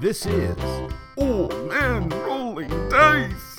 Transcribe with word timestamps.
This 0.00 0.24
is 0.24 0.56
Old 1.18 1.52
Men 1.68 2.08
Rolling 2.08 2.70
Dice. 2.88 3.58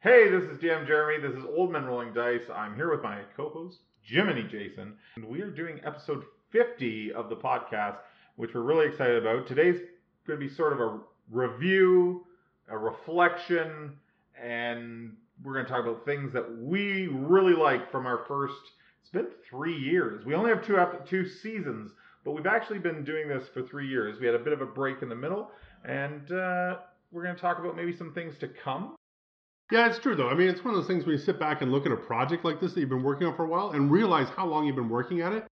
Hey, 0.00 0.28
this 0.28 0.42
is 0.42 0.58
DM 0.58 0.86
Jeremy. 0.86 1.26
This 1.26 1.34
is 1.34 1.42
Old 1.56 1.72
Men 1.72 1.86
Rolling 1.86 2.12
Dice. 2.12 2.42
I'm 2.54 2.76
here 2.76 2.90
with 2.90 3.02
my 3.02 3.20
co-host 3.34 3.78
Jiminy 4.02 4.42
Jason, 4.42 4.92
and 5.16 5.24
we 5.24 5.40
are 5.40 5.50
doing 5.50 5.80
episode 5.86 6.22
50 6.52 7.14
of 7.14 7.30
the 7.30 7.36
podcast, 7.36 7.96
which 8.36 8.52
we're 8.52 8.60
really 8.60 8.86
excited 8.86 9.16
about. 9.16 9.46
Today's 9.46 9.80
going 10.26 10.38
to 10.38 10.46
be 10.46 10.52
sort 10.52 10.74
of 10.74 10.80
a 10.80 10.98
review, 11.30 12.26
a 12.68 12.76
reflection, 12.76 13.94
and 14.38 15.16
we're 15.42 15.54
going 15.54 15.64
to 15.64 15.72
talk 15.72 15.82
about 15.82 16.04
things 16.04 16.34
that 16.34 16.58
we 16.58 17.06
really 17.06 17.54
like 17.54 17.90
from 17.90 18.04
our 18.04 18.26
first. 18.28 18.60
It's 19.06 19.12
been 19.12 19.28
three 19.48 19.76
years. 19.76 20.26
We 20.26 20.34
only 20.34 20.50
have 20.50 20.66
two 20.66 20.80
ep- 20.80 21.06
two 21.08 21.28
seasons, 21.28 21.92
but 22.24 22.32
we've 22.32 22.46
actually 22.46 22.80
been 22.80 23.04
doing 23.04 23.28
this 23.28 23.46
for 23.54 23.62
three 23.62 23.86
years. 23.86 24.18
We 24.18 24.26
had 24.26 24.34
a 24.34 24.40
bit 24.40 24.52
of 24.52 24.60
a 24.60 24.66
break 24.66 25.00
in 25.00 25.08
the 25.08 25.14
middle, 25.14 25.52
and 25.84 26.32
uh, 26.32 26.78
we're 27.12 27.22
going 27.22 27.36
to 27.36 27.40
talk 27.40 27.60
about 27.60 27.76
maybe 27.76 27.96
some 27.96 28.12
things 28.12 28.36
to 28.38 28.48
come. 28.48 28.96
Yeah, 29.70 29.88
it's 29.88 30.00
true 30.00 30.16
though. 30.16 30.28
I 30.28 30.34
mean, 30.34 30.48
it's 30.48 30.64
one 30.64 30.74
of 30.74 30.80
those 30.80 30.88
things 30.88 31.04
when 31.04 31.12
you 31.12 31.22
sit 31.22 31.38
back 31.38 31.62
and 31.62 31.70
look 31.70 31.86
at 31.86 31.92
a 31.92 31.96
project 31.96 32.44
like 32.44 32.60
this 32.60 32.74
that 32.74 32.80
you've 32.80 32.88
been 32.88 33.04
working 33.04 33.28
on 33.28 33.36
for 33.36 33.44
a 33.44 33.48
while 33.48 33.70
and 33.70 33.92
realize 33.92 34.28
how 34.36 34.44
long 34.44 34.66
you've 34.66 34.74
been 34.74 34.88
working 34.88 35.20
at 35.20 35.32
it, 35.32 35.46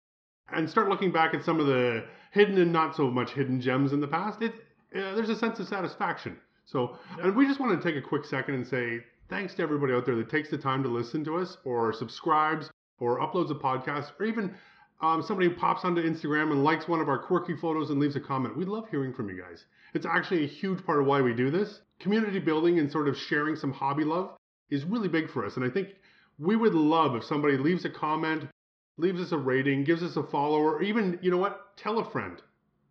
and 0.54 0.70
start 0.70 0.88
looking 0.88 1.12
back 1.12 1.34
at 1.34 1.44
some 1.44 1.60
of 1.60 1.68
the 1.68 2.06
hidden 2.32 2.58
and 2.58 2.72
not 2.72 2.96
so 2.96 3.12
much 3.12 3.32
hidden 3.34 3.60
gems 3.60 3.92
in 3.92 4.00
the 4.00 4.08
past. 4.08 4.42
It 4.42 4.54
uh, 4.96 5.14
there's 5.16 5.30
a 5.30 5.36
sense 5.36 5.60
of 5.60 5.68
satisfaction. 5.68 6.38
So, 6.64 6.98
and 7.22 7.36
we 7.36 7.46
just 7.48 7.60
want 7.60 7.78
to 7.78 7.86
take 7.86 8.02
a 8.02 8.08
quick 8.08 8.24
second 8.24 8.56
and 8.56 8.66
say 8.66 9.00
thanks 9.30 9.54
to 9.56 9.62
everybody 9.62 9.92
out 9.92 10.06
there 10.06 10.16
that 10.16 10.30
takes 10.30 10.50
the 10.50 10.58
time 10.58 10.84
to 10.84 10.90
listen 10.90 11.26
to 11.26 11.36
us, 11.36 11.58
or 11.66 11.92
subscribes, 11.92 12.70
or 13.02 13.20
uploads 13.20 13.52
a 13.52 13.56
podcast, 13.56 14.12
or 14.20 14.26
even 14.26 14.56
um, 15.02 15.24
somebody 15.24 15.50
pops 15.50 15.84
onto 15.84 16.02
Instagram 16.02 16.52
and 16.52 16.64
likes 16.64 16.88
one 16.88 17.02
of 17.02 17.10
our 17.10 17.18
quirky 17.18 17.56
photos 17.56 17.90
and 17.90 18.00
leaves 18.00 18.16
a 18.16 18.20
comment. 18.20 18.56
We 18.56 18.66
love 18.66 18.86
hearing 18.90 19.14
from 19.14 19.28
you 19.30 19.42
guys. 19.42 19.66
It's 19.94 20.06
actually 20.06 20.46
a 20.46 20.48
huge 20.48 20.86
part 20.86 21.00
of 21.02 21.08
why 21.08 21.22
we 21.22 21.34
do 21.34 21.50
this. 21.50 21.82
Community 22.00 22.40
building 22.40 22.80
and 22.80 22.90
sort 22.92 23.08
of 23.08 23.18
sharing 23.18 23.56
some 23.56 23.74
hobby 23.74 24.04
love 24.04 24.38
is 24.70 24.86
really 24.86 25.08
big 25.08 25.30
for 25.32 25.46
us. 25.46 25.58
And 25.58 25.66
I 25.66 25.70
think 25.70 25.90
we 26.40 26.56
would 26.56 26.76
love 26.76 27.16
if 27.16 27.24
somebody 27.24 27.58
leaves 27.58 27.84
a 27.86 27.90
comment, 27.90 28.48
leaves 28.98 29.20
us 29.20 29.32
a 29.32 29.38
rating, 29.38 29.84
gives 29.84 30.04
us 30.04 30.16
a 30.16 30.24
follow, 30.24 30.60
or 30.60 30.84
even, 30.84 31.18
you 31.22 31.32
know 31.32 31.38
what, 31.38 31.76
tell 31.78 32.00
a 32.00 32.12
friend. 32.12 32.42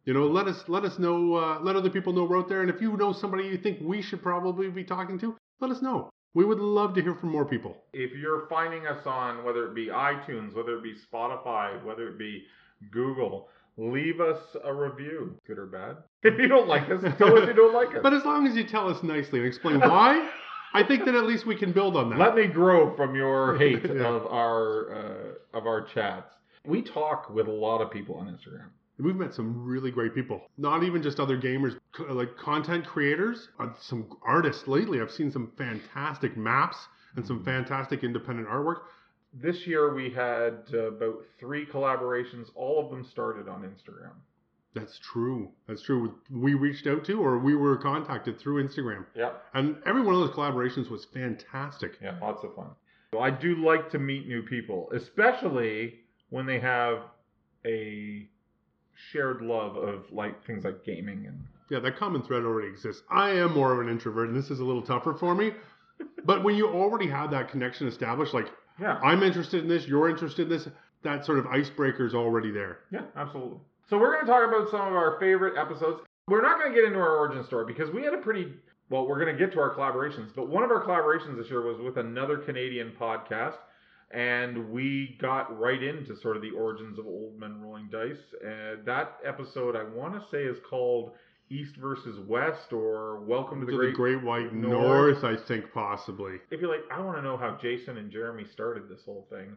You 0.04 0.14
know, 0.14 0.26
let 0.26 0.46
us 0.48 0.64
let 0.66 0.84
us 0.84 0.98
know, 0.98 1.34
uh, 1.34 1.60
let 1.60 1.76
other 1.76 1.90
people 1.90 2.12
know 2.12 2.24
we're 2.24 2.38
out 2.38 2.48
there. 2.48 2.62
And 2.62 2.70
if 2.70 2.80
you 2.80 2.96
know 2.96 3.12
somebody 3.12 3.44
you 3.44 3.58
think 3.58 3.78
we 3.80 4.02
should 4.02 4.22
probably 4.22 4.68
be 4.68 4.82
talking 4.82 5.18
to, 5.20 5.36
let 5.60 5.70
us 5.70 5.82
know. 5.82 6.10
We 6.34 6.44
would 6.44 6.60
love 6.60 6.94
to 6.94 7.02
hear 7.02 7.14
from 7.16 7.30
more 7.30 7.44
people. 7.44 7.76
if 7.92 8.12
you're 8.16 8.46
finding 8.48 8.86
us 8.86 9.04
on 9.06 9.44
whether 9.44 9.66
it 9.66 9.74
be 9.74 9.86
iTunes, 9.86 10.54
whether 10.54 10.76
it 10.76 10.82
be 10.82 10.94
Spotify, 11.12 11.82
whether 11.84 12.08
it 12.08 12.18
be 12.18 12.44
Google, 12.90 13.48
leave 13.76 14.20
us 14.20 14.38
a 14.64 14.72
review, 14.72 15.34
good 15.46 15.58
or 15.58 15.66
bad. 15.66 15.96
If 16.22 16.38
you 16.38 16.48
don't 16.48 16.68
like 16.68 16.88
us, 16.90 17.00
tell 17.18 17.36
us 17.38 17.46
you 17.48 17.54
don't 17.54 17.74
like 17.74 17.88
us. 17.94 18.00
But 18.02 18.12
as 18.12 18.24
long 18.24 18.46
as 18.46 18.54
you 18.54 18.64
tell 18.64 18.88
us 18.88 19.02
nicely 19.02 19.38
and 19.40 19.48
explain 19.48 19.80
why, 19.80 20.28
I 20.74 20.82
think 20.84 21.04
that 21.06 21.14
at 21.14 21.24
least 21.24 21.46
we 21.46 21.56
can 21.56 21.72
build 21.72 21.96
on 21.96 22.10
that. 22.10 22.18
Let 22.18 22.34
me 22.36 22.46
grow 22.46 22.94
from 22.94 23.14
your 23.14 23.56
hate 23.62 23.82
Yeah. 23.84 24.06
of 24.06 24.26
our 24.26 24.94
uh, 24.94 25.58
of 25.58 25.66
our 25.66 25.82
chats. 25.82 26.32
We 26.66 26.82
talk 26.82 27.30
with 27.30 27.48
a 27.48 27.52
lot 27.52 27.80
of 27.80 27.90
people 27.90 28.16
on 28.16 28.26
Instagram. 28.26 28.68
We've 29.02 29.16
met 29.16 29.34
some 29.34 29.64
really 29.64 29.90
great 29.90 30.14
people. 30.14 30.42
Not 30.58 30.82
even 30.84 31.02
just 31.02 31.18
other 31.20 31.38
gamers, 31.38 31.78
like 32.08 32.36
content 32.36 32.86
creators, 32.86 33.48
uh, 33.58 33.68
some 33.80 34.06
artists 34.22 34.66
lately. 34.68 35.00
I've 35.00 35.10
seen 35.10 35.30
some 35.30 35.52
fantastic 35.56 36.36
maps 36.36 36.76
and 37.16 37.26
some 37.26 37.44
fantastic 37.44 38.04
independent 38.04 38.48
artwork. 38.48 38.80
This 39.32 39.66
year 39.66 39.94
we 39.94 40.10
had 40.10 40.64
uh, 40.74 40.92
about 40.92 41.16
three 41.38 41.64
collaborations. 41.66 42.46
All 42.54 42.84
of 42.84 42.90
them 42.90 43.04
started 43.04 43.48
on 43.48 43.62
Instagram. 43.62 44.12
That's 44.74 44.98
true. 45.00 45.50
That's 45.66 45.82
true. 45.82 46.14
We 46.30 46.54
reached 46.54 46.86
out 46.86 47.04
to 47.06 47.14
or 47.14 47.38
we 47.38 47.56
were 47.56 47.76
contacted 47.76 48.38
through 48.38 48.64
Instagram. 48.66 49.04
Yeah, 49.16 49.32
And 49.54 49.76
every 49.84 50.02
one 50.02 50.14
of 50.14 50.20
those 50.20 50.30
collaborations 50.30 50.90
was 50.90 51.06
fantastic. 51.12 51.98
yeah, 52.00 52.16
lots 52.20 52.44
of 52.44 52.54
fun. 52.54 52.70
So 53.12 53.18
I 53.20 53.30
do 53.30 53.56
like 53.56 53.90
to 53.90 53.98
meet 53.98 54.28
new 54.28 54.42
people, 54.42 54.88
especially 54.94 55.94
when 56.28 56.46
they 56.46 56.60
have 56.60 56.98
a 57.66 58.28
shared 59.12 59.42
love 59.42 59.76
of 59.76 60.04
like 60.12 60.44
things 60.46 60.64
like 60.64 60.84
gaming 60.84 61.26
and 61.26 61.44
Yeah, 61.70 61.80
that 61.80 61.96
common 61.96 62.22
thread 62.22 62.44
already 62.44 62.68
exists. 62.68 63.02
I 63.10 63.30
am 63.30 63.54
more 63.54 63.72
of 63.72 63.80
an 63.80 63.88
introvert 63.92 64.28
and 64.28 64.36
this 64.36 64.50
is 64.50 64.60
a 64.60 64.64
little 64.64 64.82
tougher 64.82 65.14
for 65.14 65.34
me. 65.34 65.52
But 66.24 66.42
when 66.44 66.54
you 66.54 66.68
already 66.68 67.06
have 67.08 67.30
that 67.32 67.50
connection 67.50 67.86
established, 67.86 68.32
like 68.32 68.46
yeah, 68.80 68.98
I'm 69.02 69.22
interested 69.22 69.62
in 69.62 69.68
this, 69.68 69.86
you're 69.86 70.08
interested 70.08 70.42
in 70.44 70.48
this, 70.48 70.66
that 71.02 71.26
sort 71.26 71.38
of 71.38 71.46
icebreaker 71.46 72.06
is 72.06 72.14
already 72.14 72.50
there. 72.50 72.78
yeah, 72.90 73.02
absolutely. 73.16 73.58
So 73.88 73.98
we're 73.98 74.14
going 74.14 74.24
to 74.24 74.30
talk 74.32 74.48
about 74.48 74.70
some 74.70 74.80
of 74.88 74.94
our 74.94 75.18
favorite 75.20 75.58
episodes. 75.58 76.00
We're 76.28 76.40
not 76.42 76.58
going 76.58 76.72
to 76.72 76.74
get 76.78 76.86
into 76.86 76.98
our 77.00 77.16
origin 77.18 77.44
story 77.44 77.66
because 77.66 77.90
we 77.92 78.02
had 78.02 78.14
a 78.14 78.18
pretty 78.18 78.52
well. 78.88 79.06
We're 79.06 79.22
going 79.22 79.36
to 79.36 79.38
get 79.38 79.52
to 79.54 79.60
our 79.60 79.74
collaborations, 79.74 80.30
but 80.34 80.48
one 80.48 80.62
of 80.62 80.70
our 80.70 80.82
collaborations 80.84 81.36
this 81.36 81.50
year 81.50 81.60
was 81.62 81.80
with 81.80 81.98
another 81.98 82.38
Canadian 82.38 82.92
podcast, 82.98 83.56
and 84.10 84.70
we 84.70 85.16
got 85.20 85.56
right 85.58 85.82
into 85.82 86.16
sort 86.16 86.36
of 86.36 86.42
the 86.42 86.50
origins 86.50 86.98
of 86.98 87.06
Old 87.06 87.38
Men 87.38 87.60
Rolling 87.60 87.88
Dice. 87.90 88.34
And 88.44 88.84
that 88.84 89.18
episode, 89.24 89.76
I 89.76 89.84
want 89.84 90.14
to 90.14 90.28
say, 90.30 90.42
is 90.42 90.58
called 90.68 91.12
East 91.48 91.76
versus 91.76 92.18
West 92.28 92.72
or 92.72 93.20
Welcome 93.20 93.60
to 93.60 93.66
the, 93.66 93.72
to 93.72 93.78
Great. 93.78 93.90
the 93.90 93.96
Great 93.96 94.22
White 94.22 94.52
North. 94.54 95.22
North, 95.22 95.24
I 95.24 95.36
think 95.36 95.72
possibly. 95.72 96.36
if 96.50 96.60
you're 96.60 96.70
like, 96.70 96.84
I 96.92 97.00
want 97.00 97.18
to 97.18 97.22
know 97.22 97.36
how 97.36 97.56
Jason 97.60 97.98
and 97.98 98.10
Jeremy 98.10 98.44
started 98.52 98.88
this 98.88 99.04
whole 99.04 99.26
thing, 99.30 99.56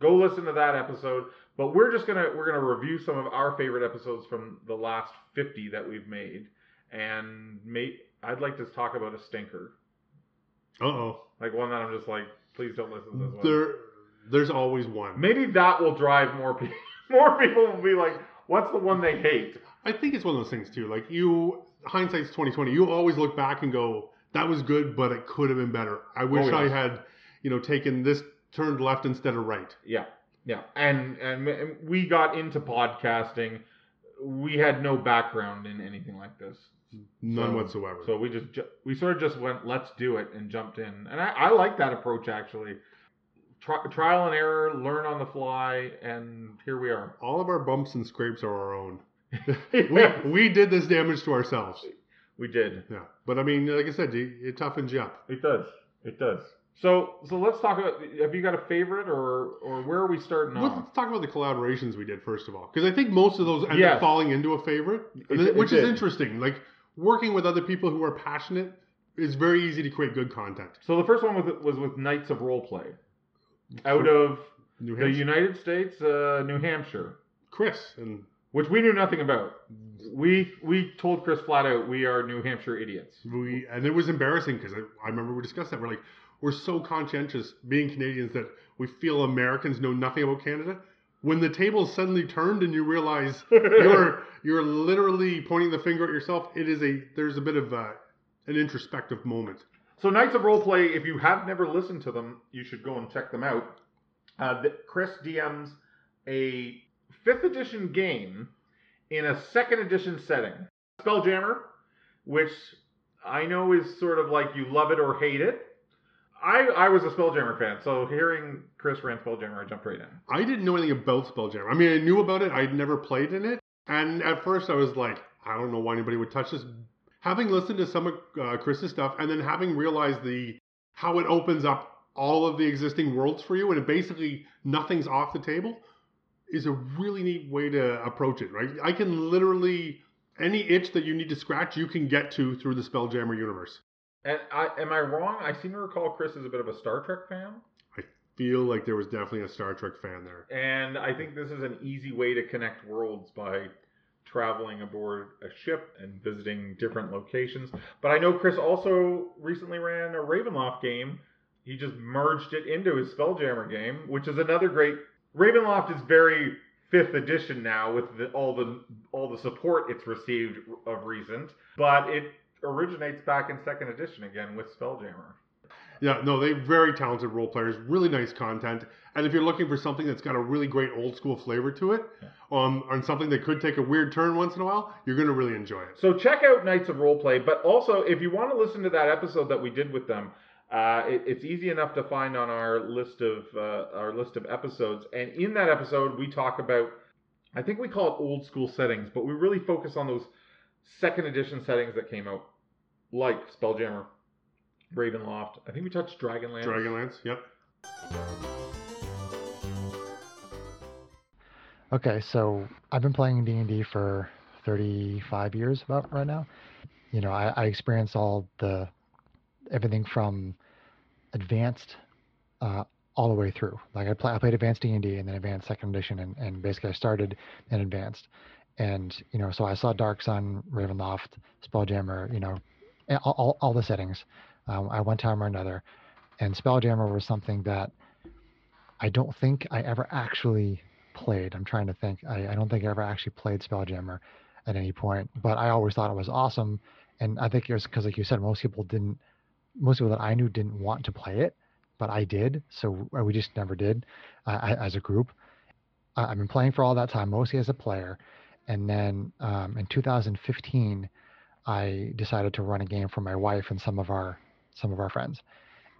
go 0.00 0.14
listen 0.16 0.44
to 0.44 0.52
that 0.52 0.74
episode. 0.74 1.26
But 1.56 1.72
we're 1.74 1.92
just 1.92 2.06
gonna 2.06 2.30
we're 2.36 2.46
gonna 2.46 2.64
review 2.64 2.98
some 2.98 3.16
of 3.16 3.26
our 3.32 3.56
favorite 3.56 3.84
episodes 3.84 4.26
from 4.26 4.58
the 4.66 4.74
last 4.74 5.12
50 5.34 5.68
that 5.68 5.88
we've 5.88 6.08
made, 6.08 6.46
and 6.90 7.60
mate, 7.64 8.00
I'd 8.24 8.40
like 8.40 8.56
to 8.56 8.64
talk 8.64 8.96
about 8.96 9.14
a 9.14 9.22
stinker, 9.22 9.74
Uh 10.80 10.86
oh. 10.86 11.20
like 11.40 11.54
one 11.54 11.70
that 11.70 11.76
I'm 11.76 11.96
just 11.96 12.08
like, 12.08 12.24
please 12.56 12.72
don't 12.76 12.92
listen 12.92 13.12
to 13.12 13.18
this 13.18 13.34
one. 13.34 13.44
There, 13.44 13.74
there's 14.30 14.50
always 14.50 14.86
one. 14.86 15.20
Maybe 15.20 15.46
that 15.52 15.80
will 15.80 15.94
drive 15.94 16.34
more 16.36 16.54
people. 16.54 16.76
More 17.10 17.38
people 17.38 17.66
will 17.66 17.82
be 17.82 17.92
like, 17.92 18.14
what's 18.46 18.72
the 18.72 18.78
one 18.78 19.02
they 19.02 19.18
hate? 19.18 19.58
I 19.84 19.92
think 19.92 20.14
it's 20.14 20.24
one 20.24 20.34
of 20.36 20.42
those 20.42 20.50
things 20.50 20.70
too. 20.74 20.88
Like 20.88 21.04
you, 21.10 21.62
hindsight's 21.84 22.30
2020. 22.30 22.72
You 22.72 22.90
always 22.90 23.16
look 23.16 23.36
back 23.36 23.62
and 23.62 23.70
go, 23.70 24.10
"That 24.32 24.48
was 24.48 24.62
good, 24.62 24.96
but 24.96 25.12
it 25.12 25.26
could 25.26 25.50
have 25.50 25.58
been 25.58 25.72
better." 25.72 26.00
I 26.16 26.22
oh, 26.22 26.26
wish 26.26 26.46
Oh, 26.50 26.56
I 26.56 26.68
had, 26.68 27.00
you 27.42 27.50
know, 27.50 27.58
taken 27.58 28.02
this 28.02 28.22
turned 28.52 28.80
left 28.80 29.04
instead 29.04 29.34
of 29.34 29.44
right. 29.44 29.74
Yeah, 29.84 30.06
yeah, 30.46 30.62
and 30.76 31.18
and 31.18 31.76
we 31.86 32.06
got 32.06 32.38
into 32.38 32.60
podcasting. 32.60 33.60
We 34.22 34.56
had 34.56 34.82
no 34.82 34.96
background 34.96 35.66
in 35.66 35.80
anything 35.80 36.16
like 36.16 36.38
this. 36.38 36.56
None 37.22 37.50
So- 37.50 37.56
whatsoever. 37.56 38.00
So 38.06 38.16
we 38.18 38.28
just 38.28 38.52
ju- 38.52 38.64
we 38.84 38.94
sort 38.94 39.16
of 39.16 39.20
just 39.20 39.38
went, 39.40 39.66
let's 39.66 39.90
do 39.98 40.16
it, 40.16 40.28
and 40.34 40.50
jumped 40.50 40.78
in. 40.78 41.06
And 41.10 41.20
I, 41.20 41.28
I 41.36 41.50
like 41.50 41.78
that 41.78 41.92
approach 41.92 42.28
actually. 42.28 42.74
Tri- 43.60 43.86
trial 43.90 44.26
and 44.26 44.34
error, 44.34 44.74
learn 44.74 45.06
on 45.06 45.18
the 45.18 45.26
fly, 45.26 45.90
and 46.02 46.50
here 46.66 46.78
we 46.78 46.90
are. 46.90 47.16
all 47.22 47.40
of 47.40 47.48
our 47.48 47.60
bumps 47.60 47.94
and 47.94 48.06
scrapes 48.06 48.42
are 48.42 48.50
our 48.54 48.74
own. 48.74 48.98
we 49.72 50.30
we 50.30 50.48
did 50.50 50.70
this 50.70 50.86
damage 50.86 51.22
to 51.24 51.32
ourselves. 51.32 51.84
we 52.38 52.46
did. 52.48 52.84
Yeah, 52.90 53.04
but 53.26 53.38
I 53.38 53.42
mean, 53.42 53.66
like 53.66 53.86
I 53.86 53.92
said, 53.92 54.14
it, 54.14 54.32
it 54.42 54.56
toughens 54.58 54.90
you 54.92 55.00
up. 55.00 55.24
It 55.30 55.40
does. 55.40 55.64
It 56.04 56.18
does. 56.18 56.40
So 56.82 57.14
so 57.26 57.36
let's 57.38 57.58
talk 57.60 57.78
about. 57.78 57.94
Have 58.20 58.34
you 58.34 58.42
got 58.42 58.54
a 58.54 58.62
favorite, 58.68 59.08
or 59.08 59.46
or 59.62 59.82
where 59.82 59.98
are 60.00 60.08
we 60.08 60.20
starting 60.20 60.56
off? 60.58 60.76
Let's 60.76 60.94
talk 60.94 61.08
about 61.08 61.22
the 61.22 61.28
collaborations 61.28 61.96
we 61.96 62.04
did 62.04 62.22
first 62.22 62.48
of 62.48 62.54
all, 62.54 62.70
because 62.72 62.90
I 62.90 62.94
think 62.94 63.08
most 63.10 63.40
of 63.40 63.46
those 63.46 63.64
end 63.70 63.78
Yes. 63.78 63.94
up 63.94 64.00
falling 64.00 64.30
into 64.30 64.52
a 64.52 64.62
favorite, 64.64 65.02
It- 65.30 65.56
which 65.56 65.72
is 65.72 65.80
did. 65.80 65.84
interesting. 65.88 66.38
Like 66.38 66.56
working 66.96 67.34
with 67.34 67.46
other 67.46 67.62
people 67.62 67.90
who 67.90 68.02
are 68.02 68.12
passionate 68.12 68.72
is 69.16 69.34
very 69.34 69.68
easy 69.68 69.82
to 69.82 69.90
create 69.90 70.14
good 70.14 70.32
content. 70.32 70.70
So 70.86 70.96
the 70.96 71.04
first 71.04 71.22
one 71.22 71.34
was 71.34 71.62
was 71.62 71.76
with 71.76 71.96
Knights 71.96 72.30
of 72.30 72.38
Roleplay, 72.38 72.94
out 73.84 74.08
of 74.08 74.38
New 74.80 74.96
the 74.96 75.02
Hampshire, 75.02 75.18
United 75.18 75.60
States, 75.60 76.00
uh, 76.00 76.42
New 76.46 76.58
Hampshire, 76.58 77.18
Chris, 77.50 77.94
and 77.96 78.24
which 78.52 78.68
we 78.68 78.80
knew 78.80 78.92
nothing 78.92 79.20
about. 79.20 79.52
We 80.12 80.52
we 80.62 80.92
told 80.98 81.24
Chris 81.24 81.40
flat 81.40 81.66
out 81.66 81.88
we 81.88 82.04
are 82.04 82.26
New 82.26 82.42
Hampshire 82.42 82.76
idiots. 82.76 83.16
we 83.24 83.66
and 83.70 83.86
it 83.86 83.94
was 83.94 84.08
embarrassing 84.08 84.56
because 84.58 84.72
I, 84.72 84.80
I 85.04 85.08
remember 85.08 85.34
we 85.34 85.42
discussed 85.42 85.70
that 85.70 85.80
we're 85.80 85.88
like 85.88 86.02
we're 86.40 86.52
so 86.52 86.80
conscientious 86.80 87.54
being 87.68 87.88
Canadians 87.88 88.32
that 88.34 88.48
we 88.78 88.86
feel 89.00 89.24
Americans 89.24 89.80
know 89.80 89.92
nothing 89.92 90.24
about 90.24 90.44
Canada. 90.44 90.78
When 91.24 91.40
the 91.40 91.48
tables 91.48 91.94
suddenly 91.94 92.24
turned 92.26 92.62
and 92.62 92.74
you 92.74 92.84
realize 92.84 93.42
you're 93.50 94.24
you're 94.42 94.62
literally 94.62 95.40
pointing 95.40 95.70
the 95.70 95.78
finger 95.78 96.04
at 96.04 96.10
yourself, 96.10 96.48
it 96.54 96.68
is 96.68 96.82
a 96.82 97.02
there's 97.16 97.38
a 97.38 97.40
bit 97.40 97.56
of 97.56 97.72
uh 97.72 97.92
an 98.46 98.56
introspective 98.56 99.24
moment. 99.24 99.58
So 100.02 100.10
Knights 100.10 100.34
of 100.34 100.42
Roleplay, 100.42 100.94
if 100.94 101.06
you 101.06 101.16
have 101.16 101.46
never 101.46 101.66
listened 101.66 102.02
to 102.02 102.12
them, 102.12 102.42
you 102.52 102.62
should 102.62 102.82
go 102.82 102.98
and 102.98 103.10
check 103.10 103.30
them 103.30 103.42
out. 103.42 103.78
Uh, 104.38 104.60
th- 104.60 104.74
Chris 104.86 105.12
DMs 105.24 105.70
a 106.28 106.82
fifth 107.24 107.42
edition 107.42 107.90
game 107.90 108.48
in 109.08 109.24
a 109.24 109.40
second 109.52 109.78
edition 109.80 110.20
setting. 110.26 110.52
Spelljammer, 111.00 111.60
which 112.24 112.52
I 113.24 113.46
know 113.46 113.72
is 113.72 113.98
sort 113.98 114.18
of 114.18 114.28
like 114.28 114.54
you 114.54 114.66
love 114.70 114.90
it 114.90 115.00
or 115.00 115.18
hate 115.18 115.40
it. 115.40 115.73
I 116.44 116.66
I 116.76 116.88
was 116.88 117.02
a 117.04 117.08
Spelljammer 117.08 117.58
fan, 117.58 117.78
so 117.82 118.06
hearing 118.06 118.62
Chris 118.76 119.02
ran 119.02 119.18
Spelljammer, 119.18 119.64
I 119.64 119.68
jumped 119.68 119.86
right 119.86 119.98
in. 119.98 120.06
I 120.28 120.44
didn't 120.44 120.64
know 120.64 120.76
anything 120.76 120.92
about 120.92 121.26
Spelljammer. 121.26 121.70
I 121.70 121.74
mean, 121.74 121.90
I 121.90 121.98
knew 121.98 122.20
about 122.20 122.42
it. 122.42 122.52
I'd 122.52 122.74
never 122.74 122.96
played 122.96 123.32
in 123.32 123.44
it, 123.44 123.60
and 123.86 124.22
at 124.22 124.44
first 124.44 124.68
I 124.68 124.74
was 124.74 124.94
like, 124.94 125.18
I 125.46 125.56
don't 125.56 125.72
know 125.72 125.78
why 125.78 125.94
anybody 125.94 126.16
would 126.16 126.30
touch 126.30 126.50
this. 126.50 126.62
Having 127.20 127.48
listened 127.48 127.78
to 127.78 127.86
some 127.86 128.06
of 128.06 128.14
uh, 128.40 128.56
Chris's 128.58 128.90
stuff, 128.90 129.14
and 129.18 129.30
then 129.30 129.40
having 129.40 129.74
realized 129.74 130.22
the 130.22 130.58
how 130.92 131.18
it 131.18 131.26
opens 131.26 131.64
up 131.64 132.04
all 132.14 132.46
of 132.46 132.58
the 132.58 132.64
existing 132.66 133.16
worlds 133.16 133.42
for 133.42 133.56
you, 133.56 133.70
and 133.70 133.80
it 133.80 133.86
basically 133.86 134.44
nothing's 134.64 135.06
off 135.06 135.32
the 135.32 135.38
table, 135.38 135.78
is 136.52 136.66
a 136.66 136.72
really 136.72 137.22
neat 137.22 137.50
way 137.50 137.70
to 137.70 138.04
approach 138.04 138.42
it. 138.42 138.52
Right? 138.52 138.68
I 138.82 138.92
can 138.92 139.30
literally 139.30 140.02
any 140.40 140.68
itch 140.68 140.92
that 140.92 141.04
you 141.04 141.14
need 141.14 141.28
to 141.28 141.36
scratch, 141.36 141.76
you 141.76 141.86
can 141.86 142.08
get 142.08 142.32
to 142.32 142.56
through 142.56 142.74
the 142.74 142.82
Spelljammer 142.82 143.36
universe. 143.36 143.80
And 144.24 144.38
I, 144.52 144.68
am 144.78 144.92
I 144.92 145.00
wrong? 145.00 145.36
I 145.40 145.52
seem 145.60 145.72
to 145.72 145.78
recall 145.78 146.10
Chris 146.10 146.32
is 146.32 146.46
a 146.46 146.48
bit 146.48 146.60
of 146.60 146.68
a 146.68 146.78
Star 146.78 147.00
Trek 147.00 147.28
fan. 147.28 147.54
I 147.98 148.02
feel 148.36 148.60
like 148.60 148.86
there 148.86 148.96
was 148.96 149.06
definitely 149.06 149.42
a 149.42 149.48
Star 149.48 149.74
Trek 149.74 149.92
fan 150.00 150.24
there. 150.24 150.46
And 150.50 150.96
I 150.96 151.12
think 151.12 151.34
this 151.34 151.50
is 151.50 151.62
an 151.62 151.78
easy 151.82 152.12
way 152.12 152.34
to 152.34 152.46
connect 152.48 152.86
worlds 152.86 153.30
by 153.36 153.66
traveling 154.24 154.82
aboard 154.82 155.28
a 155.42 155.48
ship 155.64 155.94
and 156.00 156.22
visiting 156.22 156.76
different 156.80 157.12
locations. 157.12 157.70
But 158.00 158.08
I 158.08 158.18
know 158.18 158.32
Chris 158.32 158.56
also 158.56 159.26
recently 159.40 159.78
ran 159.78 160.14
a 160.14 160.18
Ravenloft 160.18 160.82
game. 160.82 161.20
He 161.64 161.76
just 161.76 161.94
merged 161.94 162.52
it 162.52 162.66
into 162.66 162.96
his 162.96 163.08
Spelljammer 163.14 163.70
game, 163.70 164.00
which 164.08 164.26
is 164.26 164.38
another 164.38 164.68
great. 164.68 164.96
Ravenloft 165.36 165.94
is 165.94 166.02
very 166.08 166.56
fifth 166.90 167.14
edition 167.14 167.62
now 167.62 167.92
with 167.92 168.04
the, 168.18 168.26
all 168.32 168.54
the 168.54 168.84
all 169.12 169.28
the 169.28 169.38
support 169.38 169.90
it's 169.90 170.06
received 170.06 170.58
of 170.86 171.04
recent, 171.04 171.50
but 171.76 172.08
it 172.08 172.32
originates 172.64 173.20
back 173.24 173.50
in 173.50 173.58
second 173.64 173.88
edition 173.88 174.24
again 174.24 174.56
with 174.56 174.66
Spelljammer. 174.78 175.34
Yeah, 176.00 176.20
no, 176.24 176.40
they 176.40 176.52
very 176.52 176.92
talented 176.92 177.30
role 177.30 177.46
players, 177.46 177.76
really 177.88 178.08
nice 178.08 178.32
content. 178.32 178.84
And 179.14 179.26
if 179.26 179.32
you're 179.32 179.44
looking 179.44 179.68
for 179.68 179.76
something 179.76 180.06
that's 180.06 180.20
got 180.20 180.34
a 180.34 180.40
really 180.40 180.66
great 180.66 180.90
old 180.96 181.16
school 181.16 181.36
flavor 181.36 181.70
to 181.72 181.92
it, 181.92 182.02
um, 182.50 182.82
and 182.90 183.04
something 183.04 183.30
that 183.30 183.44
could 183.44 183.60
take 183.60 183.76
a 183.76 183.82
weird 183.82 184.12
turn 184.12 184.36
once 184.36 184.56
in 184.56 184.60
a 184.60 184.64
while, 184.64 184.92
you're 185.06 185.16
going 185.16 185.28
to 185.28 185.34
really 185.34 185.54
enjoy 185.54 185.82
it. 185.82 185.98
So 186.00 186.12
check 186.12 186.42
out 186.44 186.64
Knights 186.64 186.88
of 186.88 186.96
Roleplay, 186.96 187.44
but 187.46 187.62
also 187.62 188.02
if 188.02 188.20
you 188.20 188.30
want 188.30 188.50
to 188.50 188.56
listen 188.56 188.82
to 188.82 188.90
that 188.90 189.08
episode 189.08 189.48
that 189.50 189.62
we 189.62 189.70
did 189.70 189.92
with 189.92 190.08
them, 190.08 190.32
uh, 190.72 191.04
it, 191.06 191.22
it's 191.26 191.44
easy 191.44 191.70
enough 191.70 191.94
to 191.94 192.02
find 192.02 192.36
on 192.36 192.50
our 192.50 192.80
list 192.88 193.20
of 193.20 193.44
uh, 193.56 193.96
our 193.96 194.12
list 194.12 194.36
of 194.36 194.44
episodes. 194.50 195.06
And 195.12 195.30
in 195.32 195.54
that 195.54 195.68
episode, 195.68 196.18
we 196.18 196.28
talk 196.28 196.58
about, 196.58 196.90
I 197.54 197.62
think 197.62 197.78
we 197.78 197.88
call 197.88 198.08
it 198.08 198.16
old 198.18 198.44
school 198.44 198.66
settings, 198.66 199.08
but 199.14 199.24
we 199.24 199.32
really 199.32 199.60
focus 199.60 199.96
on 199.96 200.08
those 200.08 200.24
second 201.00 201.26
edition 201.26 201.64
settings 201.64 201.94
that 201.94 202.10
came 202.10 202.26
out, 202.26 202.44
like 203.14 203.38
Spelljammer, 203.58 204.04
Ravenloft. 204.94 205.58
I 205.68 205.70
think 205.70 205.84
we 205.84 205.90
touched 205.90 206.18
Dragonlance. 206.20 206.64
Dragonlance, 206.64 207.14
yep. 207.24 207.38
Okay, 211.92 212.20
so 212.32 212.66
I've 212.90 213.02
been 213.02 213.12
playing 213.12 213.44
D&D 213.44 213.84
for 213.84 214.28
35 214.66 215.54
years 215.54 215.82
about 215.84 216.12
right 216.12 216.26
now. 216.26 216.44
You 217.12 217.20
know, 217.20 217.30
I, 217.30 217.52
I 217.56 217.64
experienced 217.66 218.16
all 218.16 218.48
the 218.58 218.88
everything 219.70 220.04
from 220.04 220.54
advanced 221.34 221.96
uh, 222.60 222.82
all 223.14 223.28
the 223.28 223.34
way 223.34 223.52
through. 223.52 223.78
Like 223.94 224.08
I, 224.08 224.14
play, 224.14 224.32
I 224.32 224.38
played 224.38 224.54
advanced 224.54 224.82
D&D 224.82 225.16
and 225.16 225.28
then 225.28 225.36
advanced 225.36 225.68
second 225.68 225.94
edition, 225.94 226.18
and, 226.18 226.36
and 226.36 226.60
basically 226.60 226.90
I 226.90 226.94
started 226.94 227.36
in 227.70 227.80
advanced. 227.80 228.26
And 228.78 229.14
you 229.30 229.38
know, 229.38 229.52
so 229.52 229.64
I 229.64 229.74
saw 229.74 229.92
Dark 229.92 230.20
Sun, 230.20 230.64
Ravenloft, 230.72 231.28
Spelljammer, 231.64 232.32
you 232.34 232.40
know, 232.40 232.58
all, 233.24 233.56
all, 233.60 233.72
the 233.72 233.82
settings 233.82 234.24
um, 234.66 234.90
at 234.92 235.04
one 235.04 235.16
time 235.16 235.42
or 235.42 235.46
another. 235.46 235.82
And 236.40 236.54
Spelljammer 236.54 237.12
was 237.12 237.24
something 237.24 237.62
that 237.62 237.90
I 239.00 239.08
don't 239.08 239.34
think 239.36 239.66
I 239.70 239.80
ever 239.82 240.08
actually 240.10 240.82
played. 241.14 241.54
I'm 241.54 241.64
trying 241.64 241.86
to 241.86 241.94
think. 241.94 242.20
I, 242.28 242.48
I 242.48 242.54
don't 242.54 242.68
think 242.68 242.84
I 242.84 242.90
ever 242.90 243.02
actually 243.02 243.32
played 243.36 243.60
Spelljammer 243.60 244.18
at 244.66 244.76
any 244.76 244.92
point, 244.92 245.30
but 245.42 245.58
I 245.58 245.70
always 245.70 245.94
thought 245.94 246.10
it 246.10 246.16
was 246.16 246.28
awesome. 246.28 246.80
And 247.20 247.38
I 247.38 247.48
think 247.48 247.68
it 247.68 247.74
was 247.74 247.84
because, 247.84 248.04
like 248.04 248.16
you 248.16 248.24
said, 248.24 248.40
most 248.40 248.62
people 248.62 248.84
didn't, 248.84 249.18
most 249.78 249.98
people 249.98 250.10
that 250.10 250.20
I 250.20 250.34
knew 250.34 250.48
didn't 250.48 250.78
want 250.78 251.04
to 251.04 251.12
play 251.12 251.40
it, 251.40 251.54
but 251.98 252.10
I 252.10 252.24
did. 252.24 252.62
So 252.70 253.08
we 253.12 253.32
just 253.32 253.50
never 253.56 253.74
did 253.76 254.04
uh, 254.46 254.76
as 254.80 254.96
a 254.96 255.00
group. 255.00 255.30
I've 256.16 256.38
been 256.38 256.48
playing 256.48 256.72
for 256.72 256.84
all 256.84 256.94
that 256.94 257.10
time, 257.10 257.30
mostly 257.30 257.58
as 257.58 257.68
a 257.68 257.74
player. 257.74 258.18
And 258.68 258.88
then 258.88 259.32
um, 259.40 259.76
in 259.78 259.86
2015, 259.86 261.08
I 261.66 262.12
decided 262.16 262.54
to 262.54 262.62
run 262.62 262.80
a 262.80 262.86
game 262.86 263.08
for 263.08 263.20
my 263.20 263.34
wife 263.34 263.66
and 263.70 263.80
some 263.80 263.98
of 263.98 264.10
our 264.10 264.38
some 264.74 264.92
of 264.92 265.00
our 265.00 265.08
friends. 265.08 265.40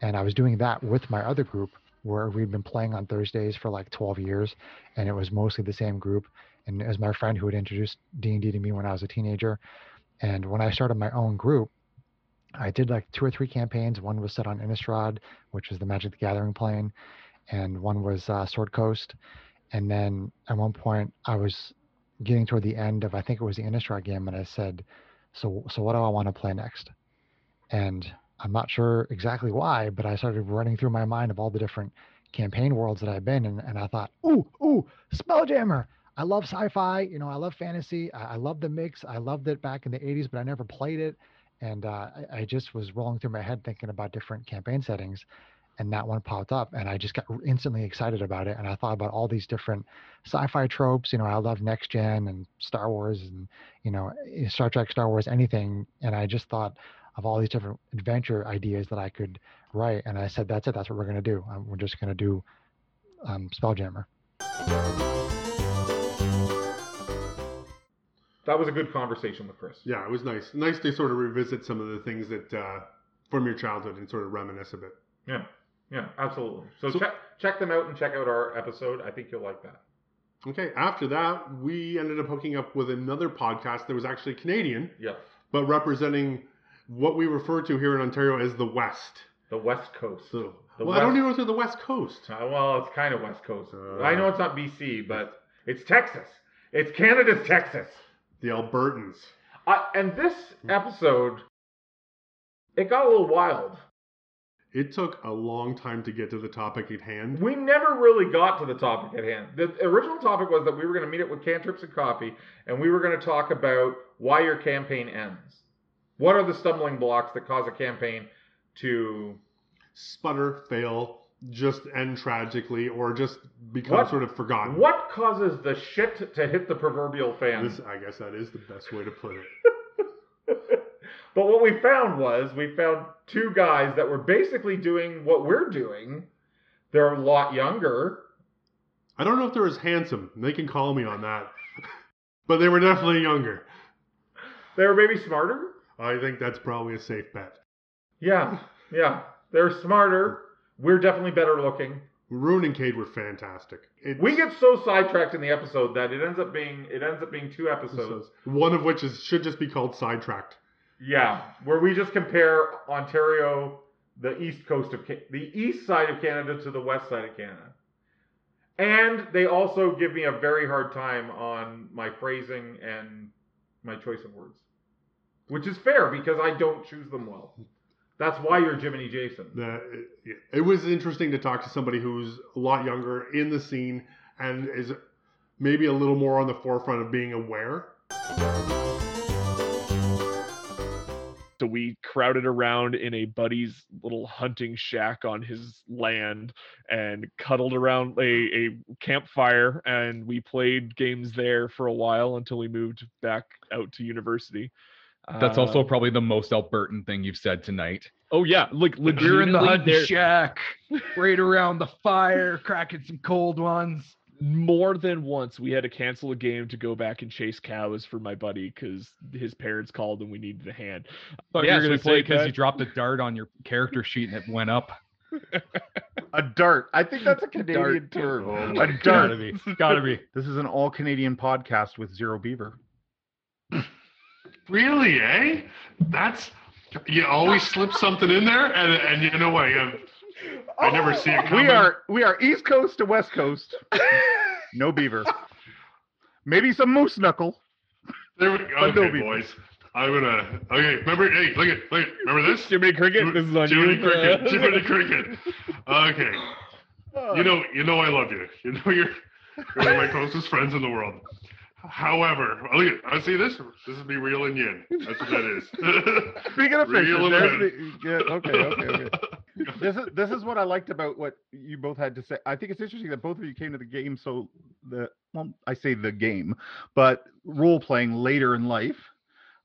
And 0.03 0.17
I 0.17 0.23
was 0.23 0.35
doing 0.35 0.59
that 0.59 0.83
with 0.83 1.09
my 1.09 1.21
other 1.21 1.45
group 1.45 1.71
where 2.03 2.29
we'd 2.29 2.51
been 2.51 2.63
playing 2.63 2.93
on 2.93 3.07
Thursdays 3.07 3.57
for 3.57 3.71
like 3.71 3.91
12 3.91 4.19
years, 4.19 4.55
and 4.97 5.09
it 5.09 5.13
was 5.13 5.33
mostly 5.33 5.65
the 5.65 5.73
same 5.73 5.99
group. 5.99 6.27
And 6.67 6.87
was 6.87 6.99
my 6.99 7.13
friend 7.13 7.37
who 7.37 7.47
had 7.47 7.55
introduced 7.55 7.99
D&D 8.21 8.51
to 8.53 8.59
me 8.59 8.73
when 8.73 8.87
I 8.87 8.93
was 8.93 9.03
a 9.03 9.09
teenager. 9.09 9.59
And 10.21 10.45
when 10.45 10.61
I 10.61 10.71
started 10.71 10.97
my 10.97 11.11
own 11.11 11.37
group, 11.37 11.71
I 12.55 12.71
did 12.71 12.91
like 12.91 13.11
two 13.13 13.25
or 13.25 13.31
three 13.31 13.49
campaigns. 13.49 14.01
One 14.01 14.21
was 14.21 14.33
set 14.33 14.47
on 14.47 14.61
Innistrad, 14.61 15.19
which 15.51 15.71
is 15.73 15.79
the 15.79 15.87
Magic 15.87 16.13
the 16.13 16.19
Gathering 16.19 16.55
plane, 16.55 16.93
and 17.51 17.81
one 17.81 18.03
was 18.03 18.29
uh, 18.29 18.47
Sword 18.47 18.73
Coast. 18.73 19.15
And 19.73 19.91
then 19.91 20.31
at 20.49 20.57
one 20.57 20.73
point, 20.73 21.13
I 21.27 21.37
was 21.37 21.73
getting 22.23 22.47
toward 22.47 22.63
the 22.63 22.77
end 22.77 23.05
of 23.05 23.15
I 23.15 23.23
think 23.23 23.41
it 23.41 23.45
was 23.45 23.57
the 23.57 23.63
Innistrad 23.63 24.05
game, 24.05 24.29
and 24.29 24.37
I 24.37 24.45
said, 24.45 24.85
"So, 25.35 25.65
so 25.71 25.83
what 25.83 25.93
do 25.93 25.99
I 25.99 26.09
want 26.09 26.27
to 26.27 26.33
play 26.33 26.55
next?" 26.55 26.91
And 27.71 28.11
I'm 28.41 28.53
not 28.53 28.71
sure 28.71 29.07
exactly 29.11 29.53
why, 29.53 29.91
but 29.91 30.07
I 30.07 30.17
started 30.17 30.43
running 30.43 30.77
through 30.77 30.91
my 30.91 31.05
mind 31.05 31.31
of 31.31 31.39
all 31.39 31.51
the 31.51 31.59
different 31.59 31.93
campaign 32.33 32.75
worlds 32.75 33.01
that 33.01 33.09
I've 33.09 33.25
been 33.25 33.47
in, 33.47 33.61
and 33.61 33.79
I 33.79 33.87
thought, 33.87 34.11
ooh, 34.27 34.47
ooh, 34.63 34.85
Spelljammer. 35.15 35.87
I 36.17 36.23
love 36.23 36.45
sci-fi, 36.45 37.01
you 37.01 37.19
know, 37.19 37.29
I 37.29 37.35
love 37.37 37.55
fantasy. 37.55 38.13
I, 38.13 38.35
I 38.35 38.37
love 38.37 38.61
the 38.61 38.69
mix. 38.69 39.05
I 39.05 39.19
loved 39.19 39.49
it 39.49 39.61
back 39.63 39.87
in 39.87 39.93
the 39.93 39.99
80s, 39.99 40.31
but 40.31 40.39
I 40.39 40.43
never 40.43 40.63
played 40.63 41.01
it. 41.01 41.17
And 41.61 41.87
uh, 41.87 42.09
I, 42.33 42.41
I, 42.41 42.45
just 42.45 42.75
was 42.75 42.95
rolling 42.95 43.19
through 43.19 43.31
my 43.31 43.43
head 43.43 43.65
thinking 43.65 43.89
about 43.89 44.13
different 44.13 44.47
campaign 44.47 44.83
settings, 44.83 45.25
and 45.79 45.93
that 45.93 46.07
one 46.07 46.21
popped 46.21 46.53
up, 46.53 46.73
and 46.73 46.89
I 46.89 46.99
just 46.99 47.15
got 47.15 47.27
instantly 47.47 47.85
excited 47.85 48.23
about 48.23 48.47
it. 48.47 48.57
And 48.59 48.69
I 48.69 48.77
thought 48.77 48.93
about 48.93 49.11
all 49.11 49.29
these 49.29 49.47
different 49.47 49.87
sci-fi 50.27 50.67
tropes. 50.67 51.13
You 51.13 51.19
know, 51.19 51.27
I 51.27 51.37
love 51.37 51.61
next 51.61 51.91
gen 51.91 52.29
and 52.29 52.47
Star 52.59 52.91
Wars, 52.91 53.21
and 53.23 53.49
you 53.83 53.91
know, 53.91 54.13
eh, 54.33 54.49
Star 54.49 54.71
Trek, 54.71 54.91
Star 54.91 55.09
Wars, 55.09 55.27
anything. 55.27 55.87
And 56.03 56.15
I 56.15 56.27
just 56.27 56.49
thought, 56.49 56.77
of 57.17 57.25
all 57.25 57.39
these 57.39 57.49
different 57.49 57.79
adventure 57.93 58.47
ideas 58.47 58.87
that 58.91 58.99
I 58.99 59.09
could 59.09 59.39
write. 59.73 60.03
And 60.05 60.19
I 60.19 60.29
said, 60.29 60.49
that's 60.49 60.67
it. 60.67 60.75
That's 60.75 60.91
what 60.91 60.99
we're 60.99 61.05
going 61.05 61.17
to 61.17 61.23
do. 61.23 61.45
Um, 61.51 61.67
we're 61.67 61.77
just 61.77 62.01
going 62.01 62.09
to 62.09 62.15
do 62.15 62.43
um, 63.25 63.49
Spelljammer. 63.51 64.05
That 68.47 68.59
was 68.59 68.69
a 68.69 68.73
good 68.73 68.93
conversation 68.93 69.47
with 69.47 69.59
Chris. 69.59 69.79
Yeah, 69.85 70.05
it 70.05 70.11
was 70.11 70.23
nice. 70.23 70.51
Nice 70.53 70.79
to 70.81 70.93
sort 70.93 71.11
of 71.11 71.17
revisit 71.17 71.65
some 71.65 71.81
of 71.81 71.89
the 71.89 72.01
things 72.01 72.29
that 72.29 72.53
uh, 72.53 72.81
from 73.31 73.47
your 73.47 73.55
childhood 73.55 73.97
and 73.97 74.09
sort 74.09 74.25
of 74.25 74.33
reminisce 74.33 74.75
a 74.75 74.77
bit. 74.77 74.93
Yeah, 75.27 75.45
yeah, 75.91 76.09
absolutely. 76.19 76.67
So, 76.81 76.91
so 76.91 76.99
check 76.99 77.15
check 77.39 77.59
them 77.59 77.71
out 77.71 77.87
and 77.87 77.97
check 77.97 78.13
out 78.13 78.29
our 78.29 78.57
episode. 78.57 79.01
I 79.03 79.11
think 79.11 79.29
you'll 79.31 79.43
like 79.43 79.63
that. 79.63 79.81
Okay. 80.47 80.71
After 80.77 81.09
that, 81.09 81.59
we 81.63 81.99
ended 81.99 82.21
up 82.21 82.27
hooking 82.27 82.57
up 82.57 82.77
with 82.77 82.91
another 82.91 83.29
podcast 83.29 83.87
that 83.87 83.95
was 83.95 84.05
actually 84.05 84.35
Canadian. 84.35 84.91
Yes. 85.01 85.17
But 85.53 85.65
representing 85.65 86.43
what 86.89 87.17
we 87.17 87.27
refer 87.27 87.63
to 87.63 87.79
here 87.79 87.95
in 87.95 88.03
Ontario 88.03 88.39
as 88.45 88.55
the 88.57 88.67
West. 88.67 89.23
The 89.51 89.57
West 89.57 89.91
Coast. 89.99 90.25
So, 90.31 90.55
well, 90.79 90.89
West, 90.89 91.01
I 91.01 91.01
don't 91.01 91.17
even 91.17 91.31
know 91.31 91.37
to 91.37 91.45
the 91.45 91.53
West 91.53 91.79
Coast. 91.79 92.21
Uh, 92.29 92.47
well, 92.51 92.79
it's 92.79 92.95
kind 92.95 93.15
of 93.15 93.23
West 93.23 93.43
Coast. 93.45 93.71
Uh, 93.73 94.03
I 94.03 94.15
know 94.15 94.29
it's 94.29 94.39
not 94.39 94.57
BC, 94.57 95.07
but 95.09 95.43
it's 95.67 95.83
Texas. 95.85 96.29
It's 96.73 96.95
Canada's 96.97 97.47
Texas. 97.47 97.89
The 98.41 98.49
Albertans. 98.49 99.17
Uh, 99.67 99.85
and 99.95 100.15
this 100.17 100.35
episode, 100.69 101.39
it 102.77 102.91
got 102.91 103.07
a 103.07 103.09
little 103.09 103.29
wild. 103.29 103.79
It 104.75 104.93
took 104.93 105.23
a 105.23 105.31
long 105.31 105.79
time 105.79 106.03
to 106.03 106.11
get 106.13 106.31
to 106.31 106.39
the 106.41 106.49
topic 106.49 106.91
at 106.91 107.01
hand. 107.01 107.41
We 107.41 107.55
never 107.55 107.95
really 107.95 108.31
got 108.33 108.59
to 108.59 108.67
the 108.67 108.75
topic 108.75 109.17
at 109.17 109.25
hand. 109.25 109.49
The 109.57 109.73
original 109.85 110.19
topic 110.19 110.51
was 110.51 110.65
that 110.65 110.77
we 110.77 110.85
were 110.85 110.93
going 110.93 111.05
to 111.05 111.11
meet 111.11 111.21
up 111.21 111.31
with 111.31 111.45
cantrips 111.45 111.85
and 111.85 111.95
coffee, 111.95 112.35
and 112.67 112.81
we 112.81 112.91
were 112.91 112.99
going 113.01 113.19
to 113.19 113.25
talk 113.25 113.53
about 113.53 113.95
why 114.19 114.41
your 114.41 114.57
campaign 114.57 115.09
ends. 115.09 115.63
What 116.19 116.35
are 116.35 116.43
the 116.45 116.55
stumbling 116.55 116.97
blocks 116.99 117.31
that 117.35 117.47
cause 117.47 117.69
a 117.69 117.71
campaign 117.71 118.27
to 118.81 119.39
sputter, 119.95 120.65
fail, 120.69 121.21
just 121.51 121.83
end 121.95 122.17
tragically, 122.19 122.89
or 122.89 123.13
just 123.13 123.39
become 123.73 123.99
What- 123.99 124.11
sort 124.11 124.23
of 124.25 124.35
forgotten? 124.35 124.75
what 124.77 125.09
causes 125.11 125.61
the 125.63 125.77
shit 125.77 126.35
to 126.35 126.49
hit 126.49 126.67
the 126.67 126.75
proverbial 126.75 127.35
fan? 127.35 127.63
This, 127.69 127.81
I 127.87 127.99
guess 127.99 128.19
that 128.19 128.35
is 128.35 128.51
the 128.51 128.59
best 128.59 128.93
way 128.93 129.05
to 129.05 129.11
put 129.13 129.37
it. 129.37 129.45
but 131.35 131.47
what 131.47 131.63
we 131.63 131.81
found 131.81 132.19
was 132.19 132.55
we 132.55 132.75
found 132.77 133.07
two 133.27 133.53
guys 133.55 133.95
that 133.97 134.09
were 134.09 134.19
basically 134.19 134.77
doing 134.77 135.25
what 135.25 135.45
we're 135.45 135.69
doing. 135.71 136.25
They're 136.93 137.15
a 137.15 137.21
lot 137.21 137.55
younger. 137.55 138.21
I 139.19 139.25
don't 139.25 139.39
know 139.39 139.47
if 139.47 139.55
they're 139.55 139.67
as 139.67 139.77
handsome. 139.77 140.31
They 140.37 140.53
can 140.53 140.69
call 140.69 140.95
me 140.95 141.05
on 141.05 141.23
that. 141.23 141.47
but 142.47 142.59
they 142.59 142.69
were 142.69 142.81
definitely 142.81 143.23
younger. 143.23 143.67
They 144.77 144.87
were 144.87 144.95
maybe 144.95 145.19
smarter. 145.25 145.69
I 145.99 146.19
think 146.21 146.39
that's 146.39 146.59
probably 146.59 146.95
a 146.95 147.01
safe 147.01 147.27
bet. 147.33 147.55
Yeah, 148.21 148.59
yeah. 148.93 149.23
They're 149.53 149.81
smarter. 149.83 150.43
We're 150.79 150.99
definitely 150.99 151.31
better 151.31 151.61
looking. 151.61 152.01
Rune 152.31 152.65
and 152.65 152.75
Cade 152.75 152.97
were 152.97 153.07
fantastic. 153.07 153.81
It's, 154.03 154.21
We 154.21 154.35
get 154.35 154.53
so 154.59 154.83
sidetracked 154.85 155.35
in 155.35 155.41
the 155.41 155.51
episode 155.51 155.95
that 155.95 156.13
it 156.13 156.25
ends 156.25 156.39
up 156.39 156.53
being 156.53 156.87
it 156.91 157.03
ends 157.03 157.23
up 157.23 157.31
being 157.31 157.53
two 157.57 157.69
episodes. 157.69 158.27
one 158.45 158.73
of 158.73 158.83
which 158.83 159.05
is 159.05 159.23
should 159.23 159.43
just 159.43 159.61
be 159.61 159.69
called 159.69 159.95
sidetracked. 159.95 160.57
Yeah, 161.07 161.43
where 161.65 161.81
we 161.81 161.95
just 161.95 162.13
compare 162.13 162.89
Ontario, 162.89 163.81
the 164.21 164.41
east 164.41 164.65
coast 164.67 164.95
of 164.95 165.07
the 165.07 165.51
east 165.55 165.87
side 165.87 166.09
of 166.09 166.21
Canada 166.23 166.63
to 166.63 166.71
the 166.71 166.81
west 166.81 167.09
side 167.09 167.25
of 167.29 167.37
Canada. 167.37 167.73
And 168.79 169.27
they 169.33 169.47
also 169.47 169.95
give 169.95 170.15
me 170.15 170.25
a 170.25 170.33
very 170.33 170.67
hard 170.67 170.93
time 170.93 171.31
on 171.31 171.89
my 171.93 172.11
phrasing 172.11 172.79
and 172.83 173.29
my 173.83 173.97
choice 173.97 174.25
of 174.25 174.35
words. 174.35 174.59
Which 175.49 175.67
is 175.67 175.77
fair 175.79 176.09
because 176.11 176.39
I 176.43 176.57
don't 176.57 176.87
choose 176.87 177.11
them 177.11 177.27
well. 177.27 177.55
That's 178.19 178.39
why 178.39 178.59
you're 178.59 178.77
Jiminy 178.77 179.09
Jason. 179.09 179.47
The, 179.55 179.75
it, 180.25 180.37
it 180.53 180.61
was 180.61 180.87
interesting 180.87 181.31
to 181.33 181.39
talk 181.39 181.63
to 181.65 181.71
somebody 181.71 182.01
who's 182.01 182.39
a 182.57 182.59
lot 182.59 182.85
younger 182.85 183.33
in 183.35 183.51
the 183.51 183.61
scene 183.61 184.05
and 184.39 184.69
is 184.75 184.93
maybe 185.59 185.87
a 185.87 185.93
little 185.93 186.17
more 186.17 186.41
on 186.41 186.47
the 186.47 186.55
forefront 186.63 187.03
of 187.03 187.13
being 187.13 187.33
aware. 187.33 187.89
So 191.65 191.69
we 191.69 191.97
crowded 192.03 192.45
around 192.45 192.95
in 192.95 193.15
a 193.15 193.25
buddy's 193.25 193.87
little 194.03 194.27
hunting 194.27 194.77
shack 194.77 195.25
on 195.25 195.41
his 195.41 195.83
land 195.89 196.53
and 196.91 197.27
cuddled 197.39 197.73
around 197.73 198.19
a, 198.19 198.23
a 198.23 198.77
campfire 199.01 199.81
and 199.87 200.27
we 200.27 200.41
played 200.43 200.95
games 200.95 201.33
there 201.33 201.71
for 201.71 201.87
a 201.87 201.93
while 201.93 202.37
until 202.37 202.59
we 202.59 202.69
moved 202.69 203.07
back 203.23 203.45
out 203.73 203.91
to 203.93 204.05
university. 204.05 204.71
That's 205.41 205.57
also 205.57 205.81
Uh, 205.81 205.85
probably 205.85 206.11
the 206.11 206.21
most 206.21 206.51
Albertan 206.51 207.07
thing 207.07 207.25
you've 207.25 207.39
said 207.39 207.65
tonight. 207.65 208.11
oh 208.31 208.45
yeah, 208.45 208.69
like 208.71 208.97
You're 208.99 209.41
in 209.41 209.53
the 209.53 209.59
hunting 209.59 210.05
shack, 210.05 210.59
right 211.17 211.41
around 211.41 211.79
the 211.79 211.89
fire, 212.03 212.59
cracking 212.59 213.01
some 213.07 213.21
cold 213.25 213.59
ones. 213.59 214.17
More 214.41 214.97
than 214.99 215.23
once 215.23 215.59
we 215.61 215.71
had 215.73 215.83
to 215.85 215.89
cancel 215.89 216.33
a 216.33 216.37
game 216.37 216.69
to 216.69 216.77
go 216.77 216.95
back 216.95 217.23
and 217.23 217.31
chase 217.31 217.61
cows 217.61 218.05
for 218.05 218.19
my 218.19 218.35
buddy 218.35 218.71
because 218.75 219.11
his 219.33 219.55
parents 219.55 219.91
called 219.91 220.21
and 220.21 220.31
we 220.31 220.39
needed 220.39 220.67
a 220.69 220.73
hand. 220.73 221.07
Thought 221.53 221.65
Yeah, 221.65 221.73
you 221.73 221.77
were 221.77 221.83
so 221.83 221.87
gonna 221.89 221.93
we 221.93 221.99
say 221.99 222.03
played 222.03 222.25
because 222.25 222.41
that. 222.41 222.47
you 222.47 222.53
dropped 222.53 222.81
a 222.81 222.87
dart 222.95 223.21
on 223.21 223.37
your 223.37 223.49
character 223.65 224.03
sheet 224.05 224.29
and 224.31 224.37
it 224.39 224.49
went 224.49 224.71
up. 224.71 224.91
A 226.35 226.43
dart. 226.43 226.91
I 226.95 227.03
think 227.03 227.25
that's 227.25 227.43
a 227.43 227.49
Canadian 227.49 227.83
Dart. 227.83 228.11
term. 228.13 228.49
Oh 228.49 228.81
a 228.81 228.87
dart. 228.87 229.03
Gotta 229.03 229.37
be. 229.37 229.53
Gotta 229.77 230.03
be. 230.03 230.21
This 230.35 230.47
is 230.47 230.57
an 230.57 230.67
all 230.67 230.91
Canadian 230.91 231.37
podcast 231.37 231.99
with 231.99 232.15
zero 232.15 232.39
beaver. 232.39 232.79
Really, 234.69 235.21
eh? 235.21 235.63
That's 236.09 236.51
you 237.07 237.27
always 237.27 237.63
slip 237.63 237.93
something 237.93 238.31
in 238.31 238.45
there, 238.45 238.67
and 238.75 238.93
and 238.93 239.23
you 239.23 239.39
know 239.39 239.51
what? 239.51 239.65
I, 239.65 239.93
I 240.79 240.91
never 240.91 241.15
see 241.15 241.31
it 241.31 241.47
coming. 241.47 241.67
We 241.67 241.71
are 241.73 241.99
we 242.09 242.23
are 242.23 242.41
East 242.41 242.65
Coast 242.65 242.99
to 242.99 243.05
West 243.05 243.33
Coast. 243.33 243.75
no 244.75 244.93
beaver. 244.93 245.25
Maybe 246.45 246.73
some 246.73 246.93
moose 246.93 247.19
knuckle. 247.19 247.59
There 248.39 248.53
we 248.53 248.59
go. 248.59 248.65
But 248.81 248.95
no 248.95 249.11
boys. 249.11 249.47
I'm 249.95 250.13
gonna. 250.13 250.61
Okay, 250.73 250.97
remember? 250.97 251.31
Hey, 251.31 251.55
look 251.57 251.69
at 251.69 251.93
look. 251.93 252.07
at- 252.07 252.13
Remember 252.27 252.51
this? 252.57 252.67
Jimmy 252.67 252.93
Cricket, 252.93 253.33
this 253.33 253.47
is 253.47 253.55
on 253.55 253.69
Jiminy 253.69 253.95
you. 253.95 254.03
Cricket. 254.03 254.51
Jiminy 254.51 254.83
Cricket. 254.83 255.39
Okay. 255.89 256.31
You 257.37 257.45
know, 257.45 257.63
you 257.73 257.85
know, 257.85 258.01
I 258.01 258.09
love 258.09 258.33
you. 258.33 258.49
You 258.65 258.73
know, 258.73 258.81
you're, 258.87 259.07
you're 259.57 259.67
one 259.77 259.87
of 259.87 259.97
my 259.99 260.09
closest 260.09 260.49
friends 260.49 260.75
in 260.75 260.83
the 260.83 260.91
world. 260.91 261.15
However, 261.77 262.61
oh, 262.73 262.77
look 262.77 262.93
at. 263.05 263.13
I 263.13 263.21
see 263.21 263.37
this. 263.37 263.55
This 263.87 263.97
is 263.97 264.05
me 264.05 264.17
real 264.17 264.47
and 264.47 264.57
yin. 264.57 264.85
That's 264.91 265.21
what 265.21 265.31
that 265.31 265.57
is. 265.57 265.69
Speaking 266.55 266.75
of 266.75 266.89
fishes, 266.91 267.09
Reel 267.17 267.27
'em 267.27 267.31
there's 267.31 267.61
the, 267.61 267.93
yeah, 268.05 268.35
okay, 268.35 268.51
okay, 268.51 269.05
okay. 269.05 269.19
This 269.81 269.97
is 269.97 270.09
this 270.15 270.31
is 270.31 270.45
what 270.45 270.59
I 270.59 270.65
liked 270.65 270.91
about 270.91 271.19
what 271.19 271.37
you 271.53 271.77
both 271.77 271.97
had 271.97 272.15
to 272.17 272.23
say. 272.23 272.37
I 272.45 272.57
think 272.57 272.73
it's 272.73 272.81
interesting 272.81 273.11
that 273.11 273.23
both 273.23 273.39
of 273.39 273.45
you 273.45 273.55
came 273.55 273.73
to 273.73 273.79
the 273.79 273.85
game 273.85 274.17
so 274.17 274.49
the 274.91 275.09
well, 275.33 275.49
I 275.67 275.75
say 275.75 275.95
the 275.95 276.13
game, 276.13 276.57
but 276.95 277.25
role 277.45 277.79
playing 277.79 278.15
later 278.15 278.55
in 278.55 278.67
life, 278.67 278.97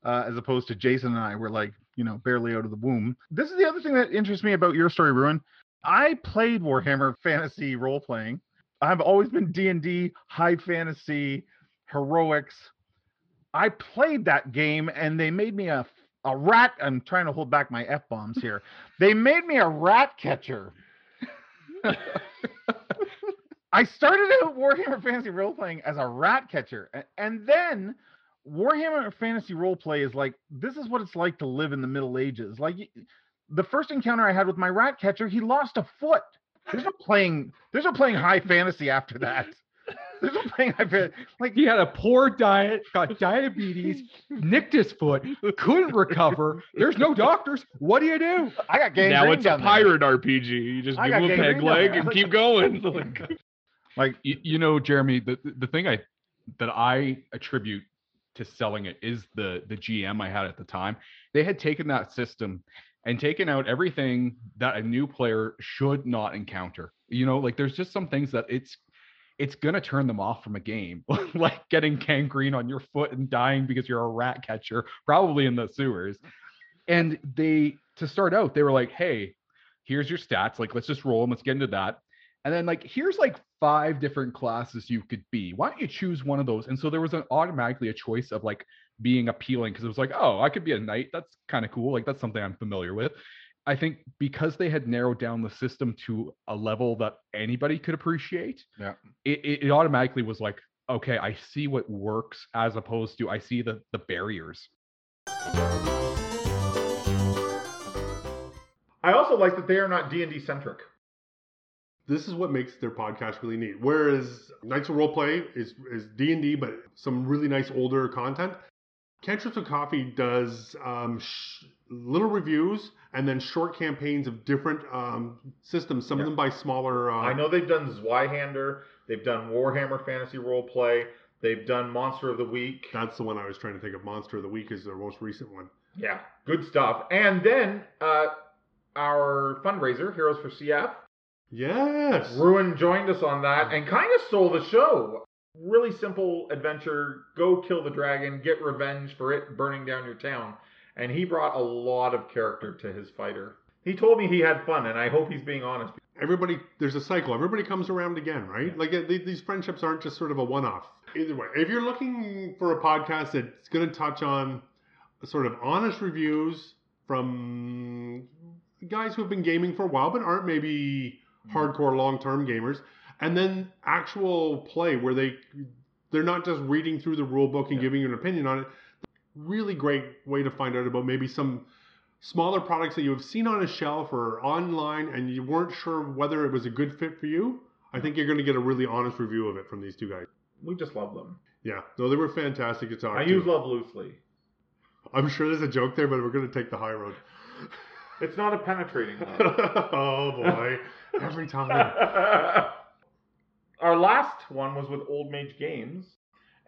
uh, 0.04 0.24
as 0.26 0.36
opposed 0.36 0.68
to 0.68 0.74
Jason 0.74 1.08
and 1.08 1.18
I 1.18 1.34
were 1.34 1.50
like 1.50 1.72
you 1.96 2.04
know 2.04 2.20
barely 2.24 2.54
out 2.54 2.64
of 2.64 2.70
the 2.70 2.76
womb. 2.76 3.16
This 3.30 3.50
is 3.50 3.58
the 3.58 3.68
other 3.68 3.80
thing 3.80 3.94
that 3.94 4.12
interests 4.12 4.44
me 4.44 4.52
about 4.52 4.74
your 4.74 4.90
story, 4.90 5.12
Ruin. 5.12 5.40
I 5.84 6.14
played 6.22 6.62
Warhammer 6.62 7.14
Fantasy 7.22 7.74
role 7.74 8.00
playing. 8.00 8.40
I've 8.80 9.00
always 9.00 9.28
been 9.28 9.50
D 9.52 9.68
and 9.68 9.82
D, 9.82 10.12
high 10.28 10.56
fantasy, 10.56 11.44
heroics. 11.90 12.54
I 13.52 13.68
played 13.70 14.24
that 14.26 14.52
game 14.52 14.90
and 14.94 15.18
they 15.18 15.30
made 15.30 15.54
me 15.54 15.68
a 15.68 15.84
a 16.24 16.36
rat. 16.36 16.72
I'm 16.80 17.00
trying 17.00 17.26
to 17.26 17.32
hold 17.32 17.50
back 17.50 17.70
my 17.70 17.84
f 17.84 18.02
bombs 18.08 18.40
here. 18.40 18.62
They 18.98 19.14
made 19.14 19.44
me 19.44 19.58
a 19.58 19.68
rat 19.68 20.12
catcher. 20.18 20.72
I 23.72 23.84
started 23.84 24.30
out 24.42 24.58
Warhammer 24.58 25.02
Fantasy 25.02 25.30
role 25.30 25.54
playing 25.54 25.80
as 25.82 25.96
a 25.96 26.06
rat 26.06 26.48
catcher, 26.50 26.90
and 27.16 27.46
then 27.46 27.94
Warhammer 28.48 29.12
Fantasy 29.14 29.54
role 29.54 29.76
play 29.76 30.02
is 30.02 30.14
like 30.14 30.34
this 30.50 30.76
is 30.76 30.88
what 30.88 31.00
it's 31.00 31.16
like 31.16 31.38
to 31.38 31.46
live 31.46 31.72
in 31.72 31.80
the 31.80 31.86
Middle 31.86 32.18
Ages. 32.18 32.58
Like 32.58 32.76
the 33.48 33.64
first 33.64 33.90
encounter 33.90 34.28
I 34.28 34.32
had 34.32 34.46
with 34.46 34.56
my 34.56 34.68
rat 34.68 34.98
catcher, 35.00 35.28
he 35.28 35.40
lost 35.40 35.76
a 35.76 35.86
foot. 35.98 36.22
There's 36.70 36.84
no 36.84 36.92
playing. 37.00 37.52
There's 37.72 37.84
no 37.84 37.92
playing 37.92 38.16
high 38.16 38.40
fantasy 38.40 38.90
after 38.90 39.18
that. 39.20 39.46
There's 40.22 40.34
no 40.34 40.42
playing 40.54 40.72
high 40.72 40.84
fantasy. 40.84 41.14
Like 41.38 41.54
He 41.54 41.64
had 41.64 41.78
a 41.78 41.86
poor 41.86 42.30
diet, 42.30 42.82
got 42.92 43.18
diabetes, 43.20 44.08
nicked 44.28 44.72
his 44.72 44.92
foot, 44.92 45.24
couldn't 45.58 45.94
recover. 45.94 46.62
There's 46.74 46.98
no 46.98 47.14
doctors. 47.14 47.64
What 47.78 48.00
do 48.00 48.06
you 48.06 48.18
do? 48.18 48.52
I 48.68 48.78
got 48.78 48.94
gangrene 48.94 49.10
now 49.10 49.32
it's 49.32 49.40
a 49.40 49.44
down 49.44 49.60
there. 49.60 49.68
pirate 49.68 50.02
RPG. 50.02 50.48
You 50.48 50.82
just 50.82 50.98
I 50.98 51.08
give 51.08 51.30
him 51.30 51.30
a 51.30 51.36
peg 51.36 51.62
leg 51.62 51.96
and 51.96 52.10
keep 52.12 52.30
going. 52.30 52.80
Like, 52.82 53.30
Like 53.96 54.16
You, 54.22 54.36
you 54.42 54.58
know, 54.58 54.78
Jeremy, 54.78 55.20
the 55.20 55.38
the 55.58 55.66
thing 55.66 55.88
I 55.88 56.00
that 56.58 56.70
I 56.70 57.18
attribute 57.32 57.82
to 58.34 58.44
selling 58.44 58.86
it 58.86 58.98
is 59.02 59.26
the 59.34 59.62
the 59.68 59.76
GM 59.76 60.20
I 60.22 60.28
had 60.28 60.46
at 60.46 60.56
the 60.56 60.64
time. 60.64 60.96
They 61.32 61.44
had 61.44 61.58
taken 61.58 61.86
that 61.88 62.12
system 62.12 62.62
and 63.06 63.18
taken 63.18 63.48
out 63.48 63.66
everything 63.66 64.36
that 64.58 64.76
a 64.76 64.82
new 64.82 65.06
player 65.06 65.54
should 65.60 66.06
not 66.06 66.34
encounter. 66.34 66.92
You 67.08 67.26
know, 67.26 67.38
like 67.38 67.56
there's 67.56 67.74
just 67.74 67.92
some 67.92 68.08
things 68.08 68.30
that 68.32 68.44
it's 68.48 68.76
it's 69.40 69.54
gonna 69.54 69.80
turn 69.80 70.06
them 70.06 70.20
off 70.20 70.44
from 70.44 70.54
a 70.54 70.60
game, 70.60 71.02
like 71.34 71.66
getting 71.70 71.96
gangrene 71.96 72.54
on 72.54 72.68
your 72.68 72.80
foot 72.92 73.12
and 73.12 73.30
dying 73.30 73.66
because 73.66 73.88
you're 73.88 74.04
a 74.04 74.08
rat 74.08 74.46
catcher, 74.46 74.84
probably 75.06 75.46
in 75.46 75.56
the 75.56 75.66
sewers. 75.72 76.18
And 76.86 77.18
they 77.36 77.76
to 77.96 78.06
start 78.06 78.34
out, 78.34 78.54
they 78.54 78.62
were 78.62 78.72
like, 78.72 78.90
"Hey, 78.90 79.34
here's 79.84 80.10
your 80.10 80.18
stats. 80.18 80.58
Like, 80.58 80.74
let's 80.74 80.86
just 80.86 81.06
roll 81.06 81.22
them. 81.22 81.30
Let's 81.30 81.42
get 81.42 81.52
into 81.52 81.68
that." 81.68 81.98
And 82.44 82.52
then 82.52 82.66
like, 82.66 82.82
here's 82.84 83.18
like 83.18 83.36
five 83.60 83.98
different 83.98 84.34
classes 84.34 84.90
you 84.90 85.02
could 85.02 85.24
be. 85.30 85.52
Why 85.54 85.70
don't 85.70 85.80
you 85.80 85.88
choose 85.88 86.22
one 86.24 86.40
of 86.40 86.46
those? 86.46 86.68
And 86.68 86.78
so 86.78 86.90
there 86.90 87.00
was 87.00 87.14
an 87.14 87.24
automatically 87.30 87.88
a 87.88 87.94
choice 87.94 88.32
of 88.32 88.44
like 88.44 88.66
being 89.00 89.28
appealing 89.28 89.72
because 89.72 89.84
it 89.84 89.88
was 89.88 89.98
like, 89.98 90.12
oh, 90.14 90.40
I 90.40 90.50
could 90.50 90.64
be 90.64 90.72
a 90.72 90.78
knight. 90.78 91.08
That's 91.12 91.36
kind 91.48 91.64
of 91.64 91.70
cool. 91.70 91.92
Like 91.92 92.06
that's 92.06 92.20
something 92.20 92.42
I'm 92.42 92.56
familiar 92.56 92.94
with. 92.94 93.12
I 93.66 93.76
think 93.76 93.98
because 94.18 94.56
they 94.56 94.70
had 94.70 94.88
narrowed 94.88 95.18
down 95.20 95.42
the 95.42 95.50
system 95.50 95.94
to 96.06 96.34
a 96.48 96.56
level 96.56 96.96
that 96.96 97.14
anybody 97.34 97.78
could 97.78 97.94
appreciate, 97.94 98.62
Yeah. 98.78 98.94
it, 99.24 99.40
it, 99.44 99.62
it 99.66 99.70
automatically 99.70 100.22
was 100.22 100.40
like, 100.40 100.56
okay, 100.88 101.18
I 101.18 101.34
see 101.52 101.66
what 101.66 101.88
works 101.88 102.46
as 102.54 102.76
opposed 102.76 103.18
to 103.18 103.28
I 103.30 103.38
see 103.38 103.62
the 103.62 103.82
the 103.92 103.98
barriers. 103.98 104.68
I 109.02 109.12
also 109.14 109.36
like 109.36 109.56
that 109.56 109.66
they 109.66 109.76
are 109.78 109.88
not 109.88 110.10
D 110.10 110.22
and 110.22 110.32
D 110.32 110.40
centric. 110.40 110.78
this 112.08 112.26
is 112.26 112.34
what 112.34 112.50
makes 112.50 112.72
their 112.80 112.90
podcast 112.90 113.40
really 113.42 113.56
neat. 113.56 113.80
Whereas 113.80 114.50
Knights 114.62 114.88
of 114.88 114.96
Roleplay 114.96 115.44
is 115.54 115.74
is 115.92 116.06
D 116.16 116.32
and 116.32 116.42
D, 116.42 116.54
but 116.54 116.74
some 116.96 117.26
really 117.26 117.48
nice 117.48 117.70
older 117.74 118.08
content. 118.08 118.52
Cantrips 119.22 119.56
of 119.58 119.64
Coffee 119.66 120.04
does 120.16 120.74
um, 120.84 121.18
sh- 121.20 121.64
little 121.90 122.28
reviews 122.28 122.90
and 123.12 123.26
then 123.26 123.40
short 123.40 123.76
campaigns 123.78 124.26
of 124.26 124.44
different 124.44 124.80
um, 124.92 125.38
systems. 125.62 126.06
Some 126.06 126.18
Yeah. 126.18 126.24
of 126.24 126.30
them 126.30 126.36
by 126.36 126.50
smaller. 126.50 127.10
Uh, 127.10 127.16
I 127.16 127.32
know 127.32 127.48
they've 127.48 127.66
done 127.68 127.92
Zweihander, 128.02 128.82
they've 129.08 129.24
done 129.24 129.50
Warhammer 129.50 130.04
Fantasy 130.04 130.38
Roleplay, 130.38 131.06
they've 131.40 131.66
done 131.66 131.90
Monster 131.90 132.30
of 132.30 132.38
the 132.38 132.44
Week. 132.44 132.86
That's 132.92 133.16
the 133.16 133.22
one 133.24 133.38
I 133.38 133.46
was 133.46 133.58
trying 133.58 133.74
to 133.74 133.80
think 133.80 133.94
of. 133.94 134.04
Monster 134.04 134.36
of 134.36 134.42
the 134.44 134.48
Week 134.48 134.70
is 134.70 134.84
their 134.84 134.96
most 134.96 135.16
recent 135.20 135.52
one. 135.52 135.68
Yeah, 135.96 136.20
good 136.46 136.64
stuff. 136.66 137.06
And 137.10 137.42
then 137.42 137.82
uh, 138.00 138.26
our 138.96 139.60
fundraiser, 139.64 140.14
Heroes 140.14 140.38
for 140.40 140.50
CF, 140.50 140.90
Yes. 141.52 142.32
Ruin 142.36 142.76
joined 142.76 143.10
us 143.10 143.24
on 143.24 143.42
that 143.42 143.72
and 143.72 143.84
kind 143.88 144.08
of 144.14 144.20
stole 144.28 144.50
the 144.52 144.64
show. 144.66 145.24
Really 145.60 145.90
simple 145.98 146.46
adventure 146.52 147.22
go 147.36 147.56
kill 147.66 147.82
the 147.82 147.90
dragon, 147.90 148.40
get 148.44 148.62
revenge 148.62 149.16
for 149.18 149.32
it 149.32 149.56
burning 149.56 149.84
down 149.84 150.04
your 150.04 150.14
town. 150.14 150.54
And 151.00 151.10
he 151.10 151.24
brought 151.24 151.56
a 151.56 151.62
lot 151.62 152.14
of 152.14 152.28
character 152.28 152.74
to 152.74 152.92
his 152.92 153.08
fighter. 153.16 153.56
He 153.84 153.94
told 153.94 154.18
me 154.18 154.28
he 154.28 154.40
had 154.40 154.64
fun, 154.66 154.86
and 154.86 154.98
I 154.98 155.08
hope 155.08 155.30
he's 155.30 155.42
being 155.42 155.62
honest. 155.62 155.94
Everybody, 156.20 156.58
there's 156.78 156.94
a 156.94 157.00
cycle. 157.00 157.32
Everybody 157.32 157.62
comes 157.62 157.88
around 157.88 158.18
again, 158.18 158.46
right? 158.46 158.76
Like 158.76 158.92
uh, 158.92 159.02
these 159.08 159.40
friendships 159.40 159.82
aren't 159.82 160.02
just 160.02 160.18
sort 160.18 160.30
of 160.30 160.38
a 160.38 160.44
one-off. 160.44 160.86
Either 161.16 161.34
way, 161.34 161.46
if 161.56 161.68
you're 161.70 161.80
looking 161.82 162.54
for 162.58 162.78
a 162.78 162.82
podcast 162.82 163.32
that's 163.32 163.68
going 163.70 163.88
to 163.88 163.94
touch 163.94 164.22
on 164.22 164.60
sort 165.24 165.46
of 165.46 165.54
honest 165.62 166.02
reviews 166.02 166.74
from 167.06 168.28
guys 168.88 169.14
who 169.14 169.22
have 169.22 169.30
been 169.30 169.42
gaming 169.42 169.74
for 169.74 169.84
a 169.84 169.88
while 169.88 170.10
but 170.10 170.22
aren't 170.22 170.46
maybe 170.46 171.18
hardcore 171.52 171.96
long-term 171.96 172.46
gamers, 172.46 172.76
and 173.20 173.34
then 173.36 173.72
actual 173.84 174.58
play 174.58 174.96
where 174.96 175.14
they 175.14 175.34
they're 176.12 176.22
not 176.22 176.44
just 176.44 176.60
reading 176.62 177.00
through 177.00 177.16
the 177.16 177.24
rule 177.24 177.48
book 177.48 177.68
and 177.70 177.76
Yeah. 177.76 177.82
giving 177.82 178.00
you 178.02 178.08
an 178.08 178.14
opinion 178.14 178.46
on 178.46 178.58
it. 178.60 178.66
Really 179.36 179.74
great 179.74 180.04
way 180.26 180.42
to 180.42 180.50
find 180.50 180.76
out 180.76 180.86
about 180.86 181.06
maybe 181.06 181.28
some 181.28 181.66
smaller 182.20 182.60
products 182.60 182.94
that 182.96 183.02
you 183.02 183.10
have 183.10 183.22
seen 183.24 183.46
on 183.46 183.62
a 183.62 183.66
shelf 183.66 184.12
or 184.12 184.44
online 184.44 185.08
and 185.08 185.30
you 185.30 185.42
weren't 185.42 185.72
sure 185.72 186.02
whether 186.02 186.44
it 186.44 186.52
was 186.52 186.66
a 186.66 186.70
good 186.70 186.98
fit 186.98 187.18
for 187.18 187.26
you. 187.26 187.60
I 187.92 188.00
think 188.00 188.16
you're 188.16 188.26
going 188.26 188.38
to 188.38 188.44
get 188.44 188.56
a 188.56 188.60
really 188.60 188.86
honest 188.86 189.18
review 189.18 189.48
of 189.48 189.56
it 189.56 189.66
from 189.68 189.80
these 189.80 189.96
two 189.96 190.08
guys. 190.10 190.26
We 190.62 190.74
just 190.74 190.94
love 190.94 191.14
them. 191.14 191.38
Yeah, 191.62 191.80
no, 191.98 192.08
they 192.08 192.16
were 192.16 192.28
fantastic 192.28 192.88
to 192.90 192.96
talk 192.96 193.16
I 193.16 193.24
to. 193.24 193.30
use 193.30 193.46
love 193.46 193.66
loosely. 193.66 194.14
I'm 195.14 195.28
sure 195.28 195.48
there's 195.48 195.62
a 195.62 195.72
joke 195.72 195.96
there, 195.96 196.06
but 196.08 196.20
we're 196.22 196.30
going 196.30 196.46
to 196.46 196.54
take 196.54 196.70
the 196.70 196.78
high 196.78 196.92
road. 196.92 197.14
It's 198.22 198.36
not 198.36 198.52
a 198.52 198.58
penetrating 198.58 199.18
love. 199.18 199.40
oh 199.40 200.32
boy, 200.36 200.76
every 201.22 201.46
time. 201.46 201.70
Our 203.80 203.96
last 203.96 204.50
one 204.50 204.74
was 204.74 204.90
with 204.90 205.00
Old 205.08 205.30
Mage 205.30 205.54
Games, 205.58 206.04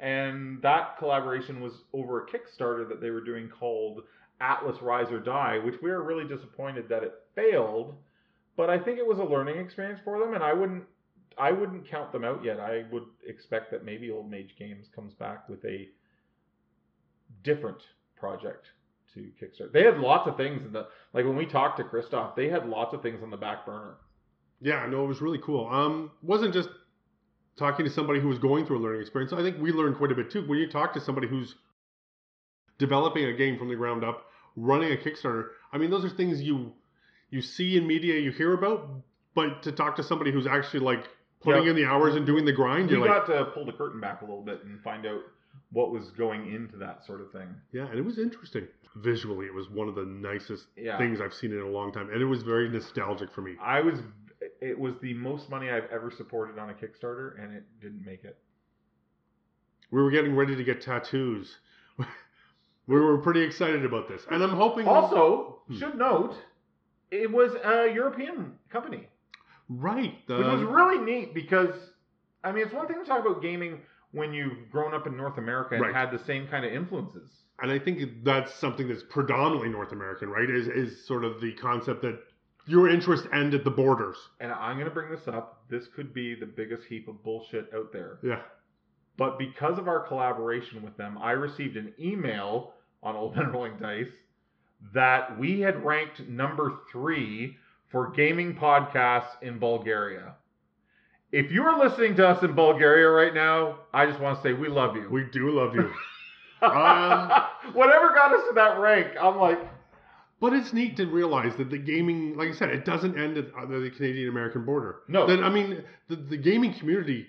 and 0.03 0.61
that 0.63 0.99
collaboration 0.99 1.61
was 1.61 1.85
over 1.93 2.23
a 2.23 2.27
Kickstarter 2.27 2.87
that 2.89 3.01
they 3.01 3.11
were 3.11 3.21
doing 3.21 3.49
called 3.49 4.03
Atlas 4.41 4.83
Rise 4.83 5.13
or 5.13 5.21
Die, 5.21 5.59
which 5.65 5.77
we 5.81 5.91
were 5.91 6.03
really 6.03 6.27
disappointed 6.27 6.89
that 6.89 7.05
it 7.05 7.15
failed. 7.37 7.95
But 8.57 8.69
I 8.69 8.79
think 8.79 8.99
it 8.99 9.07
was 9.07 9.19
a 9.19 9.25
learning 9.25 9.59
experience 9.59 10.01
for 10.05 10.19
them, 10.19 10.35
and 10.35 10.43
I 10.43 10.53
wouldn't 10.53 10.85
I 11.39 11.53
wouldn't 11.53 11.89
count 11.89 12.13
them 12.13 12.25
out 12.25 12.45
yet. 12.45 12.61
I 12.61 12.85
would 12.91 13.05
expect 13.27 13.71
that 13.71 13.85
maybe 13.85 14.11
Old 14.11 14.29
Mage 14.29 14.55
Games 14.59 14.89
comes 14.95 15.15
back 15.15 15.49
with 15.49 15.65
a 15.65 15.89
different 17.45 17.83
project 18.17 18.67
to 19.15 19.31
Kickstarter. 19.41 19.73
They 19.73 19.85
had 19.85 19.99
lots 19.99 20.29
of 20.29 20.37
things 20.37 20.65
in 20.65 20.73
the 20.73 20.89
like 21.15 21.25
when 21.25 21.37
we 21.37 21.47
talked 21.47 21.79
to 21.79 21.85
Christoph, 21.85 22.35
they 22.35 22.49
had 22.49 22.69
lots 22.69 22.93
of 22.93 23.03
things 23.03 23.23
on 23.23 23.31
the 23.31 23.37
back 23.37 23.65
burner. 23.65 23.99
Yeah, 24.61 24.85
no, 24.87 25.05
it 25.05 25.09
was 25.09 25.21
really 25.23 25.41
cool. 25.43 25.69
Um, 25.69 26.11
wasn't 26.23 26.53
just 26.53 26.69
talking 27.57 27.85
to 27.85 27.91
somebody 27.91 28.21
who 28.21 28.29
was 28.29 28.39
going 28.39 28.67
through 28.67 28.79
a 28.79 28.83
learning 28.83 29.01
experience. 29.03 29.33
I 29.33 29.43
think 29.43 29.59
we 29.61 29.73
learned 29.73 29.97
quite 29.97 30.11
a 30.13 30.15
bit 30.15 30.31
too. 30.31 30.47
When 30.47 30.59
you 30.59 30.69
talk 30.69 30.95
to 30.95 31.01
somebody 31.01 31.29
who's 31.29 31.55
developing 32.79 33.25
a 33.25 33.33
game 33.33 33.59
from 33.59 33.69
the 33.69 33.77
ground 33.77 34.05
up, 34.05 34.27
running 34.57 34.93
a 34.93 34.97
Kickstarter, 34.97 35.49
I 35.73 35.79
mean, 35.79 35.91
those 35.91 36.05
are 36.05 36.11
things 36.11 36.43
you 36.43 36.73
you 37.31 37.41
see 37.41 37.79
in 37.79 37.87
media, 37.87 38.19
you 38.21 38.31
hear 38.31 38.53
about, 38.53 38.91
but 39.35 39.63
to 39.63 39.73
talk 39.73 39.97
to 39.97 40.03
somebody 40.03 40.31
who's 40.31 40.47
actually 40.47 40.81
like 40.81 41.09
putting 41.41 41.65
Yeah. 41.65 41.71
in 41.71 41.77
the 41.77 41.87
hours 41.87 42.15
and 42.15 42.27
doing 42.27 42.45
the 42.45 42.53
grind, 42.53 42.89
We 42.91 42.97
you're 42.97 43.07
like, 43.09 43.27
got 43.27 43.33
to 43.35 43.47
pull 43.47 43.65
the 43.65 43.73
curtain 43.73 44.01
back 44.01 44.21
a 44.21 44.25
little 44.27 44.43
bit 44.43 44.63
and 44.65 44.79
find 44.83 45.07
out 45.07 45.21
what 45.71 45.91
was 45.93 46.11
going 46.11 46.53
into 46.53 46.77
that 46.79 47.05
sort 47.07 47.23
of 47.23 47.33
thing. 47.33 47.49
yeah, 47.73 47.87
and 47.87 47.99
it 47.99 48.05
was 48.05 48.19
interesting. 48.19 48.67
Visually, 48.97 49.47
it 49.47 49.55
was 49.55 49.71
one 49.71 49.89
of 49.89 49.95
the 49.95 50.05
nicest 50.05 50.67
Yeah. 50.77 50.99
things 50.99 51.23
I've 51.23 51.33
seen 51.33 51.53
in 51.53 51.61
a 51.61 51.67
long 51.69 51.91
time, 51.93 52.11
and 52.11 52.21
it 52.21 52.27
was 52.27 52.43
very 52.43 52.69
nostalgic 52.69 53.31
for 53.33 53.41
me. 53.41 53.57
I 53.61 53.81
was 53.81 53.99
it 54.63 54.79
was 54.79 54.95
the 55.03 55.13
most 55.15 55.51
money 55.51 55.71
I've 55.71 55.91
ever 55.91 56.11
supported 56.11 56.59
on 56.59 56.71
a 56.71 56.73
Kickstarter 56.73 57.43
and 57.43 57.53
it 57.55 57.65
didn't 57.81 58.05
make 58.05 58.25
it. 58.25 58.39
We 59.91 60.01
were 60.01 60.11
getting 60.11 60.35
ready 60.37 60.55
to 60.57 60.65
get 60.65 60.81
tattoos. 60.81 61.57
we 62.87 62.99
were 62.99 63.19
pretty 63.19 63.43
excited 63.43 63.85
about 63.85 64.09
this, 64.09 64.23
and 64.31 64.43
I'm 64.43 64.51
hoping 64.51 64.87
Also, 64.87 65.61
Hmm. 65.69 65.79
should 65.79 65.99
note, 65.99 66.35
it 67.11 67.31
was 67.31 67.53
a 67.65 67.93
European 67.93 68.59
company, 68.71 69.09
right. 69.69 70.15
which 70.27 70.39
was 70.47 70.63
really 70.63 70.99
neat 70.99 71.35
because 71.35 71.75
I 72.45 72.51
mean, 72.53 72.65
it's 72.65 72.75
one 72.75 72.89
thing 72.89 72.99
to 72.99 73.05
talk 73.05 73.21
about 73.25 73.41
gaming 73.43 73.81
when 74.11 74.33
you've 74.35 74.69
grown 74.71 74.95
up 74.95 75.07
in 75.07 75.17
North 75.17 75.39
America 75.39 75.75
and 75.75 75.83
Right. 75.83 75.95
had 75.95 76.11
the 76.11 76.19
same 76.25 76.49
kind 76.49 76.65
of 76.65 76.73
influences. 76.73 77.31
and 77.63 77.71
I 77.71 77.79
think 77.79 78.25
that's 78.25 78.53
something 78.55 78.89
that's 78.89 79.05
predominantly 79.05 79.69
North 79.69 79.93
American, 79.93 80.29
right? 80.31 80.49
Is 80.51 80.67
is 80.69 81.05
sort 81.07 81.25
of 81.25 81.41
the 81.41 81.53
concept 81.53 82.03
that 82.03 82.19
your 82.67 82.89
interest 82.89 83.27
end 83.33 83.55
at 83.55 83.65
the 83.65 83.71
borders. 83.71 84.17
And 84.41 84.53
I'm 84.53 84.77
going 84.77 84.89
to 84.89 84.95
bring 84.95 85.11
this 85.11 85.29
up. 85.29 85.63
This 85.69 85.89
could 85.95 86.15
be 86.15 86.35
the 86.35 86.47
biggest 86.47 86.85
heap 86.85 87.09
of 87.09 87.23
bullshit 87.23 87.71
out 87.75 87.93
there. 87.93 88.19
Yeah. 88.23 88.41
But 89.17 89.39
because 89.39 89.79
of 89.79 89.89
our 89.89 90.01
collaboration 90.01 90.83
with 90.83 90.97
them, 90.97 91.19
I 91.19 91.33
received 91.33 91.77
an 91.77 91.93
email 92.01 92.73
on 93.03 93.17
Old 93.17 93.37
Men 93.37 93.53
Rolling 93.53 93.79
Dice 93.79 94.07
that 94.95 95.39
we 95.39 95.61
had 95.61 95.85
ranked 95.85 96.21
number 96.29 96.73
three 96.91 97.57
for 97.91 98.11
gaming 98.11 98.55
podcasts 98.55 99.41
in 99.43 99.59
Bulgaria. 99.59 100.35
If 101.31 101.51
you 101.51 101.63
are 101.63 101.79
listening 101.79 102.17
to 102.17 102.29
us 102.29 102.43
in 102.43 102.55
Bulgaria 102.55 103.09
right 103.09 103.35
now, 103.35 103.81
I 103.93 104.07
just 104.07 104.21
want 104.21 104.37
to 104.37 104.43
say 104.43 104.53
we 104.53 104.69
love 104.69 104.97
you. 104.97 105.09
We 105.11 105.25
do 105.33 105.51
love 105.51 105.75
you. 105.75 105.91
um, 106.67 107.31
Whatever 107.75 108.09
got 108.15 108.35
us 108.35 108.47
to 108.49 108.55
that 108.55 108.79
rank, 108.79 109.09
I'm 109.21 109.39
like, 109.39 109.59
But 110.43 110.55
it's 110.55 110.73
neat 110.73 110.97
to 110.97 111.07
realize 111.07 111.55
that 111.59 111.71
the 111.71 111.79
gaming, 111.79 112.37
like 112.37 112.49
I 112.49 112.53
said, 112.53 112.71
it 112.71 112.85
doesn't 112.85 113.17
end 113.17 113.39
at 113.39 113.47
the 113.55 113.91
Canadian 113.97 114.29
American 114.29 114.65
border. 114.65 115.03
No. 115.07 115.25
That 115.25 115.41
I 115.41 115.49
mean, 115.49 115.85
the, 116.09 116.17
the 116.17 116.37
gaming 116.37 116.75
community, 116.75 117.29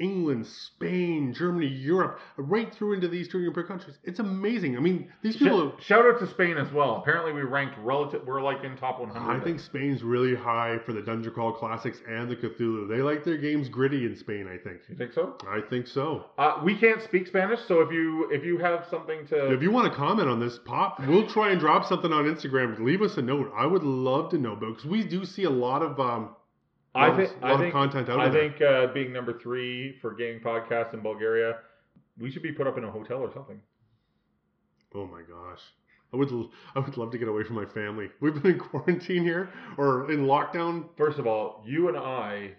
England, 0.00 0.46
Spain, 0.46 1.34
Germany, 1.34 1.66
Europe, 1.66 2.20
right 2.36 2.72
through 2.74 2.94
into 2.94 3.08
the 3.08 3.16
Eastern 3.16 3.42
European 3.42 3.66
countries. 3.66 3.96
It's 4.04 4.18
amazing. 4.18 4.76
I 4.76 4.80
mean, 4.80 5.08
these 5.22 5.36
people. 5.36 5.74
sh- 5.78 5.84
shout 5.86 6.06
out 6.06 6.18
to 6.20 6.26
Spain 6.28 6.56
as 6.56 6.72
well. 6.72 6.96
Apparently, 6.96 7.32
we 7.32 7.42
ranked 7.42 7.76
relative. 7.78 8.22
We're 8.26 8.42
like 8.42 8.64
in 8.64 8.76
top 8.76 9.00
100. 9.00 9.40
I 9.40 9.42
think 9.42 9.60
Spain's 9.60 10.02
really 10.02 10.34
high 10.34 10.78
for 10.84 10.92
the 10.92 11.02
Dungeon 11.02 11.32
Crawl 11.32 11.52
Classics 11.52 11.98
and 12.08 12.30
the 12.30 12.36
Cthulhu. 12.36 12.88
They 12.88 13.02
like 13.02 13.24
their 13.24 13.36
games 13.38 13.68
gritty 13.68 14.06
in 14.06 14.16
Spain. 14.16 14.46
I 14.48 14.56
think. 14.56 14.80
You 14.88 14.96
think 14.96 15.12
so? 15.12 15.36
I 15.48 15.60
think 15.68 15.86
so. 15.86 16.26
Uh, 16.38 16.60
we 16.64 16.76
can't 16.78 17.02
speak 17.02 17.26
Spanish, 17.26 17.60
so 17.66 17.80
if 17.80 17.92
you 17.92 18.28
if 18.30 18.44
you 18.44 18.58
have 18.58 18.86
something 18.90 19.26
to 19.28 19.52
If 19.52 19.62
you 19.62 19.70
want 19.70 19.90
to 19.92 19.96
comment 19.96 20.28
on 20.28 20.40
this, 20.40 20.58
pop, 20.64 21.00
we'll 21.06 21.28
try 21.28 21.50
and 21.50 21.60
drop 21.60 21.84
something 21.86 22.12
on 22.12 22.24
Instagram. 22.24 22.78
Leave 22.80 23.02
us 23.02 23.16
a 23.16 23.22
note. 23.22 23.52
I 23.56 23.66
would 23.66 23.82
love 23.82 24.30
to 24.30 24.38
know 24.38 24.54
because 24.56 24.84
we 24.84 25.04
do 25.04 25.24
see 25.24 25.44
a 25.44 25.50
lot 25.50 25.82
of 25.82 25.98
um, 25.98 26.30
I 26.98 27.16
think 27.16 27.30
of, 27.30 27.44
I 27.44 27.46
lot 27.46 27.54
of 27.54 27.60
think 27.60 27.72
content 27.72 28.08
out 28.08 28.20
I 28.20 28.28
there. 28.28 28.50
think 28.50 28.62
uh, 28.62 28.86
being 28.92 29.12
number 29.12 29.38
three 29.38 29.98
for 30.00 30.14
gaming 30.14 30.40
podcasts 30.40 30.94
in 30.94 31.00
Bulgaria, 31.00 31.58
we 32.18 32.30
should 32.30 32.42
be 32.42 32.52
put 32.52 32.66
up 32.66 32.76
in 32.78 32.84
a 32.84 32.90
hotel 32.90 33.18
or 33.18 33.32
something. 33.32 33.60
Oh 34.94 35.06
my 35.06 35.22
gosh. 35.22 35.60
I 36.12 36.16
would 36.16 36.32
I 36.74 36.78
would 36.78 36.96
love 36.96 37.10
to 37.10 37.18
get 37.18 37.28
away 37.28 37.44
from 37.44 37.56
my 37.56 37.66
family. 37.66 38.08
We've 38.20 38.34
been 38.40 38.52
in 38.52 38.58
quarantine 38.58 39.22
here 39.22 39.50
or 39.76 40.10
in 40.10 40.24
lockdown. 40.24 40.86
First 40.96 41.18
of 41.18 41.26
all, 41.26 41.62
you 41.66 41.88
and 41.88 41.96
I, 41.98 42.52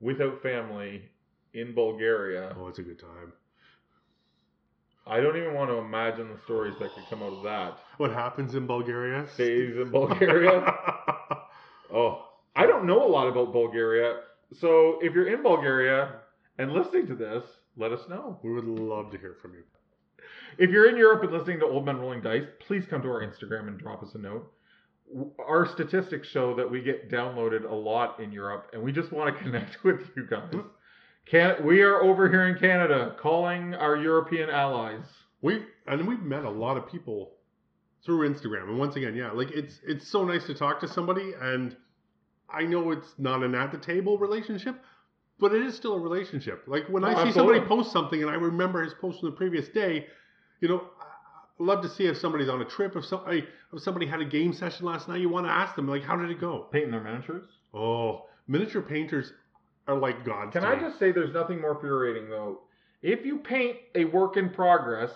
without 0.00 0.40
family, 0.42 1.02
in 1.54 1.74
Bulgaria. 1.74 2.54
Oh, 2.58 2.68
it's 2.68 2.78
a 2.78 2.82
good 2.82 2.98
time. 2.98 3.32
I 5.06 5.20
don't 5.20 5.36
even 5.36 5.54
want 5.54 5.70
to 5.70 5.76
imagine 5.76 6.28
the 6.30 6.38
stories 6.44 6.74
that 6.78 6.94
could 6.94 7.04
come 7.10 7.22
out 7.22 7.32
of 7.34 7.42
that. 7.42 7.78
What 7.98 8.10
happens 8.12 8.54
in 8.54 8.66
Bulgaria? 8.66 9.26
Stays 9.34 9.76
in 9.76 9.90
Bulgaria. 9.90 10.74
Oh, 11.92 12.24
I 12.56 12.66
don't 12.66 12.86
know 12.86 13.04
a 13.04 13.08
lot 13.08 13.28
about 13.28 13.52
Bulgaria. 13.52 14.20
So 14.52 14.98
if 15.02 15.14
you're 15.14 15.32
in 15.32 15.42
Bulgaria 15.42 16.12
and 16.58 16.72
listening 16.72 17.06
to 17.08 17.14
this, 17.14 17.44
let 17.76 17.92
us 17.92 18.08
know. 18.08 18.38
we 18.42 18.52
would 18.52 18.64
love 18.64 19.10
to 19.10 19.18
hear 19.18 19.36
from 19.42 19.54
you. 19.54 19.64
If 20.56 20.70
you're 20.70 20.88
in 20.88 20.96
Europe 20.96 21.24
and 21.24 21.32
listening 21.32 21.58
to 21.60 21.66
Old 21.66 21.84
Men 21.84 21.98
Rolling 21.98 22.22
Dice, 22.22 22.46
please 22.66 22.84
come 22.88 23.02
to 23.02 23.08
our 23.08 23.26
Instagram 23.26 23.66
and 23.66 23.78
drop 23.78 24.02
us 24.02 24.14
a 24.14 24.18
note. 24.18 24.52
Our 25.38 25.66
statistics 25.66 26.28
show 26.28 26.54
that 26.54 26.70
we 26.70 26.80
get 26.80 27.10
downloaded 27.10 27.68
a 27.68 27.74
lot 27.74 28.20
in 28.20 28.32
Europe, 28.32 28.70
and 28.72 28.82
we 28.82 28.92
just 28.92 29.12
want 29.12 29.36
to 29.36 29.42
connect 29.42 29.82
with 29.82 30.00
you 30.16 30.26
guys. 30.26 30.54
Can 31.26 31.64
we 31.64 31.82
are 31.82 32.02
over 32.02 32.28
here 32.28 32.46
in 32.48 32.58
Canada 32.58 33.16
calling 33.18 33.74
our 33.74 33.96
European 33.96 34.50
allies. 34.50 35.04
We 35.42 35.62
and 35.86 36.06
we've 36.06 36.22
met 36.22 36.44
a 36.44 36.50
lot 36.50 36.76
of 36.76 36.86
people 36.88 37.32
through 38.04 38.28
Instagram. 38.28 38.68
And 38.68 38.78
once 38.78 38.96
again, 38.96 39.14
yeah, 39.14 39.30
like 39.30 39.50
it's 39.50 39.80
it's 39.86 40.06
so 40.06 40.24
nice 40.24 40.44
to 40.46 40.54
talk 40.54 40.80
to 40.80 40.88
somebody 40.88 41.32
and 41.40 41.76
I 42.54 42.62
know 42.64 42.90
it's 42.92 43.14
not 43.18 43.42
an 43.42 43.54
at 43.54 43.72
the 43.72 43.78
table 43.78 44.18
relationship, 44.18 44.76
but 45.38 45.54
it 45.54 45.62
is 45.62 45.74
still 45.74 45.94
a 45.94 45.98
relationship. 46.00 46.62
Like 46.66 46.86
when 46.88 47.04
I 47.04 47.14
Oh, 47.14 47.24
see 47.24 47.32
somebody 47.32 47.60
post 47.60 47.92
something 47.92 48.22
and 48.22 48.30
I 48.30 48.34
remember 48.34 48.82
his 48.82 48.94
post 48.94 49.20
from 49.20 49.30
the 49.30 49.36
previous 49.36 49.68
day, 49.68 50.06
you 50.60 50.68
know, 50.68 50.88
I 51.00 51.62
love 51.62 51.82
to 51.82 51.88
see 51.88 52.06
if 52.06 52.16
somebody's 52.16 52.48
on 52.48 52.60
a 52.62 52.64
trip, 52.64 52.96
if 52.96 53.04
somebody 53.04 53.46
if 53.72 53.82
somebody 53.82 54.06
had 54.06 54.20
a 54.20 54.24
game 54.24 54.52
session 54.52 54.86
last 54.86 55.08
night, 55.08 55.20
you 55.20 55.28
want 55.28 55.46
to 55.46 55.52
ask 55.52 55.74
them 55.74 55.88
like 55.88 56.02
how 56.02 56.16
did 56.16 56.30
it 56.30 56.40
go? 56.40 56.68
Painting 56.72 56.92
their 56.92 57.02
miniatures. 57.02 57.46
Oh, 57.72 58.26
miniature 58.46 58.82
painters 58.82 59.32
are 59.86 59.96
like 59.96 60.24
gods. 60.24 60.52
Can 60.52 60.64
I 60.64 60.78
just 60.78 60.98
say 60.98 61.12
there's 61.12 61.34
nothing 61.34 61.60
more 61.60 61.72
infuriating 61.74 62.30
though? 62.30 62.60
If 63.02 63.26
you 63.26 63.38
paint 63.38 63.76
a 63.94 64.06
work 64.06 64.36
in 64.36 64.48
progress, 64.48 65.10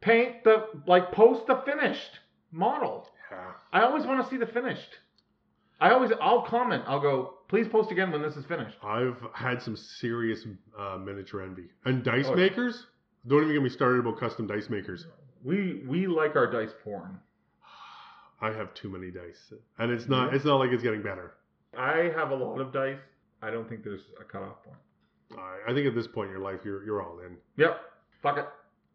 paint 0.00 0.44
the 0.44 0.68
like 0.86 1.12
post 1.12 1.46
the 1.46 1.56
finished 1.66 2.20
model. 2.50 3.08
Yeah. 3.30 3.52
I 3.72 3.82
always 3.82 4.06
want 4.06 4.22
to 4.22 4.30
see 4.30 4.36
the 4.38 4.46
finished. 4.46 4.98
I 5.80 5.90
always 5.90 6.10
I'll 6.20 6.42
comment. 6.42 6.84
I'll 6.86 7.00
go, 7.00 7.34
please 7.48 7.66
post 7.68 7.90
again 7.90 8.10
when 8.12 8.22
this 8.22 8.36
is 8.36 8.44
finished. 8.46 8.76
I've 8.82 9.16
had 9.34 9.60
some 9.60 9.76
serious 9.76 10.46
uh, 10.78 10.96
miniature 10.98 11.42
envy. 11.42 11.64
And 11.84 12.02
dice 12.04 12.26
Oh, 12.26 12.30
yeah. 12.30 12.36
makers? 12.48 12.86
Don't 13.26 13.42
even 13.42 13.54
get 13.54 13.62
me 13.62 13.68
started 13.70 14.00
about 14.00 14.18
custom 14.20 14.46
dice 14.46 14.68
makers. 14.70 15.06
We 15.42 15.82
we 15.86 16.06
like 16.06 16.36
our 16.36 16.46
dice 16.50 16.72
porn. 16.84 17.18
I 18.40 18.50
have 18.52 18.72
too 18.74 18.88
many 18.90 19.10
dice. 19.10 19.52
And 19.78 19.90
it's 19.90 20.08
not 20.08 20.34
it's 20.34 20.44
not 20.44 20.56
like 20.56 20.70
it's 20.70 20.82
getting 20.82 21.02
better. 21.02 21.34
I 21.76 22.10
have 22.16 22.30
a 22.30 22.34
lot 22.36 22.60
of 22.60 22.72
dice. 22.72 22.98
I 23.42 23.50
don't 23.50 23.68
think 23.68 23.82
there's 23.84 24.02
a 24.20 24.24
cutoff 24.24 24.62
point. 24.62 24.76
I, 25.38 25.70
I 25.70 25.74
think 25.74 25.86
at 25.86 25.94
this 25.94 26.06
point 26.06 26.28
in 26.28 26.32
your 26.36 26.42
life 26.44 26.60
you're 26.64 26.84
you're 26.84 27.02
all 27.02 27.18
in. 27.20 27.36
Yep. 27.56 27.80
Fuck 28.22 28.38
it. 28.38 28.46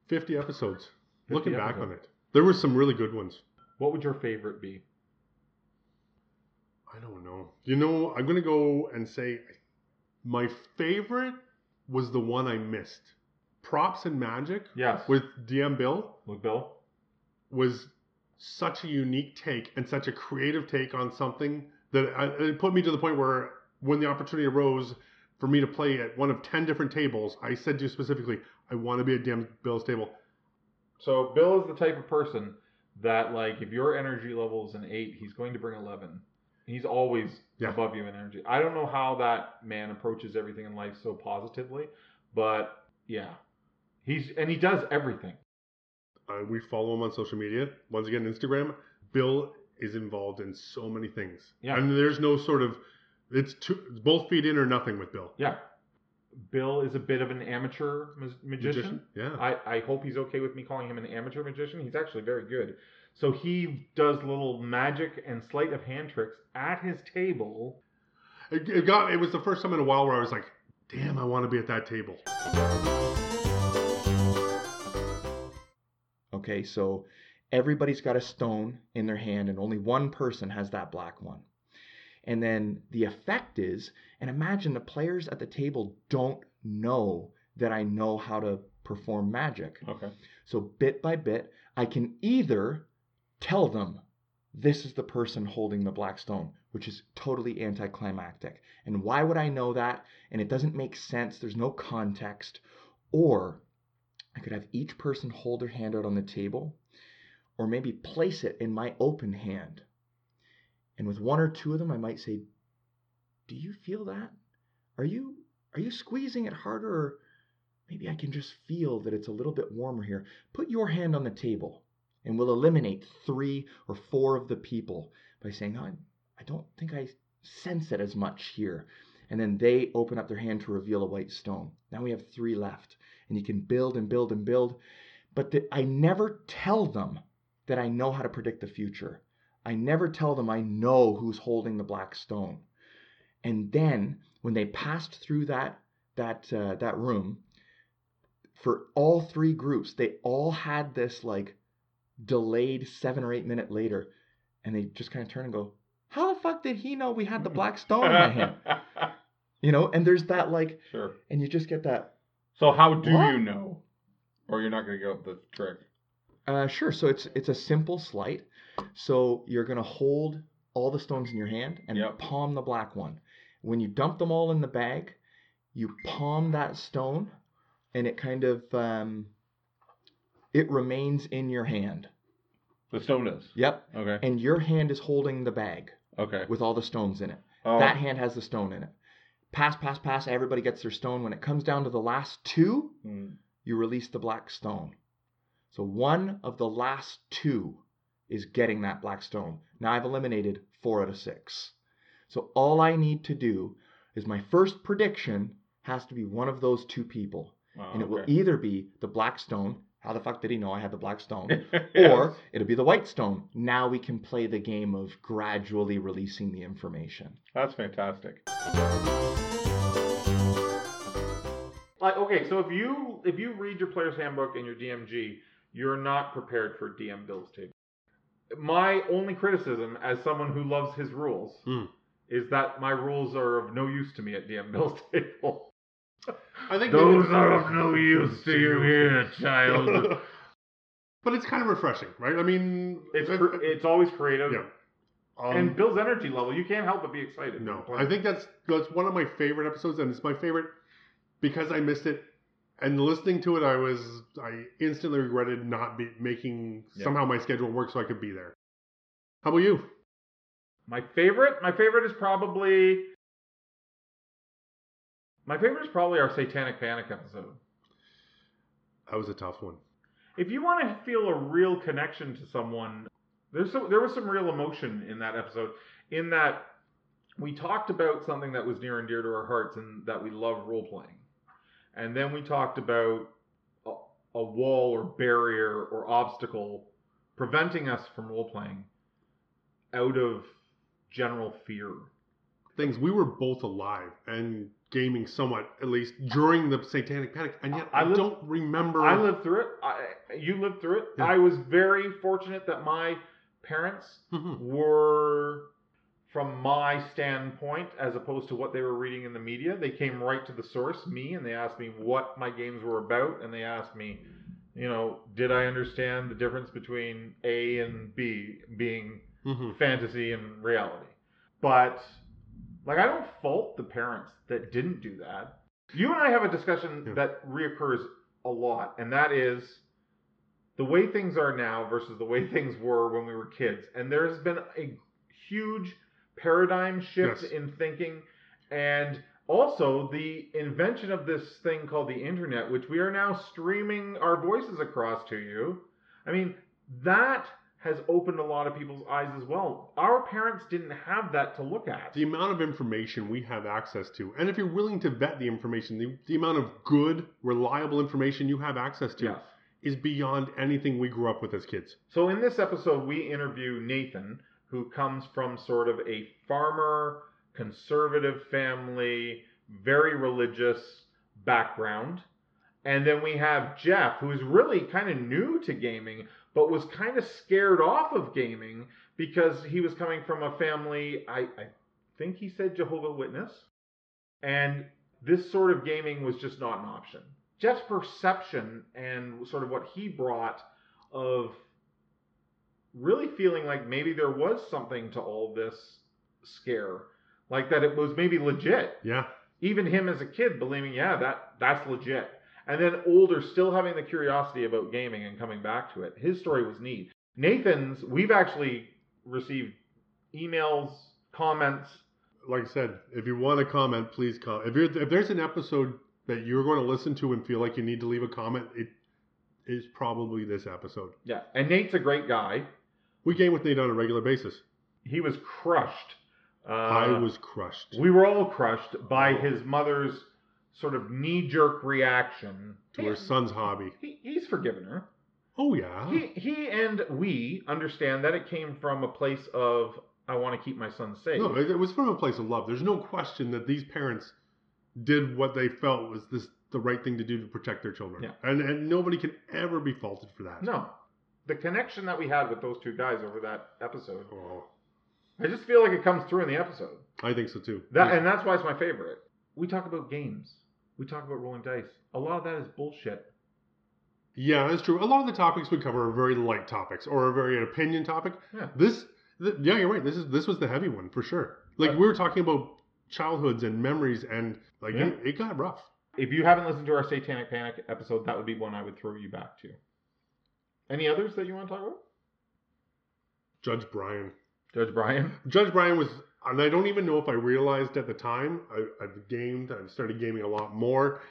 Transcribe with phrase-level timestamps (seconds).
[0.08, 0.90] 50 episodes.
[1.28, 1.86] 50 Looking back episodes.
[1.92, 2.08] on it.
[2.34, 3.42] There were some really good ones.
[3.80, 4.82] What would your favorite be?
[6.96, 7.50] I don't know.
[7.66, 9.40] You know, I'm gonna go and say
[10.24, 10.48] my
[10.78, 11.34] favorite
[11.88, 13.02] was the one I missed.
[13.62, 15.02] Props and Magic Yes.
[15.08, 16.72] with DM Bill with Bill.
[17.52, 17.88] was
[18.38, 22.74] such a unique take and such a creative take on something that I, it put
[22.74, 24.96] me to the point where when the opportunity arose
[25.40, 28.38] for me to play at one of 10 different tables, I said to you specifically,
[28.72, 30.10] I want to be at DM Bill's table.
[31.00, 32.54] So Bill is the type of person
[33.02, 36.22] that like if your energy level is an eight, he's going to bring eleven.
[36.70, 37.70] He's always Yeah.
[37.72, 38.42] above you in energy.
[38.46, 41.86] I don't know how that man approaches everything in life so positively,
[42.36, 43.34] but yeah,
[44.06, 45.34] he's and he does everything.
[46.30, 47.70] Uh, we follow him on social media.
[47.90, 48.76] Once again, Instagram.
[49.14, 51.54] Bill is involved in so many things.
[51.62, 51.76] Yeah.
[51.78, 52.76] And there's no sort of,
[53.32, 55.32] it's two, both feet in or nothing with Bill.
[55.38, 55.56] Yeah,
[56.52, 59.02] Bill is a bit of an amateur ma- magician.
[59.16, 59.36] Yeah.
[59.40, 61.82] I, I hope he's okay with me calling him an amateur magician.
[61.82, 62.76] He's actually very good.
[63.14, 67.82] So he does little magic and sleight of hand tricks at his table.
[68.52, 70.46] It, it got, it was the first time in a while where I was like,
[70.90, 72.18] damn, I want to be at that table.
[76.34, 77.06] Okay, so
[77.52, 81.40] everybody's got a stone in their hand, and only one person has that black one.
[82.24, 83.92] And then the effect is,
[84.22, 89.32] and imagine the players at the table don't know that I know how to perform
[89.32, 89.78] magic.
[89.88, 90.10] Okay.
[90.46, 92.86] So bit by bit, I can either
[93.40, 94.00] tell them
[94.54, 98.62] this is the person holding the black stone, which is totally anticlimactic.
[98.86, 100.06] And why would I know that?
[100.32, 101.38] And it doesn't make sense.
[101.38, 102.60] There's no context.
[103.12, 103.62] Or
[104.36, 106.76] I could have each person hold their hand out on the table,
[107.58, 109.82] or maybe place it in my open hand.
[110.98, 112.44] And with one or two of them, I might say,
[113.48, 114.34] "Do you feel that?
[114.98, 115.38] Are you
[115.74, 117.20] are you squeezing it harder, or
[117.90, 120.26] maybe I can just feel that it's a little bit warmer here?
[120.52, 121.84] Put your hand on the table,
[122.26, 125.92] and we'll eliminate three or four of the people by saying, "I
[126.38, 127.08] I don't think I
[127.42, 128.88] sense it as much here."
[129.30, 131.72] And then they open up their hand to reveal a white stone.
[131.92, 132.98] Now we have three left
[133.30, 134.80] and you can build and build and build.
[135.36, 137.20] But the, I never tell them
[137.68, 139.22] that I know how to predict the future.
[139.66, 142.60] I never tell them I know who's holding the black stone.
[143.44, 145.80] And then when they passed through that
[146.16, 147.38] that uh, that room,
[148.56, 151.56] for all three groups, they all had this like
[152.26, 154.10] delayed seven or eight minute later,
[154.66, 155.74] and they just kind of turn and go,
[156.10, 158.56] "How the fuck did he know we had the black stone in my hand?"
[159.62, 161.18] You know, and there's that like, sure.
[161.30, 162.14] and you just get that
[162.60, 163.34] So how do What?
[163.34, 163.82] you know?
[164.48, 165.80] Or you're not going to go with the trick.
[166.48, 166.94] Uh, sure.
[166.94, 168.44] So it's it's a simple sleight.
[168.94, 170.42] So you're gonna hold
[170.74, 172.20] all the stones in your hand and Yep.
[172.20, 173.20] palm the black one.
[173.62, 175.14] When you dump them all in the bag,
[175.74, 177.30] you palm that stone,
[177.94, 179.26] and it kind of um,
[180.54, 182.08] it remains in your hand.
[182.92, 183.44] The stone does.
[183.56, 183.88] Yep.
[183.96, 184.28] Okay.
[184.28, 186.46] And your hand is holding the bag Okay.
[186.50, 187.38] with all the stones in it.
[187.66, 188.90] Oh, That hand has the stone in it.
[189.52, 190.28] Pass, pass, pass.
[190.28, 191.24] Everybody gets their stone.
[191.24, 193.28] When it comes down to the last two, hmm.
[193.64, 194.96] you release the black stone.
[195.72, 197.78] So one of the last two
[198.28, 199.60] is getting that black stone.
[199.80, 201.72] Now I've eliminated four out of six.
[202.30, 203.76] So all I need to do
[204.16, 207.54] is my first prediction has to be one of those two people.
[207.76, 209.78] Wow, And it will Oh, either be the black stone.
[210.02, 211.50] How the fuck did he know I had the black stone?
[211.94, 212.12] Yes.
[212.12, 213.44] Or it'll be the white stone.
[213.54, 217.36] Now we can play the game of gradually releasing the information.
[217.54, 218.48] That's fantastic.
[222.02, 225.38] Like okay, so if you if you read your player's handbook and your DMG,
[225.74, 227.74] you're not prepared for DM Bill's table.
[228.58, 231.86] My only criticism as someone who loves his rules Hmm.
[232.30, 235.69] is that my rules are of no use to me at DM Bill's table.
[236.70, 239.90] I think Those maybe- are of no use to you here, child.
[241.24, 242.38] but it's kind of refreshing, right?
[242.38, 244.52] I mean, It's cr- it's always creative.
[244.54, 244.64] yeah.
[245.38, 247.62] Um, and Bill's energy level, you can't help but be excited.
[247.62, 250.66] No, I think that's that's one of my favorite episodes, and it's my favorite
[251.42, 252.24] because I missed it.
[252.82, 254.00] And listening to it, I was
[254.42, 257.06] I instantly regretted not be, making Yeah.
[257.06, 258.54] somehow my schedule work so I could be there.
[259.44, 259.80] How about you?
[260.88, 263.04] My favorite, my favorite is probably
[265.50, 267.50] my favorite is probably our Satanic Panic episode.
[269.10, 269.74] That was a tough one.
[270.38, 273.08] If you want to feel a real connection to someone,
[273.52, 275.72] there's some, there was some real emotion in that episode.
[276.12, 276.68] In that
[277.40, 280.30] we talked about something that was near and dear to our hearts, and that we
[280.30, 281.18] love role playing.
[281.96, 283.22] And then we talked about
[283.88, 283.92] a,
[284.36, 286.84] a wall or barrier or obstacle
[287.36, 288.84] preventing us from role playing
[289.96, 290.44] out of
[291.10, 291.94] general fear.
[292.78, 297.76] Things we were both alive and gaming somewhat, at least during the Satanic Panic, and
[297.76, 299.06] yet I I, lived- don't remember.
[299.06, 299.68] I lived through it.
[299.84, 301.06] I, you lived through it.
[301.18, 301.26] Yeah.
[301.26, 303.16] I was very fortunate that my
[303.64, 304.60] parents Mhm.
[304.60, 305.64] were
[306.28, 309.76] from my standpoint as opposed to what they were reading in the media.
[309.76, 313.00] They came right to the source, me, and they asked me what my games were
[313.00, 314.20] about, and they asked me,
[314.76, 319.76] you know, did I understand the difference between A and B being Mhm.
[319.78, 321.08] fantasy and reality?
[321.62, 322.02] But
[322.86, 325.60] like, I don't fault the parents that didn't do that.
[325.94, 327.14] You and I have a discussion Yeah.
[327.16, 328.06] that reoccurs
[328.46, 329.64] a lot, and that is
[330.78, 333.82] the way things are now versus the way things were when we were kids.
[333.96, 334.98] And there's been a
[335.50, 335.96] huge
[336.38, 337.52] paradigm shift Yes.
[337.52, 338.22] in thinking
[338.72, 344.16] and also the invention of this thing called the internet, which we are now streaming
[344.18, 345.82] our voices across to you.
[346.28, 346.54] I mean,
[347.04, 347.48] that
[347.82, 349.94] has opened a lot of people's eyes as well.
[349.96, 352.14] Our parents didn't have that to look at.
[352.14, 355.48] the amount of information we have access to, and if you're willing to vet the
[355.48, 359.38] information, the, the amount of good, reliable information you have access to Yes.
[359.82, 361.96] is beyond anything we grew up with as kids.
[362.14, 367.24] So in this episode, we interview Nathan, who comes from sort of a farmer,
[367.56, 369.44] conservative family,
[369.84, 370.80] very religious
[371.46, 372.22] background.
[372.86, 377.18] And then we have Jeff, who's really kind of new to gaming, but was kind
[377.18, 381.68] of scared off of gaming because he was coming from a family, I, I
[382.18, 383.52] think he said Jehovah Witness.
[384.42, 384.86] And
[385.22, 387.22] this sort of gaming was just not an option.
[387.60, 390.62] Jeff's perception and sort of what he brought
[391.12, 391.52] of
[392.94, 395.76] really feeling like maybe there was something to all this
[396.44, 397.02] scare,
[397.50, 398.98] like that it was maybe legit.
[399.04, 399.26] Yeah.
[399.62, 402.30] Even him as a kid believing, yeah, that that's legit.
[402.70, 406.14] And then older, still having the curiosity about gaming and coming back to it.
[406.18, 407.12] His story was neat.
[407.36, 408.88] Nathan's, we've actually
[409.26, 409.74] received
[410.36, 410.92] emails,
[411.32, 411.90] comments.
[412.48, 414.70] Like I said, if you want to comment, please comment.
[414.70, 415.96] If, you're, if there's an episode
[416.28, 418.68] that you're going to listen to and feel like you need to leave a comment,
[418.76, 418.88] it
[419.66, 421.14] is probably this episode.
[421.26, 422.64] Yeah, and Nate's a great guy.
[423.26, 424.54] We game with Nate on a regular basis.
[425.06, 426.16] He was crushed.
[426.70, 427.96] Uh, I was crushed.
[428.00, 430.14] We were all crushed by his mother's
[430.80, 433.92] sort of knee-jerk reaction to her son's hobby.
[434.02, 435.06] He, he's forgiven her.
[435.58, 436.10] Oh yeah.
[436.10, 439.92] He, he and we understand that it came from a place of
[440.28, 441.40] I want to keep my son safe.
[441.42, 442.66] No, it, it was from a place of love.
[442.68, 444.32] There's no question that these parents
[445.04, 448.24] did what they felt was this the right thing to do to protect their children.
[448.24, 448.50] Yeah.
[448.50, 450.64] And and nobody can ever be faulted for that.
[450.64, 450.88] No.
[451.48, 454.66] The connection that we had with those two guys over that episode, Oh,
[455.42, 456.98] I just feel like it comes through in the episode.
[457.24, 457.82] I think so too.
[457.92, 459.18] That and that's why it's my favorite.
[459.56, 460.54] We talk about games.
[461.00, 461.86] We talk about rolling dice.
[462.14, 463.26] A lot of that is bullshit.
[464.36, 465.04] yeah, that's true.
[465.04, 468.04] A lot of the topics we cover are very light topics or a very opinion
[468.04, 468.34] topic.
[468.54, 468.68] Yeah.
[468.76, 469.06] This,
[469.42, 470.04] th- yeah, you're right.
[470.04, 471.58] This is this was the heavy one for sure.
[471.78, 472.70] Like Uh, we were talking about
[473.10, 475.08] childhoods and memories, and like Yeah.
[475.08, 475.80] it, it got rough.
[476.18, 478.98] If you haven't listened to our Satanic Panic episode, that would be one I would
[479.00, 479.70] throw you back to.
[480.90, 482.00] Any others that you want to talk about?
[483.62, 484.32] Judge Brian.
[484.74, 485.32] Judge Brian?
[485.48, 486.10] Judge Brian was,
[486.46, 488.62] and I don't even know if I realized at the time.
[488.72, 489.72] I, I've gamed.
[489.72, 491.22] I've started gaming a lot more.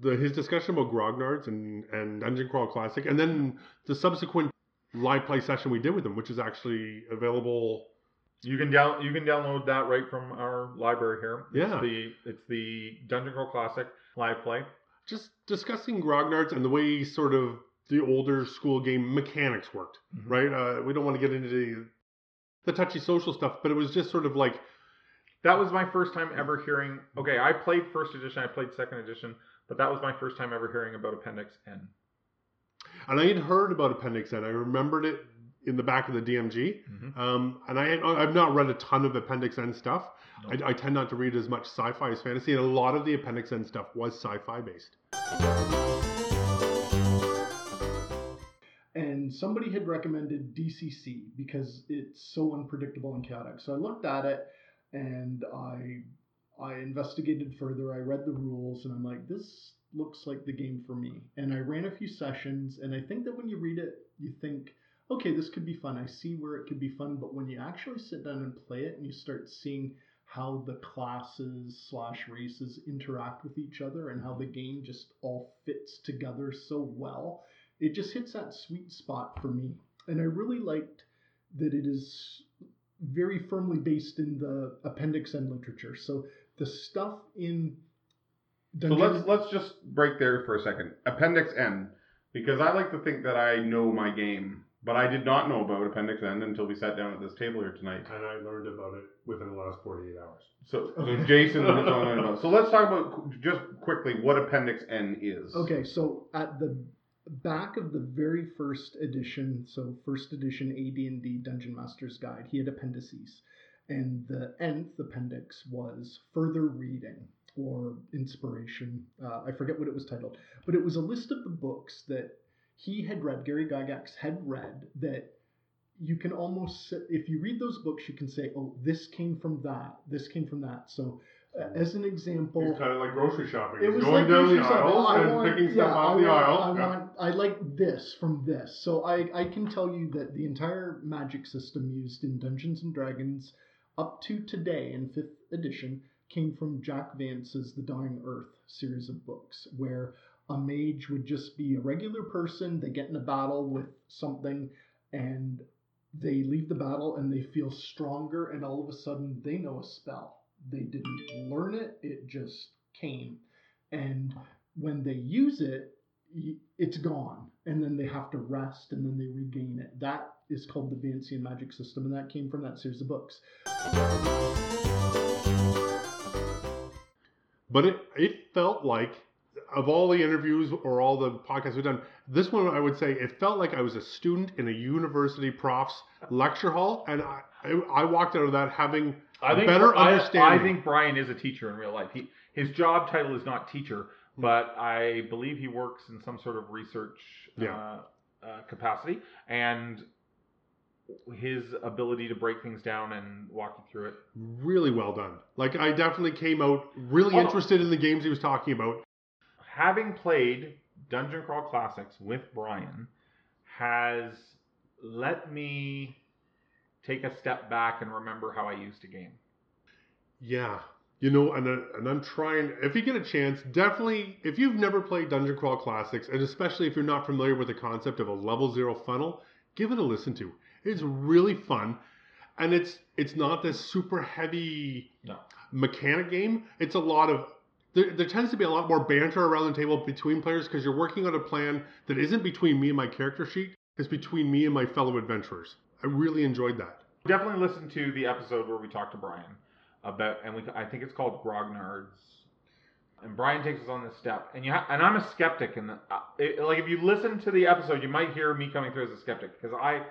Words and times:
The 0.00 0.16
his 0.16 0.32
discussion 0.32 0.76
about 0.76 0.92
Grognards 0.92 1.46
and 1.46 1.84
and 1.92 2.20
Dungeon 2.20 2.48
Crawl 2.48 2.66
Classic, 2.66 3.06
and 3.06 3.18
then 3.18 3.58
the 3.86 3.94
subsequent 3.94 4.50
live 4.94 5.26
play 5.26 5.40
session 5.40 5.70
we 5.70 5.78
did 5.78 5.94
with 5.94 6.04
him, 6.04 6.16
which 6.16 6.30
is 6.30 6.38
actually 6.38 7.04
available. 7.10 7.86
You 8.42 8.58
can 8.58 8.70
down 8.70 9.02
you 9.02 9.12
can 9.12 9.24
download 9.24 9.66
that 9.66 9.88
right 9.88 10.04
from 10.10 10.32
our 10.32 10.70
library 10.76 11.18
here. 11.20 11.44
Yeah. 11.54 11.74
It's 11.74 11.82
the 11.82 12.12
it's 12.30 12.42
the 12.48 12.98
Dungeon 13.08 13.32
Crawl 13.32 13.50
Classic 13.50 13.86
live 14.16 14.42
play. 14.42 14.62
Just 15.06 15.30
discussing 15.46 16.02
Grognards 16.02 16.52
and 16.52 16.64
the 16.64 16.68
way 16.68 17.04
sort 17.04 17.34
of 17.34 17.58
the 17.88 18.04
older 18.04 18.44
school 18.44 18.80
game 18.80 19.14
mechanics 19.14 19.72
worked. 19.72 19.98
Mhm. 20.16 20.22
Right. 20.26 20.52
Uh, 20.52 20.82
we 20.82 20.92
don't 20.92 21.04
want 21.04 21.20
to 21.20 21.24
get 21.24 21.34
into 21.34 21.86
the, 22.66 22.72
touchy 22.72 22.98
social 22.98 23.32
stuff, 23.32 23.58
but 23.62 23.70
it 23.70 23.74
was 23.74 23.92
just 23.94 24.10
sort 24.10 24.26
of 24.26 24.36
like 24.36 24.54
That 25.44 25.58
was 25.58 25.72
my 25.72 25.88
first 25.90 26.12
time 26.12 26.30
ever 26.36 26.62
hearing. 26.64 26.98
Okay, 27.16 27.38
I 27.38 27.52
played 27.52 27.82
first 27.92 28.14
edition, 28.14 28.42
I 28.42 28.46
played 28.48 28.68
second 28.76 28.98
edition, 28.98 29.34
but 29.68 29.78
that 29.78 29.90
was 29.90 30.00
my 30.02 30.12
first 30.18 30.36
time 30.36 30.52
ever 30.52 30.70
hearing 30.70 30.94
about 30.94 31.14
Appendix 31.14 31.56
N. 31.66 31.88
And 33.08 33.20
I 33.20 33.26
had 33.26 33.38
heard 33.38 33.72
about 33.72 33.92
Appendix 33.92 34.32
N. 34.32 34.44
I 34.44 34.48
remembered 34.48 35.04
it 35.04 35.20
in 35.66 35.76
the 35.76 35.82
back 35.82 36.08
of 36.08 36.14
the 36.14 36.20
DMG. 36.22 36.80
Mhm. 36.90 37.16
Um, 37.18 37.60
and 37.68 37.78
I 37.78 37.86
had, 37.88 38.02
I've 38.02 38.34
not 38.34 38.54
read 38.54 38.68
a 38.70 38.74
ton 38.74 39.04
of 39.04 39.14
Appendix 39.16 39.58
N 39.58 39.72
stuff. 39.74 40.10
No. 40.44 40.66
I, 40.66 40.70
I 40.70 40.72
tend 40.72 40.94
not 40.94 41.08
to 41.10 41.16
read 41.16 41.34
as 41.34 41.48
much 41.48 41.62
sci-fi 41.66 42.10
as 42.10 42.20
fantasy, 42.22 42.52
and 42.52 42.60
a 42.60 42.66
lot 42.66 42.94
of 42.94 43.04
the 43.04 43.14
Appendix 43.14 43.52
N 43.52 43.64
stuff 43.64 43.86
was 43.94 44.14
sci-fi 44.14 44.60
based. 44.60 44.96
Somebody 49.38 49.70
had 49.72 49.86
recommended 49.86 50.54
DCC 50.54 51.24
because 51.36 51.82
it's 51.88 52.32
so 52.34 52.54
unpredictable 52.54 53.14
and 53.14 53.26
chaotic. 53.26 53.60
So 53.60 53.74
I 53.74 53.76
looked 53.76 54.04
at 54.04 54.24
it 54.24 54.46
and 54.92 55.44
I 55.54 56.02
I 56.62 56.74
investigated 56.78 57.54
further. 57.58 57.92
I 57.92 57.98
read 57.98 58.24
the 58.24 58.32
rules 58.32 58.84
and 58.84 58.94
I'm 58.94 59.04
like, 59.04 59.28
this 59.28 59.72
looks 59.94 60.26
like 60.26 60.44
the 60.44 60.52
game 60.52 60.82
for 60.86 60.94
me. 60.94 61.20
And 61.36 61.52
I 61.52 61.58
ran 61.58 61.84
a 61.84 61.96
few 61.96 62.08
sessions 62.08 62.78
and 62.78 62.94
I 62.94 63.00
think 63.00 63.24
that 63.24 63.36
when 63.36 63.48
you 63.48 63.58
read 63.58 63.78
it, 63.78 63.94
you 64.18 64.32
think, 64.40 64.70
okay, 65.10 65.34
this 65.34 65.50
could 65.50 65.66
be 65.66 65.76
fun. 65.76 65.98
I 65.98 66.06
see 66.06 66.36
where 66.36 66.56
it 66.56 66.66
could 66.66 66.80
be 66.80 66.96
fun. 66.96 67.16
But 67.16 67.34
when 67.34 67.48
you 67.48 67.60
actually 67.60 67.98
sit 67.98 68.24
down 68.24 68.38
and 68.38 68.66
play 68.66 68.84
it 68.84 68.96
and 68.96 69.06
you 69.06 69.12
start 69.12 69.48
seeing 69.48 69.94
how 70.24 70.64
the 70.66 70.80
classes 70.94 71.86
slash 71.88 72.26
races 72.28 72.80
interact 72.86 73.44
with 73.44 73.56
each 73.58 73.80
other 73.80 74.10
and 74.10 74.22
how 74.22 74.34
the 74.34 74.46
game 74.46 74.82
just 74.84 75.12
all 75.22 75.54
fits 75.64 75.98
together 76.04 76.52
so 76.52 76.80
well 76.96 77.44
it 77.80 77.94
just 77.94 78.12
hits 78.12 78.32
that 78.32 78.54
sweet 78.54 78.92
spot 78.92 79.38
for 79.40 79.48
me. 79.48 79.74
And 80.08 80.20
I 80.20 80.24
really 80.24 80.58
liked 80.58 81.02
that 81.58 81.74
it 81.74 81.86
is 81.86 82.42
very 83.02 83.40
firmly 83.50 83.78
based 83.78 84.18
in 84.18 84.38
the 84.38 84.76
Appendix 84.84 85.34
N 85.34 85.50
literature. 85.50 85.96
So 85.96 86.24
the 86.58 86.66
stuff 86.66 87.18
in 87.36 87.76
So 88.80 88.88
let's 88.88 89.26
let's 89.26 89.50
just 89.50 89.82
break 89.94 90.18
there 90.18 90.44
for 90.44 90.56
a 90.56 90.62
second. 90.62 90.92
Appendix 91.06 91.52
N, 91.56 91.90
because 92.32 92.60
I 92.60 92.72
like 92.72 92.90
to 92.92 92.98
think 93.00 93.22
that 93.24 93.36
I 93.36 93.56
know 93.56 93.92
my 93.92 94.10
game, 94.14 94.64
but 94.84 94.96
I 94.96 95.06
did 95.06 95.24
not 95.24 95.48
know 95.48 95.64
about 95.64 95.86
Appendix 95.86 96.22
N 96.22 96.42
until 96.42 96.66
we 96.66 96.74
sat 96.74 96.96
down 96.96 97.12
at 97.12 97.20
this 97.20 97.34
table 97.38 97.60
here 97.60 97.72
tonight. 97.72 98.04
And 98.12 98.24
I 98.24 98.34
learned 98.36 98.68
about 98.68 98.94
it 98.94 99.04
within 99.26 99.50
the 99.50 99.56
last 99.56 99.78
48 99.84 100.14
hours. 100.18 100.42
So, 100.66 100.92
so 100.96 101.24
Jason 101.26 101.64
was 101.64 101.86
on 101.86 102.18
about. 102.18 102.40
So 102.40 102.48
let's 102.48 102.70
talk 102.70 102.88
about 102.88 103.30
just 103.40 103.60
quickly 103.82 104.14
what 104.22 104.38
Appendix 104.38 104.84
N 104.88 105.18
is. 105.20 105.54
Okay, 105.54 105.84
so 105.84 106.28
at 106.34 106.58
the 106.58 106.76
back 107.28 107.76
of 107.76 107.92
the 107.92 107.98
very 108.00 108.46
first 108.56 108.96
edition, 108.96 109.64
so 109.68 109.94
first 110.04 110.32
edition 110.32 110.70
AD&D 110.72 111.40
Dungeon 111.42 111.74
Master's 111.74 112.18
Guide, 112.18 112.46
he 112.50 112.58
had 112.58 112.68
appendices. 112.68 113.42
And 113.88 114.26
the 114.28 114.54
nth 114.60 114.98
appendix 114.98 115.64
was 115.70 116.20
further 116.34 116.66
reading 116.66 117.16
or 117.56 117.94
inspiration. 118.12 119.04
Uh, 119.24 119.42
I 119.46 119.52
forget 119.52 119.78
what 119.78 119.88
it 119.88 119.94
was 119.94 120.06
titled, 120.06 120.36
but 120.64 120.74
it 120.74 120.84
was 120.84 120.96
a 120.96 121.00
list 121.00 121.30
of 121.30 121.44
the 121.44 121.50
books 121.50 122.02
that 122.08 122.32
he 122.76 123.04
had 123.04 123.22
read, 123.24 123.44
Gary 123.44 123.66
Gygax 123.66 124.10
had 124.20 124.38
read, 124.46 124.86
that 125.00 125.32
you 125.98 126.16
can 126.16 126.32
almost, 126.32 126.92
if 127.08 127.28
you 127.28 127.40
read 127.40 127.58
those 127.60 127.78
books, 127.78 128.02
you 128.06 128.14
can 128.14 128.28
say, 128.28 128.50
oh, 128.56 128.74
this 128.82 129.06
came 129.06 129.38
from 129.40 129.60
that, 129.62 129.96
this 130.10 130.28
came 130.28 130.46
from 130.46 130.60
that. 130.60 130.84
So, 130.88 131.20
uh, 131.58 131.68
as 131.74 131.94
an 131.94 132.04
example, 132.04 132.68
It's 132.68 132.78
kind 132.78 132.92
of 132.92 132.98
like 132.98 133.12
grocery 133.12 133.48
shopping. 133.48 133.82
it 133.82 133.88
was 133.88 134.04
going 134.04 134.24
like 134.24 134.28
down 134.28 134.54
the 134.54 134.60
aisles 134.62 135.16
and 135.16 135.54
picking 135.54 135.72
stuff 135.72 135.88
yeah, 135.88 135.94
off 135.94 136.20
the 136.20 136.26
aisle. 136.28 136.58
I 136.62 136.78
Yeah. 136.78 136.88
want, 136.98 137.05
I 137.18 137.30
like 137.30 137.76
this 137.76 138.14
from 138.20 138.44
this. 138.46 138.80
So 138.82 139.04
I, 139.04 139.28
I 139.32 139.44
can 139.44 139.70
tell 139.70 139.94
you 139.94 140.10
that 140.10 140.34
the 140.34 140.44
entire 140.44 141.00
magic 141.02 141.46
system 141.46 141.90
used 141.90 142.24
in 142.24 142.38
Dungeons 142.38 142.82
and 142.82 142.92
Dragons 142.92 143.54
up 143.96 144.20
to 144.22 144.40
today 144.40 144.92
in 144.92 145.08
fifth 145.08 145.50
edition 145.52 146.02
came 146.28 146.54
from 146.56 146.82
Jack 146.82 147.16
Vance's 147.16 147.72
The 147.74 147.82
Dying 147.82 148.20
Earth 148.24 148.48
series 148.66 149.08
of 149.08 149.24
books, 149.24 149.66
where 149.76 150.14
a 150.50 150.58
mage 150.58 151.08
would 151.08 151.26
just 151.26 151.56
be 151.56 151.76
a 151.76 151.80
regular 151.80 152.22
person. 152.22 152.80
They 152.80 152.90
get 152.90 153.08
in 153.08 153.16
a 153.16 153.20
battle 153.20 153.68
with 153.68 153.86
something, 154.08 154.68
and 155.12 155.62
they 156.12 156.42
leave 156.42 156.68
the 156.68 156.74
battle 156.74 157.16
and 157.16 157.32
they 157.32 157.42
feel 157.42 157.70
stronger, 157.70 158.50
and 158.50 158.64
all 158.64 158.82
of 158.82 158.88
a 158.88 158.98
sudden 158.98 159.40
they 159.44 159.58
know 159.58 159.80
a 159.80 159.84
spell. 159.84 160.42
They 160.70 160.80
didn't 160.80 161.48
learn 161.48 161.74
it; 161.74 161.98
it 162.02 162.26
just 162.26 162.68
came, 162.92 163.38
and 163.92 164.34
when 164.74 165.02
they 165.02 165.14
use 165.14 165.60
it, 165.60 165.95
it's 166.78 166.98
gone, 166.98 167.46
and 167.66 167.82
then 167.82 167.96
they 167.96 168.06
have 168.06 168.30
to 168.30 168.38
rest, 168.38 168.92
and 168.92 169.04
then 169.04 169.18
they 169.18 169.26
regain 169.26 169.78
it. 169.80 169.98
That 170.00 170.32
is 170.50 170.66
called 170.66 170.90
the 170.90 171.08
Vancian 171.08 171.42
magic 171.42 171.72
system, 171.72 172.06
and 172.06 172.14
that 172.14 172.32
came 172.32 172.50
from 172.50 172.62
that 172.62 172.78
series 172.78 173.00
of 173.00 173.08
books. 173.08 173.40
But 177.70 177.84
it 177.84 177.96
it 178.16 178.32
felt 178.54 178.84
like 178.84 179.12
of 179.74 179.88
all 179.88 180.08
the 180.08 180.22
interviews 180.22 180.72
or 180.84 181.00
all 181.00 181.18
the 181.18 181.30
podcasts 181.30 181.74
we've 181.74 181.84
done, 181.84 182.00
this 182.28 182.52
one 182.52 182.68
I 182.68 182.80
would 182.80 182.98
say 182.98 183.12
it 183.12 183.38
felt 183.40 183.58
like 183.58 183.74
I 183.74 183.80
was 183.80 183.96
a 183.96 184.02
student 184.02 184.52
in 184.58 184.68
a 184.68 184.72
university 184.72 185.50
prof's 185.50 186.00
lecture 186.30 186.70
hall, 186.70 187.04
and 187.08 187.22
I 187.22 187.42
I, 187.64 188.02
I 188.02 188.04
walked 188.04 188.36
out 188.36 188.42
of 188.42 188.52
that 188.52 188.70
having 188.70 189.16
I 189.42 189.52
a 189.52 189.56
think 189.56 189.66
better 189.66 189.94
I, 189.94 190.12
understanding. 190.12 190.60
I 190.60 190.62
think 190.62 190.84
Brian 190.84 191.16
is 191.16 191.28
a 191.28 191.34
teacher 191.34 191.70
in 191.70 191.76
real 191.76 191.92
life. 191.92 192.10
He 192.14 192.30
his 192.52 192.70
job 192.70 193.10
title 193.10 193.36
is 193.36 193.44
not 193.44 193.70
teacher, 193.70 194.06
but 194.38 194.74
I 194.78 195.22
believe 195.30 195.58
he 195.58 195.68
works 195.68 196.02
in 196.08 196.20
some 196.22 196.38
sort 196.42 196.56
of 196.56 196.70
research 196.70 197.18
Yeah. 197.56 197.76
uh, 197.76 198.46
uh, 198.46 198.62
capacity, 198.68 199.20
and 199.48 200.04
his 201.34 201.64
ability 201.84 202.26
to 202.28 202.34
break 202.34 202.62
things 202.62 202.82
down 202.82 203.12
and 203.12 203.48
walk 203.48 203.76
you 203.78 203.84
through 203.92 204.08
it. 204.08 204.14
really 204.34 204.90
well 204.90 205.12
done. 205.14 205.38
Like 205.56 205.76
I 205.76 205.92
definitely 205.92 206.32
came 206.32 206.60
out 206.60 206.88
really 206.96 207.34
Oh. 207.36 207.40
interested 207.40 207.80
in 207.80 207.90
the 207.90 207.96
games 207.96 208.24
he 208.24 208.30
was 208.30 208.40
talking 208.40 208.72
about. 208.74 209.04
Having 209.72 210.14
played 210.14 210.78
Dungeon 211.08 211.42
Crawl 211.44 211.62
Classics 211.68 212.18
with 212.20 212.42
Brian 212.54 213.06
has 213.78 214.34
let 215.02 215.52
me 215.52 216.16
take 217.04 217.22
a 217.22 217.36
step 217.36 217.70
back 217.70 218.02
and 218.02 218.12
remember 218.12 218.50
how 218.52 218.66
I 218.66 218.72
used 218.72 219.04
a 219.04 219.06
game. 219.06 219.38
Yeah. 220.40 220.80
You 221.20 221.30
know, 221.30 221.54
and 221.54 221.66
uh, 221.66 221.78
and 221.96 222.06
I'm 222.08 222.22
trying. 222.22 222.72
If 222.82 222.94
you 222.94 223.00
get 223.02 223.16
a 223.16 223.24
chance, 223.24 223.60
definitely. 223.72 224.36
If 224.44 224.58
you've 224.58 224.74
never 224.74 225.00
played 225.00 225.30
Dungeon 225.30 225.56
Crawl 225.56 225.78
Classics, 225.78 226.28
and 226.30 226.42
especially 226.42 226.86
if 226.86 226.94
you're 226.94 227.04
not 227.04 227.24
familiar 227.24 227.54
with 227.54 227.68
the 227.68 227.74
concept 227.74 228.20
of 228.20 228.28
a 228.28 228.32
level 228.32 228.72
zero 228.74 228.94
funnel, 228.94 229.40
give 229.76 229.92
it 229.92 229.98
a 229.98 230.02
listen 230.02 230.34
to. 230.34 230.52
It's 230.84 231.00
really 231.00 231.54
fun, 231.54 231.96
and 232.58 232.74
it's 232.74 232.98
it's 233.16 233.34
not 233.34 233.62
this 233.62 233.80
super 233.80 234.20
heavy 234.20 235.10
No. 235.24 235.36
mechanic 235.72 236.30
game. 236.30 236.64
It's 236.80 236.94
a 236.96 237.00
lot 237.00 237.30
of 237.30 237.46
there, 237.94 238.12
there 238.14 238.28
tends 238.28 238.50
to 238.50 238.58
be 238.58 238.64
a 238.64 238.68
lot 238.70 238.86
more 238.86 239.00
banter 239.00 239.42
around 239.46 239.72
the 239.72 239.76
table 239.78 240.04
between 240.04 240.42
players 240.42 240.68
because 240.68 240.84
you're 240.84 240.96
working 240.98 241.26
on 241.26 241.34
a 241.34 241.40
plan 241.40 241.82
that 242.08 242.18
isn't 242.18 242.42
between 242.42 242.78
me 242.78 242.88
and 242.88 242.96
my 242.96 243.06
character 243.06 243.46
sheet. 243.46 243.74
It's 243.96 244.06
between 244.06 244.50
me 244.50 244.66
and 244.66 244.74
my 244.74 244.84
fellow 244.84 245.16
adventurers. 245.16 245.76
I 246.04 246.08
really 246.08 246.44
enjoyed 246.44 246.76
that. 246.76 247.00
Definitely 247.26 247.66
listen 247.66 247.88
to 247.88 248.12
the 248.12 248.26
episode 248.26 248.68
where 248.68 248.76
we 248.76 248.86
talked 248.86 249.12
to 249.12 249.16
Brian 249.18 249.44
about, 250.06 250.36
and 250.44 250.54
we 250.54 250.62
I 250.74 250.84
think 250.84 251.02
it's 251.02 251.12
called 251.12 251.42
Grognards. 251.44 252.16
And 253.24 253.34
Brian 253.34 253.64
takes 253.64 253.80
us 253.80 253.88
on 253.88 254.04
this 254.04 254.14
step, 254.18 254.50
and 254.54 254.64
you 254.64 254.72
ha- 254.72 254.86
and 254.90 255.02
I'm 255.02 255.16
a 255.16 255.26
skeptic, 255.30 255.76
and 255.76 255.90
uh, 255.90 255.96
like 256.38 256.78
if 256.78 256.88
you 256.88 257.00
listen 257.02 257.40
to 257.40 257.50
the 257.50 257.66
episode, 257.66 258.02
you 258.02 258.08
might 258.08 258.34
hear 258.34 258.52
me 258.54 258.68
coming 258.70 258.92
through 258.92 259.10
as 259.10 259.18
a 259.18 259.20
skeptic 259.22 259.60
because 259.60 259.74
I 259.80 260.02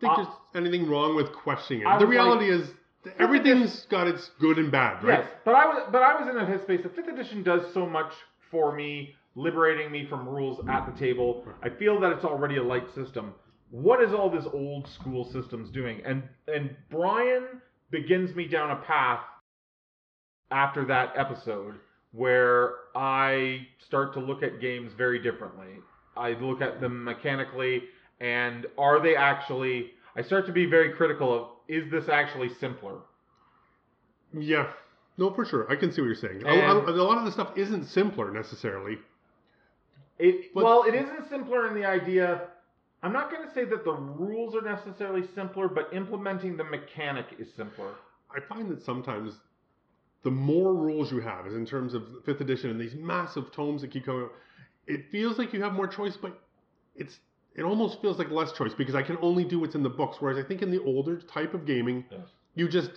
think 0.00 0.12
Uh, 0.12 0.16
there's 0.16 0.28
anything 0.54 0.88
wrong 0.88 1.16
with 1.16 1.32
questioning 1.32 1.84
I 1.86 1.96
it. 1.96 1.98
The 1.98 2.06
was 2.06 2.12
reality 2.12 2.48
is 2.50 2.70
that 3.02 3.20
everything's 3.20 3.86
got 3.86 4.06
its 4.06 4.30
good 4.40 4.58
and 4.58 4.70
bad, 4.70 5.02
right? 5.02 5.18
Yes, 5.20 5.28
but 5.44 5.54
I 5.56 5.66
was 5.66 5.88
but 5.90 6.02
I 6.02 6.14
was 6.18 6.28
in 6.28 6.36
a 6.38 6.46
headspace. 6.46 6.84
The 6.84 6.88
fifth 6.90 7.08
edition 7.08 7.42
does 7.42 7.62
so 7.74 7.86
much 7.86 8.12
for 8.52 8.72
me, 8.74 9.14
liberating 9.34 9.90
me 9.90 10.06
from 10.06 10.28
rules 10.28 10.64
at 10.68 10.86
the 10.86 10.98
table. 10.98 11.44
I 11.62 11.70
feel 11.70 11.98
that 12.00 12.12
it's 12.12 12.24
already 12.24 12.56
a 12.58 12.62
light 12.62 12.88
system. 12.94 13.34
What 13.70 14.00
is 14.00 14.14
all 14.14 14.30
this 14.30 14.46
old 14.52 14.86
school 14.88 15.24
systems 15.32 15.70
doing? 15.70 16.02
And 16.06 16.22
and 16.46 16.76
Brian 16.88 17.60
begins 17.90 18.34
me 18.36 18.46
down 18.46 18.70
a 18.70 18.76
path 18.76 19.20
after 20.50 20.84
that 20.86 21.12
episode 21.16 21.74
where 22.12 22.74
I 22.94 23.66
start 23.84 24.12
to 24.14 24.20
look 24.20 24.42
at 24.42 24.60
games 24.60 24.92
very 24.96 25.18
differently. 25.18 25.80
I 26.16 26.32
look 26.34 26.60
at 26.60 26.80
them 26.80 27.02
mechanically 27.04 27.84
and 28.20 28.66
are 28.78 29.00
they 29.00 29.16
actually 29.16 29.92
I 30.16 30.22
start 30.22 30.46
to 30.46 30.52
be 30.52 30.66
very 30.66 30.92
critical 30.92 31.34
of 31.34 31.48
is 31.66 31.90
this 31.90 32.08
actually 32.08 32.50
simpler? 32.60 32.98
Yeah. 34.32 34.70
No, 35.16 35.32
for 35.32 35.44
sure. 35.44 35.70
I 35.70 35.76
can 35.76 35.92
see 35.92 36.00
what 36.00 36.06
you're 36.06 36.14
saying. 36.16 36.42
A- 36.44 36.72
lot 37.02 37.18
of 37.18 37.24
the 37.24 37.32
stuff 37.32 37.52
isn't 37.56 37.86
simpler 37.86 38.32
necessarily. 38.32 38.98
It 40.18 40.52
But- 40.54 40.64
well, 40.64 40.84
it 40.84 40.94
isn't 40.94 41.28
simpler 41.28 41.66
in 41.66 41.74
the 41.74 41.84
idea. 41.84 42.48
I'm 43.02 43.12
not 43.12 43.30
going 43.30 43.46
to 43.46 43.52
say 43.52 43.64
that 43.64 43.84
the 43.84 43.92
rules 43.92 44.54
are 44.54 44.62
necessarily 44.62 45.26
simpler, 45.34 45.68
but 45.68 45.92
implementing 45.92 46.56
the 46.56 46.64
mechanic 46.64 47.26
is 47.38 47.52
simpler. 47.52 47.92
I 48.34 48.40
find 48.40 48.70
that 48.70 48.82
sometimes 48.82 49.40
the 50.24 50.30
more 50.30 50.74
rules 50.74 51.12
you 51.12 51.20
have, 51.20 51.46
is 51.46 51.54
in 51.54 51.64
terms 51.66 51.94
of 51.94 52.02
fifth 52.24 52.40
edition 52.40 52.70
and 52.70 52.80
these 52.80 52.94
massive 52.94 53.52
tomes 53.52 53.82
that 53.82 53.90
keep 53.90 54.04
coming 54.06 54.22
out, 54.22 54.32
it 54.86 55.02
feels 55.12 55.38
like 55.38 55.52
you 55.52 55.62
have 55.62 55.72
more 55.74 55.86
choice, 55.86 56.16
but 56.16 56.42
it's 56.96 57.18
it 57.54 57.62
almost 57.62 58.00
feels 58.02 58.18
like 58.18 58.30
less 58.30 58.50
choice 58.52 58.74
because 58.74 58.94
I 58.96 59.02
can 59.02 59.16
only 59.22 59.44
do 59.44 59.60
what's 59.60 59.76
in 59.76 59.82
the 59.84 59.88
books. 59.90 60.16
Whereas 60.20 60.36
I 60.38 60.42
think 60.46 60.60
in 60.62 60.70
the 60.72 60.82
older 60.82 61.20
type 61.20 61.54
of 61.54 61.64
gaming, 61.66 62.04
Yes. 62.10 62.26
you 62.56 62.68
just 62.68 62.90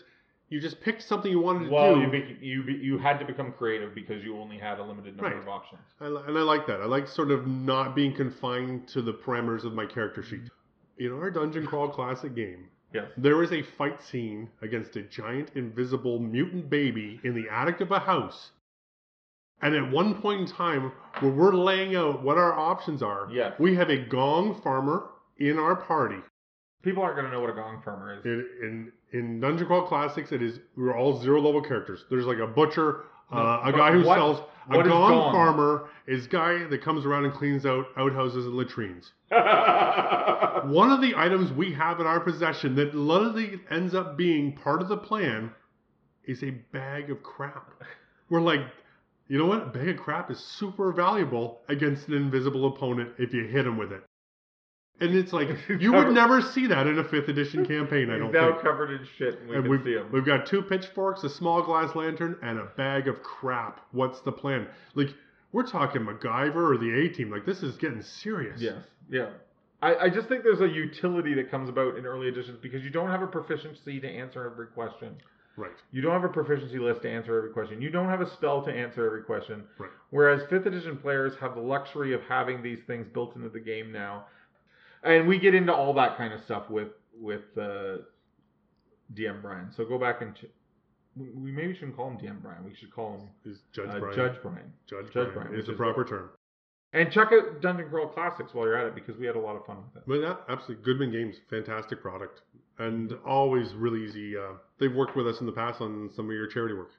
you 0.50 0.60
just 0.62 0.80
picked 0.82 1.04
something 1.04 1.30
you 1.30 1.40
wanted 1.42 1.66
to 1.66 1.72
Well, 1.74 1.96
do. 1.96 2.02
you 2.02 2.10
be, 2.10 2.38
you 2.42 2.64
be, 2.64 2.74
you 2.74 2.98
had 2.98 3.20
to 3.20 3.26
become 3.26 3.52
creative 3.52 3.94
because 3.94 4.24
you 4.24 4.38
only 4.40 4.58
had 4.58 4.80
a 4.80 4.84
limited 4.84 5.18
number 5.18 5.32
Right. 5.36 5.38
of 5.38 5.50
options. 5.50 5.82
I, 6.00 6.06
and 6.08 6.38
I 6.38 6.42
like 6.42 6.66
that. 6.68 6.80
I 6.82 6.86
like 6.86 7.06
sort 7.08 7.32
of 7.32 7.46
not 7.46 7.94
being 7.96 8.16
confined 8.16 8.88
to 8.90 9.02
the 9.02 9.14
parameters 9.14 9.66
of 9.66 9.74
my 9.74 9.86
character 9.86 10.24
sheet. 10.24 10.44
In 11.00 11.12
our 11.12 11.30
Dungeon 11.30 11.66
Crawl 11.68 11.90
Classic 11.90 12.34
game, 12.34 12.70
Yes. 12.94 13.06
there 13.18 13.44
is 13.44 13.52
a 13.52 13.62
fight 13.78 14.02
scene 14.02 14.50
against 14.62 14.96
a 14.96 15.02
giant 15.04 15.52
invisible 15.56 16.20
mutant 16.20 16.70
baby 16.70 17.20
in 17.24 17.34
the 17.36 17.46
attic 17.52 17.82
of 17.82 17.92
a 17.92 18.00
house. 18.00 18.52
And 19.62 19.76
at 19.76 19.92
one 19.92 20.22
point 20.22 20.42
in 20.42 20.48
time, 20.48 20.92
where 21.20 21.32
we're 21.32 21.54
laying 21.56 21.96
out 21.96 22.24
what 22.24 22.38
our 22.38 22.54
options 22.54 23.02
are, 23.02 23.28
Yes. 23.32 23.54
we 23.60 23.76
have 23.76 23.90
a 23.90 23.98
gong 23.98 24.62
farmer 24.62 25.10
in 25.38 25.58
our 25.58 25.76
party. 25.76 26.18
People 26.84 27.02
aren't 27.04 27.16
going 27.16 27.26
to 27.26 27.32
know 27.32 27.42
what 27.42 27.50
a 27.50 27.54
gong 27.54 27.82
farmer 27.84 28.20
is. 28.20 28.26
In, 28.26 28.46
in 28.62 28.92
in 29.14 29.40
Dungeon 29.40 29.66
Crawl 29.68 29.88
Classics, 29.88 30.32
it 30.32 30.42
is 30.44 30.60
we're 30.76 30.96
all 30.96 31.20
zero 31.22 31.42
level 31.42 31.62
characters. 31.62 32.06
There's 32.10 32.26
like 32.26 32.38
a 32.40 32.46
butcher, 32.48 33.06
uh, 33.32 33.62
a 33.64 33.72
guy 33.72 33.92
who 33.92 34.04
what- 34.06 34.16
sells 34.18 34.40
a 34.70 34.74
gong, 34.84 34.86
gong? 35.12 35.34
farmer 35.34 35.90
is 36.08 36.28
guy 36.28 36.66
that 36.66 36.82
comes 36.82 37.06
around 37.06 37.26
and 37.26 37.34
cleans 37.34 37.66
out 37.66 37.86
outhouses 37.98 38.46
and 38.46 38.56
latrines. 38.56 39.12
One 40.72 40.92
of 40.92 41.02
the 41.02 41.14
items 41.16 41.52
we 41.52 41.74
have 41.74 42.00
in 42.00 42.08
our 42.08 42.20
possession 42.20 42.76
that 42.76 42.96
literally 42.96 43.60
ends 43.70 43.94
up 43.94 44.18
being 44.18 44.54
part 44.56 44.82
of 44.82 44.88
the 44.88 44.98
plan 44.98 45.52
is 46.26 46.44
a 46.44 46.52
bag 46.52 47.10
of 47.10 47.24
crap. 47.24 47.84
We're 48.30 48.42
like, 48.42 48.62
you 49.28 49.38
know 49.38 49.46
what? 49.46 49.64
A 49.64 49.66
bag 49.66 49.90
of 49.90 49.98
crap 49.98 50.32
is 50.32 50.40
super 50.40 50.92
valuable 50.92 51.62
against 51.68 52.08
an 52.08 52.14
invisible 52.14 52.68
opponent 52.68 53.12
if 53.18 53.34
you 53.34 53.46
hit 53.46 53.66
him 53.66 53.78
with 53.78 53.92
it. 53.92 54.04
And 55.00 55.16
it's 55.16 55.34
like 55.34 55.50
you 55.80 55.94
would 55.94 56.12
never 56.12 56.42
see 56.42 56.68
that 56.68 56.88
in 56.88 56.98
a 56.98 57.04
fifth 57.04 57.28
edition 57.28 57.66
campaign. 57.66 58.10
I 58.10 58.18
don't 58.18 58.32
now 58.32 58.52
think. 58.52 58.64
covered 58.64 58.92
in 58.92 59.06
shit, 59.18 59.40
and 59.40 59.50
we 59.50 59.56
and 59.56 59.64
can 59.66 59.72
we've, 59.72 59.84
see 59.84 59.94
him. 59.94 60.10
we've 60.12 60.26
got 60.26 60.48
two 60.48 60.62
pitchforks, 60.62 61.24
a 61.24 61.30
small 61.30 61.62
glass 61.62 61.96
lantern, 61.96 62.38
and 62.42 62.58
a 62.58 62.66
bag 62.78 63.08
of 63.08 63.22
crap. 63.22 63.82
What's 63.92 64.22
the 64.22 64.32
plan? 64.32 64.68
Like 64.96 65.10
we're 65.52 65.68
talking 65.68 66.02
MacGyver 66.02 66.56
or 66.56 66.78
the 66.78 67.06
A 67.06 67.10
Team. 67.10 67.30
Like 67.30 67.46
this 67.46 67.62
is 67.62 67.78
getting 67.78 68.02
serious. 68.02 68.60
Yes. 68.60 68.84
Yeah. 69.10 69.30
I, 69.82 69.96
I 69.96 70.10
just 70.10 70.28
think 70.28 70.44
there's 70.44 70.62
a 70.62 70.68
utility 70.68 71.34
that 71.36 71.52
comes 71.52 71.70
about 71.70 71.98
in 71.98 72.06
early 72.06 72.28
editions 72.28 72.58
because 72.62 72.84
you 72.84 72.90
don't 72.90 73.10
have 73.12 73.22
a 73.22 73.28
proficiency 73.28 74.00
to 74.00 74.08
answer 74.08 74.46
every 74.46 74.68
question. 74.68 75.16
Right. 75.56 75.72
You 75.92 76.02
don't 76.02 76.14
have 76.14 76.24
a 76.24 76.34
proficiency 76.34 76.78
list 76.80 77.02
to 77.04 77.10
answer 77.10 77.38
every 77.38 77.52
question. 77.52 77.82
You 77.82 77.90
don't 77.90 78.10
have 78.10 78.22
a 78.22 78.32
spell 78.34 78.64
to 78.66 78.72
answer 78.72 79.06
every 79.06 79.24
question. 79.24 79.64
Right. 79.78 79.90
Whereas 80.12 80.42
fifth 80.50 80.66
edition 80.66 80.98
players 80.98 81.34
have 81.42 81.56
the 81.56 81.62
luxury 81.62 82.14
of 82.14 82.22
having 82.30 82.62
these 82.62 82.80
things 82.86 83.08
built 83.14 83.36
into 83.36 83.50
the 83.50 83.60
game 83.60 83.92
now, 83.92 84.26
and 85.04 85.28
we 85.28 85.40
get 85.40 85.56
into 85.56 85.74
all 85.74 85.94
that 85.96 86.18
kind 86.18 86.34
of 86.34 86.42
stuff 86.44 86.70
with 86.70 86.90
with 87.20 87.42
uh, 87.58 87.98
DM 89.16 89.42
Brian. 89.42 89.72
So 89.76 89.84
go 89.86 89.98
back 89.98 90.22
and 90.22 90.36
ch- 90.36 90.46
we, 91.16 91.52
maybe 91.52 91.74
shouldn't 91.74 91.96
call 91.96 92.10
him 92.10 92.18
DM 92.18 92.42
Brian. 92.42 92.64
We 92.64 92.76
should 92.76 92.92
call 92.92 93.14
him 93.18 93.52
Is 93.52 93.58
Judge 93.74 93.90
uh, 93.90 94.00
Brian. 94.00 94.16
Judge 94.16 94.42
Brian. 94.44 94.74
Judge, 94.88 95.06
Judge 95.06 95.14
Brian. 95.14 95.34
Brian, 95.34 95.56
It's 95.56 95.68
which 95.68 95.74
a 95.76 95.78
proper 95.78 96.04
term. 96.06 96.30
And 96.94 97.12
check 97.12 97.30
out 97.32 97.62
Dungeon 97.62 97.90
Crawl 97.90 98.08
Classics 98.08 98.54
while 98.54 98.66
you're 98.66 98.78
at 98.78 98.88
it 98.88 98.96
because 98.96 99.18
we 99.18 99.26
had 99.26 99.36
a 99.36 99.40
lot 99.40 99.56
of 99.56 99.66
fun 99.66 99.78
with 99.78 99.98
it. 100.02 100.04
But 100.08 100.22
yeah, 100.22 100.36
absolutely. 100.50 100.84
Goodman 100.86 101.12
Games, 101.12 101.36
fantastic 101.50 102.02
product. 102.02 102.42
And 102.80 103.14
always 103.26 103.74
really 103.74 104.04
easy. 104.06 104.38
Uh, 104.38 104.54
they've 104.80 104.94
worked 104.94 105.16
with 105.16 105.28
us 105.28 105.40
in 105.42 105.46
the 105.46 105.52
past 105.52 105.82
on 105.82 106.10
some 106.16 106.26
of 106.26 106.32
your 106.32 106.48
charity 106.48 106.76
work. 106.76 106.92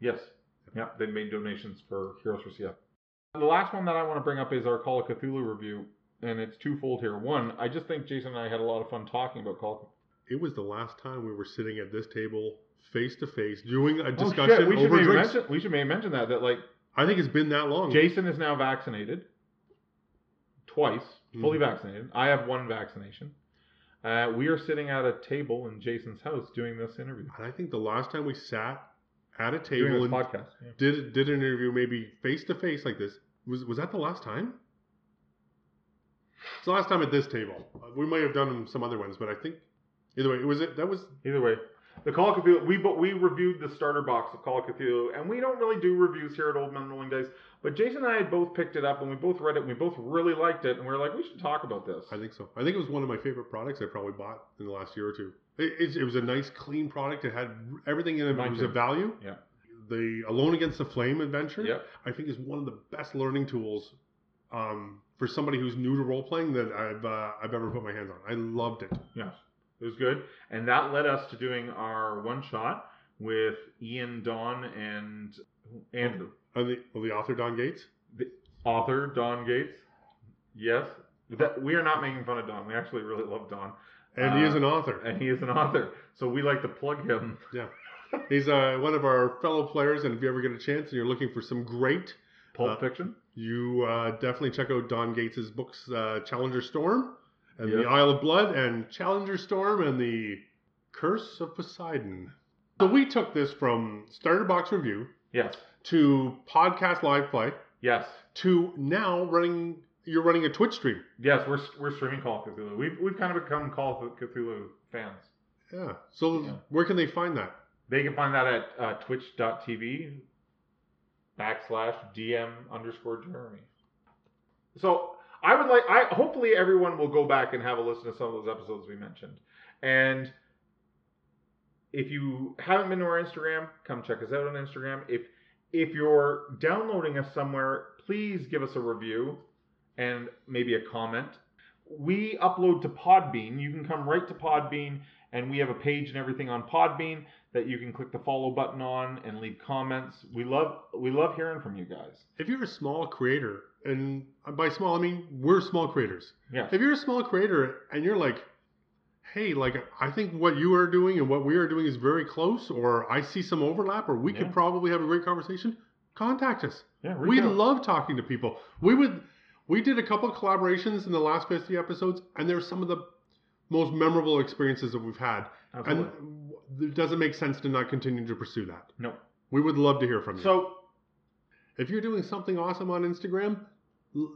Yes. 0.00 0.18
Yeah, 0.76 0.88
they've 0.98 1.08
made 1.12 1.30
donations 1.30 1.82
for 1.88 2.12
Heroes 2.22 2.42
for 2.42 2.50
CF. 2.50 2.74
The 3.34 3.44
last 3.44 3.74
one 3.74 3.84
that 3.86 3.96
I 3.96 4.02
want 4.02 4.16
to 4.18 4.20
bring 4.22 4.38
up 4.38 4.52
is 4.52 4.64
our 4.66 4.78
Call 4.78 5.00
of 5.00 5.06
Cthulhu 5.06 5.46
review, 5.54 5.86
and 6.22 6.38
it's 6.38 6.56
twofold 6.58 7.00
here. 7.00 7.18
One, 7.18 7.52
I 7.58 7.68
just 7.68 7.86
think 7.86 8.06
Jason 8.06 8.28
and 8.28 8.38
I 8.38 8.48
had 8.48 8.60
a 8.60 8.62
lot 8.62 8.80
of 8.80 8.90
fun 8.90 9.06
talking 9.06 9.42
about 9.42 9.58
Call 9.58 9.92
It 10.28 10.40
was 10.40 10.54
the 10.54 10.62
last 10.62 10.94
time 11.02 11.24
we 11.24 11.32
were 11.32 11.44
sitting 11.44 11.78
at 11.78 11.90
this 11.92 12.06
table 12.14 12.56
face 12.92 13.16
to 13.20 13.26
face 13.26 13.62
doing 13.62 14.00
a 14.00 14.04
Oh, 14.04 14.10
discussion 14.12 14.56
shit, 14.58 14.68
we 14.68 14.76
should 14.76 14.86
over 14.86 15.02
drinks. 15.02 15.34
mention 15.34 15.50
we 15.50 15.60
should 15.60 15.70
maybe 15.70 15.88
mention 15.88 16.12
that 16.12 16.28
that 16.28 16.42
like 16.42 16.58
I 16.96 17.06
think 17.06 17.18
it's 17.18 17.28
been 17.28 17.48
that 17.50 17.68
long. 17.68 17.90
Jason 17.90 18.26
is 18.26 18.38
now 18.38 18.54
vaccinated 18.54 19.24
twice, 20.74 21.20
fully 21.40 21.58
Mhm. 21.58 21.60
vaccinated. 21.60 22.10
I 22.14 22.26
have 22.28 22.46
one 22.46 22.66
vaccination. 22.68 23.34
Uh, 24.04 24.32
we 24.36 24.48
are 24.48 24.58
sitting 24.58 24.90
at 24.90 25.04
a 25.04 25.12
table 25.20 25.68
in 25.68 25.80
Jason's 25.80 26.20
house 26.22 26.50
doing 26.52 26.76
this 26.76 26.98
interview, 26.98 27.28
And 27.38 27.46
I 27.46 27.50
think 27.52 27.70
the 27.70 27.78
last 27.78 28.10
time 28.10 28.24
we 28.24 28.34
sat 28.34 28.82
at 29.38 29.54
a 29.54 29.58
table 29.58 30.02
and 30.04 30.12
podcast. 30.12 30.50
Yeah. 30.62 30.72
did 30.76 31.12
did 31.12 31.28
an 31.28 31.36
interview 31.40 31.70
maybe 31.72 32.06
face 32.22 32.44
to 32.44 32.54
face 32.54 32.84
like 32.84 32.98
this 32.98 33.18
was 33.46 33.64
was 33.64 33.76
that 33.78 33.90
the 33.92 33.98
last 33.98 34.22
time? 34.22 34.54
It's 36.56 36.64
the 36.64 36.72
last 36.72 36.88
time 36.88 37.02
at 37.02 37.10
this 37.10 37.26
table. 37.28 37.68
Uh, 37.74 37.90
We 37.96 38.06
might 38.06 38.22
have 38.22 38.34
done 38.34 38.66
some 38.66 38.82
other 38.82 38.98
ones, 38.98 39.16
but 39.16 39.28
I 39.28 39.34
think 39.36 39.56
either 40.16 40.30
way, 40.30 40.36
it 40.36 40.44
was 40.46 40.60
it 40.60 40.76
that 40.76 40.88
was 40.88 41.06
Either 41.24 41.40
way, 41.40 41.56
the 42.04 42.12
Call 42.12 42.34
of 42.34 42.42
Cthulhu. 42.42 42.66
We 42.66 42.76
but 42.76 42.98
we 42.98 43.12
reviewed 43.12 43.60
the 43.60 43.74
starter 43.76 44.02
box 44.02 44.34
of 44.34 44.42
Call 44.42 44.58
of 44.60 44.64
Cthulhu, 44.66 45.18
and 45.18 45.28
we 45.28 45.40
don't 45.40 45.58
really 45.58 45.80
do 45.80 45.94
reviews 45.96 46.34
here 46.36 46.50
at 46.50 46.56
Old 46.56 46.72
Men 46.72 46.88
Rolling 46.88 47.10
Dice. 47.10 47.26
But 47.62 47.76
Jason 47.76 47.98
and 47.98 48.06
I 48.08 48.16
had 48.16 48.30
both 48.30 48.54
picked 48.54 48.74
it 48.76 48.84
up, 48.84 49.02
and 49.02 49.10
we 49.10 49.14
both 49.16 49.40
read 49.40 49.56
it, 49.56 49.60
and 49.60 49.68
we 49.68 49.74
both 49.74 49.94
really 49.96 50.34
liked 50.34 50.64
it, 50.64 50.78
and 50.78 50.80
we 50.80 50.92
were 50.92 50.98
like, 50.98 51.14
we 51.14 51.22
should 51.22 51.40
talk 51.40 51.62
about 51.64 51.86
this. 51.86 52.04
I 52.10 52.18
think 52.18 52.32
so. 52.32 52.48
I 52.56 52.64
think 52.64 52.74
it 52.74 52.78
was 52.80 52.88
one 52.88 53.02
of 53.04 53.08
my 53.08 53.18
favorite 53.18 53.50
products 53.50 53.80
I 53.80 53.86
probably 53.86 54.12
bought 54.12 54.42
in 54.58 54.66
the 54.66 54.72
last 54.72 54.96
year 54.96 55.06
or 55.08 55.12
two. 55.12 55.32
It, 55.58 55.72
it, 55.78 55.96
it 55.98 56.04
was 56.04 56.16
a 56.16 56.20
nice, 56.22 56.50
clean 56.50 56.88
product. 56.88 57.24
It 57.24 57.32
had 57.32 57.50
everything 57.86 58.18
in 58.18 58.26
it. 58.26 58.32
Mine 58.36 58.48
It 58.48 58.50
was 58.52 58.60
too. 58.60 58.66
of 58.66 58.72
value. 58.74 59.12
Yeah. 59.24 59.34
The 59.88 60.22
Alone 60.28 60.54
Against 60.54 60.78
the 60.78 60.86
Flame 60.86 61.20
adventure, 61.20 61.62
Yep. 61.62 61.82
I 62.06 62.10
think, 62.12 62.28
is 62.28 62.38
one 62.38 62.58
of 62.58 62.64
the 62.64 62.78
best 62.90 63.14
learning 63.14 63.46
tools 63.46 63.92
um, 64.50 65.00
for 65.18 65.28
somebody 65.28 65.58
who's 65.60 65.76
new 65.76 65.96
to 65.96 66.02
role 66.02 66.22
playing 66.24 66.52
that 66.54 66.72
I've 66.72 67.04
uh, 67.04 67.30
I've 67.42 67.54
ever 67.54 67.70
put 67.70 67.84
my 67.84 67.92
hands 67.92 68.10
on. 68.10 68.16
I 68.28 68.34
loved 68.34 68.82
it. 68.82 68.90
Yes, 69.14 69.32
it 69.82 69.84
was 69.84 69.96
good, 69.96 70.22
and 70.50 70.66
that 70.68 70.92
led 70.92 71.04
us 71.06 71.28
to 71.30 71.36
doing 71.36 71.68
our 71.70 72.22
one 72.22 72.42
shot 72.50 72.86
with 73.18 73.54
Ian, 73.82 74.22
Don, 74.22 74.64
and 74.64 75.34
Andrew, 75.92 76.30
And 76.54 76.68
the, 76.68 76.76
well, 76.94 77.02
the 77.04 77.10
author 77.12 77.34
Don 77.34 77.56
Gates. 77.56 77.82
the 78.16 78.26
author 78.64 79.08
Don 79.08 79.46
Gates. 79.46 79.72
Yes, 80.54 80.86
that 81.38 81.62
we 81.62 81.74
are 81.74 81.82
not 81.82 82.00
making 82.02 82.24
fun 82.24 82.38
of 82.38 82.46
Don. 82.46 82.66
We 82.66 82.74
actually 82.74 83.02
really 83.02 83.24
love 83.24 83.48
Don, 83.50 83.72
And 84.16 84.38
he 84.38 84.44
is 84.44 84.54
Uh, 84.54 84.58
an 84.58 84.64
author. 84.64 85.00
and 85.00 85.20
he 85.20 85.28
is 85.28 85.40
an 85.42 85.50
author. 85.50 85.90
So 86.14 86.28
we 86.28 86.42
like 86.42 86.62
to 86.62 86.68
plug 86.68 87.08
him. 87.08 87.38
Yeah. 87.54 87.66
He's 88.28 88.46
uh, 88.48 88.78
one 88.80 88.92
of 88.92 89.04
our 89.06 89.38
fellow 89.40 89.66
players, 89.66 90.04
and 90.04 90.14
if 90.14 90.20
you 90.22 90.28
ever 90.28 90.42
get 90.42 90.50
a 90.52 90.58
chance 90.58 90.90
and 90.90 90.92
you're 90.92 91.06
looking 91.06 91.30
for 91.32 91.40
some 91.40 91.64
great, 91.64 92.14
Pulp 92.54 92.70
Uh, 92.70 92.76
Fiction. 92.76 93.14
you 93.34 93.84
uh, 93.88 94.10
definitely 94.12 94.50
check 94.50 94.70
out 94.70 94.90
Don 94.90 95.14
Gates' 95.14 95.48
books, 95.48 95.88
uh, 95.90 96.20
Challenger 96.26 96.60
Storm, 96.60 97.14
and 97.62 97.70
Yes. 97.70 97.82
The 97.82 97.88
Isle 97.88 98.10
of 98.10 98.20
Blood, 98.20 98.54
and 98.56 98.90
Challenger 98.90 99.36
Storm, 99.38 99.82
and 99.86 99.98
The 100.00 100.38
Curse 100.92 101.40
of 101.40 101.54
Poseidon. 101.54 102.32
So 102.80 102.86
we 102.86 103.06
took 103.06 103.32
this 103.32 103.52
from 103.52 104.06
Starter 104.10 104.44
Box 104.44 104.72
Review 104.72 105.06
Yes, 105.32 105.54
to 105.84 106.36
podcast 106.52 107.02
live 107.02 107.30
play 107.30 107.52
yes, 107.80 108.04
to 108.34 108.72
now 108.76 109.24
running. 109.24 109.76
You're 110.04 110.22
running 110.24 110.44
a 110.44 110.48
Twitch 110.48 110.74
stream. 110.74 111.00
yes. 111.20 111.46
We're 111.46 111.60
we're 111.80 111.94
streaming 111.96 112.20
Call 112.22 112.42
of 112.42 112.48
Cthulhu. 112.48 112.76
We've 112.76 112.98
we've 113.00 113.16
kind 113.16 113.36
of 113.36 113.44
become 113.44 113.70
Call 113.70 114.04
of 114.04 114.18
Cthulhu 114.18 114.66
fans. 114.90 115.22
Yeah. 115.72 115.92
So 116.10 116.42
Yeah. 116.42 116.52
where 116.70 116.84
can 116.84 116.96
they 116.96 117.06
find 117.06 117.36
that? 117.36 117.54
They 117.88 118.02
can 118.02 118.14
find 118.14 118.34
that 118.34 118.46
at 118.46 118.64
uh, 118.80 118.94
twitch.tv 118.94 120.18
backslash 121.38 121.94
DM 122.16 122.50
underscore 122.72 123.22
Jeremy. 123.22 123.58
So 124.78 125.16
I 125.42 125.56
would 125.56 125.68
like, 125.68 125.82
I 125.88 126.04
hopefully 126.10 126.52
everyone 126.56 126.98
will 126.98 127.08
go 127.08 127.26
back 127.26 127.52
and 127.52 127.62
have 127.62 127.78
a 127.78 127.80
listen 127.80 128.04
to 128.04 128.16
some 128.16 128.28
of 128.28 128.44
those 128.44 128.48
episodes 128.48 128.86
we 128.88 128.96
mentioned. 128.96 129.38
And 129.82 130.32
if 131.92 132.10
you 132.10 132.56
haven't 132.58 132.88
been 132.88 133.00
to 133.00 133.04
our 133.04 133.22
Instagram, 133.22 133.68
come 133.84 134.02
check 134.02 134.18
us 134.18 134.32
out 134.32 134.46
on 134.46 134.54
Instagram. 134.54 135.02
If 135.08 135.22
if 135.72 135.94
you're 135.94 136.56
downloading 136.60 137.18
us 137.18 137.32
somewhere, 137.34 137.86
please 138.04 138.46
give 138.46 138.62
us 138.62 138.76
a 138.76 138.80
review 138.80 139.38
and 139.96 140.28
maybe 140.46 140.74
a 140.74 140.80
comment. 140.90 141.28
We 141.98 142.38
upload 142.42 142.82
to 142.82 142.88
Podbean. 142.88 143.60
You 143.60 143.70
can 143.70 143.86
come 143.86 144.08
right 144.08 144.26
to 144.28 144.34
Podbean, 144.34 145.00
and 145.32 145.50
we 145.50 145.58
have 145.58 145.70
a 145.70 145.74
page 145.74 146.08
and 146.08 146.16
everything 146.16 146.48
on 146.50 146.62
Podbean 146.62 147.24
that 147.52 147.66
you 147.66 147.78
can 147.78 147.92
click 147.92 148.12
the 148.12 148.18
follow 148.18 148.50
button 148.50 148.80
on 148.80 149.20
and 149.24 149.40
leave 149.40 149.56
comments. 149.64 150.24
We 150.32 150.44
love 150.44 150.78
we 150.94 151.10
love 151.10 151.34
hearing 151.34 151.60
from 151.60 151.76
you 151.76 151.84
guys. 151.84 152.24
If 152.38 152.48
you're 152.48 152.62
a 152.62 152.66
small 152.66 153.06
creator, 153.06 153.62
and 153.84 154.24
by 154.56 154.68
small 154.68 154.96
I 154.96 155.00
mean 155.00 155.26
we're 155.30 155.60
small 155.60 155.88
creators. 155.88 156.32
Yeah. 156.52 156.68
If 156.70 156.80
you're 156.80 156.92
a 156.92 156.96
small 156.96 157.22
creator 157.22 157.82
and 157.92 158.04
you're 158.04 158.16
like, 158.16 158.36
hey, 159.34 159.54
like 159.54 159.74
I 160.00 160.10
think 160.10 160.32
what 160.34 160.56
you 160.56 160.74
are 160.74 160.86
doing 160.86 161.18
and 161.18 161.28
what 161.28 161.44
we 161.44 161.56
are 161.56 161.68
doing 161.68 161.86
is 161.86 161.96
very 161.96 162.24
close, 162.24 162.70
or 162.70 163.10
I 163.10 163.22
see 163.22 163.42
some 163.42 163.62
overlap, 163.62 164.08
or 164.08 164.16
we 164.16 164.32
Yeah. 164.32 164.40
could 164.40 164.52
probably 164.52 164.90
have 164.90 165.00
a 165.00 165.06
great 165.06 165.24
conversation, 165.24 165.76
contact 166.14 166.64
us. 166.64 166.84
Yeah, 167.02 167.16
We 167.16 167.40
out. 167.40 167.54
love 167.54 167.82
talking 167.84 168.16
to 168.16 168.22
people. 168.22 168.58
We 168.80 168.94
would 168.94 169.22
we 169.68 169.80
did 169.80 169.98
a 169.98 170.02
couple 170.02 170.28
of 170.30 170.36
collaborations 170.36 171.06
in 171.06 171.12
the 171.12 171.20
last 171.20 171.48
50 171.48 171.76
episodes, 171.76 172.20
and 172.36 172.48
they're 172.48 172.60
some 172.60 172.82
of 172.82 172.88
the 172.88 172.98
most 173.70 173.92
memorable 173.92 174.40
experiences 174.40 174.92
that 174.92 174.98
we've 175.02 175.16
had. 175.16 175.44
Absolutely. 175.72 176.04
And 176.18 176.52
it 176.90 176.94
doesn't 176.94 177.18
make 177.18 177.34
sense 177.34 177.60
to 177.60 177.68
not 177.68 177.88
continue 177.88 178.26
to 178.26 178.34
pursue 178.34 178.66
that. 178.66 178.92
no. 178.98 179.14
We 179.50 179.60
would 179.60 179.76
love 179.78 180.00
to 180.00 180.06
hear 180.06 180.20
from 180.22 180.38
you. 180.38 180.42
So 180.42 180.72
If 181.78 181.88
you're 181.88 182.00
doing 182.00 182.22
something 182.22 182.58
awesome 182.58 182.90
on 182.90 183.02
Instagram, 183.02 183.60
l- 184.14 184.32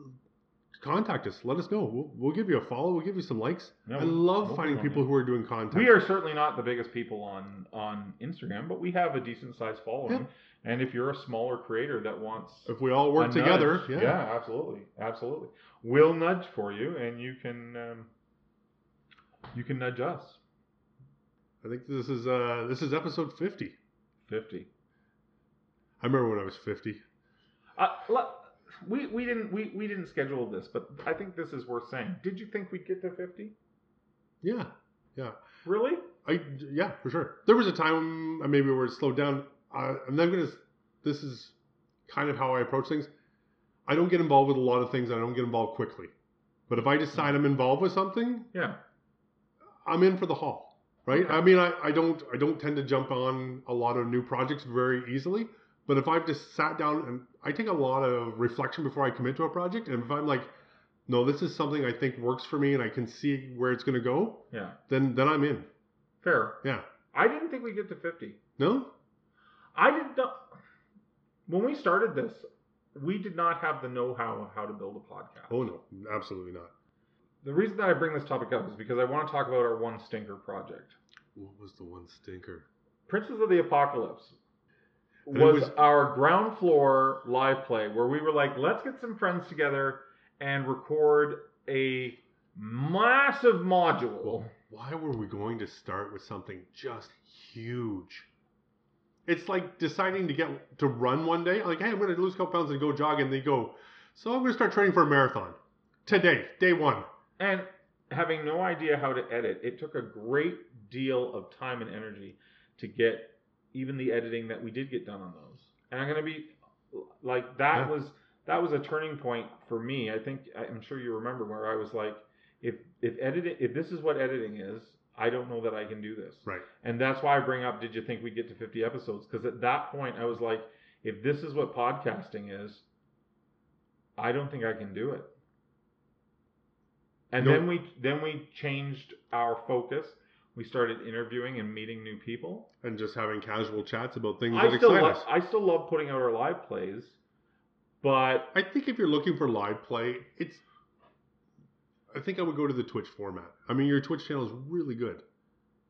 contact 0.80 1.26
us. 1.26 1.39
Let 1.45 1.59
us 1.59 1.70
know. 1.70 1.84
We'll, 1.84 2.11
we'll 2.16 2.34
give 2.34 2.49
you 2.49 2.59
a 2.59 2.64
follow. 2.64 2.93
We'll 2.93 3.05
give 3.05 3.16
you 3.16 3.22
some 3.22 3.39
likes. 3.39 3.72
Yeah, 3.89 3.99
I 3.99 4.03
love 4.03 4.49
we'll 4.49 4.57
finding 4.57 4.78
people 4.78 5.03
yeah. 5.03 5.09
who 5.09 5.14
are 5.14 5.24
doing 5.24 5.47
content. 5.47 5.76
we 5.76 5.89
are 5.89 6.01
certainly 6.07 6.34
not 6.34 6.57
the 6.57 6.62
biggest 6.62 6.93
people 6.93 7.22
on 7.22 7.66
on 7.72 8.14
Instagram, 8.20 8.68
but 8.68 8.80
we 8.80 8.93
have 8.93 9.14
a 9.16 9.20
decent 9.20 9.57
sized 9.57 9.80
following. 9.84 10.20
Yeah. 10.20 10.72
And 10.72 10.82
if 10.82 10.93
you're 10.93 11.11
a 11.11 11.16
smaller 11.26 11.59
creator 11.59 12.01
that 12.01 12.18
wants 12.18 12.53
If 12.68 12.80
we 12.80 12.91
all 12.91 13.12
work 13.12 13.32
together, 13.32 13.84
nudge, 13.89 14.03
yeah. 14.03 14.34
absolutely, 14.34 14.80
absolutely. 15.01 15.49
We'll 15.84 16.12
nudge 16.14 16.45
for 16.57 16.72
you, 16.72 16.97
and 16.97 17.20
you 17.20 17.34
can 17.41 17.76
um, 17.76 18.07
you 19.55 19.62
can 19.62 19.78
nudge 19.78 20.01
us. 20.01 20.22
I 21.64 21.68
think 21.68 21.82
this 21.89 22.09
is 22.09 22.26
uh 22.26 22.66
this 22.68 22.82
is 22.82 22.93
episode 22.93 23.32
50. 23.39 23.72
Fifty. 24.28 24.66
I 26.03 26.07
remember 26.07 26.30
when 26.30 26.39
I 26.41 26.45
was 26.45 26.57
50. 26.64 26.97
Uh, 27.79 27.89
we 28.89 29.07
we 29.07 29.24
didn't 29.24 29.53
we, 29.53 29.72
we 29.74 29.87
didn't 29.89 30.09
schedule 30.09 30.49
this, 30.51 30.68
but 30.68 30.89
I 31.07 31.12
think 31.12 31.37
this 31.37 31.51
is 31.51 31.66
worth 31.66 31.89
saying. 31.91 32.14
Did 32.22 32.39
you 32.39 32.47
think 32.47 32.70
we'd 32.72 32.87
get 32.87 33.01
to 33.03 33.11
fifty? 33.11 33.51
Yeah. 34.43 34.64
Yeah. 35.16 35.31
Really? 35.64 35.93
I 36.29 36.41
yeah, 36.72 36.93
for 37.03 37.11
sure. 37.11 37.37
There 37.47 37.57
was 37.57 37.66
a 37.66 37.72
time 37.72 38.43
uh, 38.43 38.49
maybe 38.49 38.70
where 38.70 38.85
it 38.87 38.93
slowed 38.93 39.16
down. 39.16 39.45
Uh, 39.74 39.95
I'm 40.09 40.16
not 40.16 40.27
gonna. 40.27 40.49
This 41.05 41.22
is 41.22 41.51
kind 42.09 42.29
of 42.29 42.37
how 42.37 42.55
I 42.55 42.61
approach 42.61 42.89
things. 42.89 43.07
I 43.89 43.95
don't 43.95 44.09
get 44.11 44.20
involved 44.20 44.49
with 44.49 44.57
a 44.57 44.61
lot 44.61 44.81
of 44.83 44.91
things. 44.91 45.11
I 45.11 45.14
don't 45.14 45.35
get 45.35 45.45
involved 45.45 45.77
quickly. 45.77 46.07
But 46.68 46.79
if 46.79 46.87
I 46.87 46.97
decide 46.97 47.35
I'm 47.35 47.45
involved 47.45 47.81
with 47.83 47.93
something, 47.93 48.45
Yeah. 48.53 48.74
I'm 49.87 50.03
in 50.03 50.18
for 50.18 50.27
the 50.27 50.35
haul, 50.35 50.77
right? 51.07 51.24
Okay. 51.24 51.33
I 51.33 51.41
mean, 51.41 51.59
I, 51.59 51.72
I 51.83 51.93
don't 51.93 52.20
I 52.35 52.37
don't 52.37 52.61
tend 52.61 52.77
to 52.77 52.83
jump 52.83 53.11
on 53.12 53.62
a 53.68 53.72
lot 53.72 53.97
of 53.97 54.09
new 54.09 54.22
projects 54.22 54.64
very 54.64 55.14
easily. 55.14 55.47
But 55.87 55.99
if 55.99 56.09
I've 56.09 56.26
just 56.26 56.55
sat 56.57 56.78
down 56.78 57.05
and 57.07 57.20
I 57.45 57.53
take 57.53 57.68
a 57.68 57.72
lot 57.72 58.03
of 58.03 58.39
reflection 58.39 58.82
before 58.84 59.05
I 59.05 59.11
commit 59.11 59.37
to 59.37 59.45
a 59.45 59.49
project, 59.49 59.89
and 59.89 60.03
if 60.03 60.11
I'm 60.11 60.26
like, 60.26 60.43
no, 61.09 61.24
this 61.24 61.43
is 61.43 61.55
something 61.57 61.84
I 61.84 61.93
think 61.93 62.18
works 62.18 62.45
for 62.45 62.59
me, 62.59 62.74
and 62.74 62.82
I 62.82 62.89
can 62.89 63.07
see 63.07 63.53
where 63.57 63.70
it's 63.70 63.84
going 63.84 63.95
to 63.95 64.01
go, 64.01 64.39
Yeah. 64.53 64.70
then 64.89 65.14
then 65.14 65.28
I'm 65.28 65.45
in. 65.45 65.62
Fair. 66.24 66.55
Yeah. 66.64 66.80
I 67.14 67.28
didn't 67.28 67.51
think 67.51 67.62
we'd 67.62 67.76
get 67.76 67.89
to 67.91 67.95
fifty. 67.95 68.34
No. 68.59 68.87
I 69.76 69.91
did 69.91 70.16
not. 70.16 70.34
When 71.47 71.64
we 71.64 71.74
started 71.76 72.14
this, 72.16 72.32
we 73.01 73.18
did 73.18 73.37
not 73.37 73.61
have 73.61 73.82
the 73.82 73.89
know-how 73.89 74.34
of 74.43 74.49
how 74.55 74.66
to 74.66 74.72
build 74.72 74.97
a 74.97 75.12
podcast. 75.14 75.47
Oh 75.53 75.62
no, 75.62 75.80
absolutely 76.12 76.53
not. 76.53 76.70
The 77.45 77.55
reason 77.55 77.76
that 77.76 77.89
I 77.89 77.93
bring 77.93 78.12
this 78.18 78.26
topic 78.28 78.53
up 78.53 78.68
is 78.68 78.74
because 78.74 78.99
I 78.99 79.05
want 79.05 79.28
to 79.28 79.32
talk 79.32 79.47
about 79.47 79.61
our 79.61 79.76
one 79.76 80.01
stinker 80.09 80.34
project. 80.34 80.95
What 81.37 81.53
was 81.61 81.70
the 81.78 81.84
one 81.84 82.07
stinker? 82.22 82.64
Princes 83.07 83.41
of 83.41 83.49
the 83.49 83.61
Apocalypse 83.61 84.24
was, 85.27 85.61
was- 85.62 85.70
our 85.77 86.14
ground 86.14 86.59
floor 86.59 87.22
live 87.27 87.64
play 87.66 87.89
where 87.89 88.07
we 88.07 88.20
were 88.20 88.33
like, 88.33 88.57
let's 88.57 88.83
get 88.83 88.95
some 89.01 89.18
friends 89.18 89.47
together 89.49 90.01
and 90.41 90.66
record 90.66 91.41
a 91.68 92.16
massive 92.57 93.57
module. 93.57 94.45
why 94.70 94.95
were 94.95 95.12
we 95.12 95.27
going 95.27 95.59
to 95.59 95.66
start 95.66 96.12
with 96.12 96.22
something 96.22 96.61
just 96.74 97.09
huge? 97.53 98.24
It's 99.27 99.49
like 99.49 99.79
deciding 99.79 100.29
to 100.29 100.35
get 100.35 100.79
to 100.79 100.87
run 100.87 101.27
one 101.27 101.43
day. 101.43 101.62
Like, 101.62 101.81
hey, 101.81 101.89
I'm 101.89 101.99
going 101.99 102.14
to 102.14 102.20
lose 102.20 102.35
a 102.35 102.37
couple 102.37 102.53
pounds 102.53 102.70
and 102.70 102.79
go 102.79 102.93
jog, 102.93 103.18
and 103.18 103.33
they 103.33 103.41
go, 103.41 103.72
so 104.14 104.33
I'm 104.33 104.39
going 104.39 104.53
to 104.53 104.55
start 104.55 104.72
training 104.72 104.93
for 104.93 105.03
a 105.03 105.07
marathon 105.07 105.53
today, 106.07 106.45
day 106.61 106.72
one. 106.72 107.03
And 107.41 107.62
having 108.12 108.45
no 108.45 108.61
idea 108.61 108.97
how 108.97 109.12
to 109.12 109.22
edit, 109.33 109.61
it 109.64 109.81
took 109.81 109.97
a 109.97 110.03
great 110.03 110.55
deal 110.91 111.35
of 111.35 111.47
time 111.59 111.83
and 111.83 111.93
energy 111.93 112.37
to 112.79 112.87
get 112.87 113.36
even 113.77 113.97
the 113.97 114.12
editing 114.12 114.49
that 114.49 114.62
we 114.62 114.70
did 114.70 114.91
get 114.91 115.07
done 115.07 115.20
on 115.20 115.33
those. 115.33 115.61
And 115.91 116.01
I'm 116.01 116.09
gonna 116.09 116.22
be 116.22 116.47
like 117.22 117.57
that 117.59 117.87
Yeah. 117.87 117.91
was 117.91 118.11
that 118.47 118.62
was 118.62 118.72
a 118.72 118.79
turning 118.79 119.16
point 119.16 119.47
for 119.68 119.79
me. 119.81 120.11
I 120.11 120.18
think 120.18 120.41
I'm 120.57 120.81
sure 120.81 120.99
you 121.01 121.14
remember 121.14 121.45
where 121.45 121.66
I 121.70 121.74
was 121.77 121.93
like, 121.95 122.16
if 122.62 122.77
if 123.03 123.14
editing 123.20 123.57
if 123.61 123.74
this 123.74 123.93
is 123.93 124.01
what 124.01 124.16
editing 124.16 124.57
is, 124.57 124.83
I 125.18 125.31
don't 125.31 125.49
know 125.51 125.61
that 125.61 125.74
I 125.74 125.85
can 125.85 126.01
do 126.01 126.14
this. 126.14 126.35
Right. 126.45 126.61
And 126.85 127.01
that's 127.01 127.22
why 127.22 127.37
I 127.37 127.41
bring 127.41 127.64
up 127.64 127.81
did 127.81 127.95
you 127.95 128.03
think 128.03 128.22
we'd 128.22 128.35
get 128.35 128.49
to 128.49 128.55
50 128.55 128.85
episodes? 128.85 129.27
Because 129.27 129.45
at 129.47 129.61
that 129.61 129.91
point 129.91 130.16
I 130.18 130.24
was 130.24 130.41
like, 130.41 130.61
if 131.05 131.22
this 131.22 131.43
is 131.43 131.55
what 131.55 131.74
podcasting 131.74 132.51
is, 132.64 132.83
I 134.18 134.33
don't 134.33 134.51
think 134.51 134.64
I 134.64 134.72
can 134.72 134.95
do 134.95 135.11
it. 135.12 135.22
And 137.33 137.45
Nope. 137.45 137.55
then 137.55 137.66
we 137.66 137.81
then 138.01 138.22
we 138.22 138.49
changed 138.55 139.14
our 139.33 139.57
focus. 139.66 140.07
We 140.57 140.65
started 140.65 141.07
interviewing 141.07 141.61
and 141.61 141.73
meeting 141.73 142.03
new 142.03 142.17
people. 142.17 142.71
And 142.83 142.99
just 142.99 143.15
having 143.15 143.43
casual 143.43 143.85
chats 143.85 144.17
about 144.17 144.41
things 144.41 144.57
I 144.59 144.71
that 144.71 144.79
still 144.79 144.95
excite 144.95 145.03
love 145.03 145.17
us. 145.17 145.23
I 145.29 145.47
still 145.47 145.63
love 145.63 145.89
putting 145.89 146.09
out 146.09 146.17
our 146.17 146.33
live 146.33 146.67
plays, 146.67 147.03
but 148.03 148.49
I 148.55 148.63
think 148.73 148.89
if 148.89 148.99
you're 148.99 149.09
looking 149.09 149.37
for 149.37 149.49
live 149.49 149.83
play, 149.85 150.17
it's. 150.39 150.57
I 152.15 152.21
think 152.21 152.39
I 152.39 152.43
would 152.43 152.57
go 152.57 152.67
to 152.67 152.73
the 152.73 152.83
Twitch 152.83 153.09
format. 153.17 153.51
I 153.69 153.75
mean, 153.75 153.87
your 153.87 154.01
Twitch 154.01 154.27
channel 154.27 154.47
is 154.47 154.53
really 154.67 154.95
good, 154.95 155.23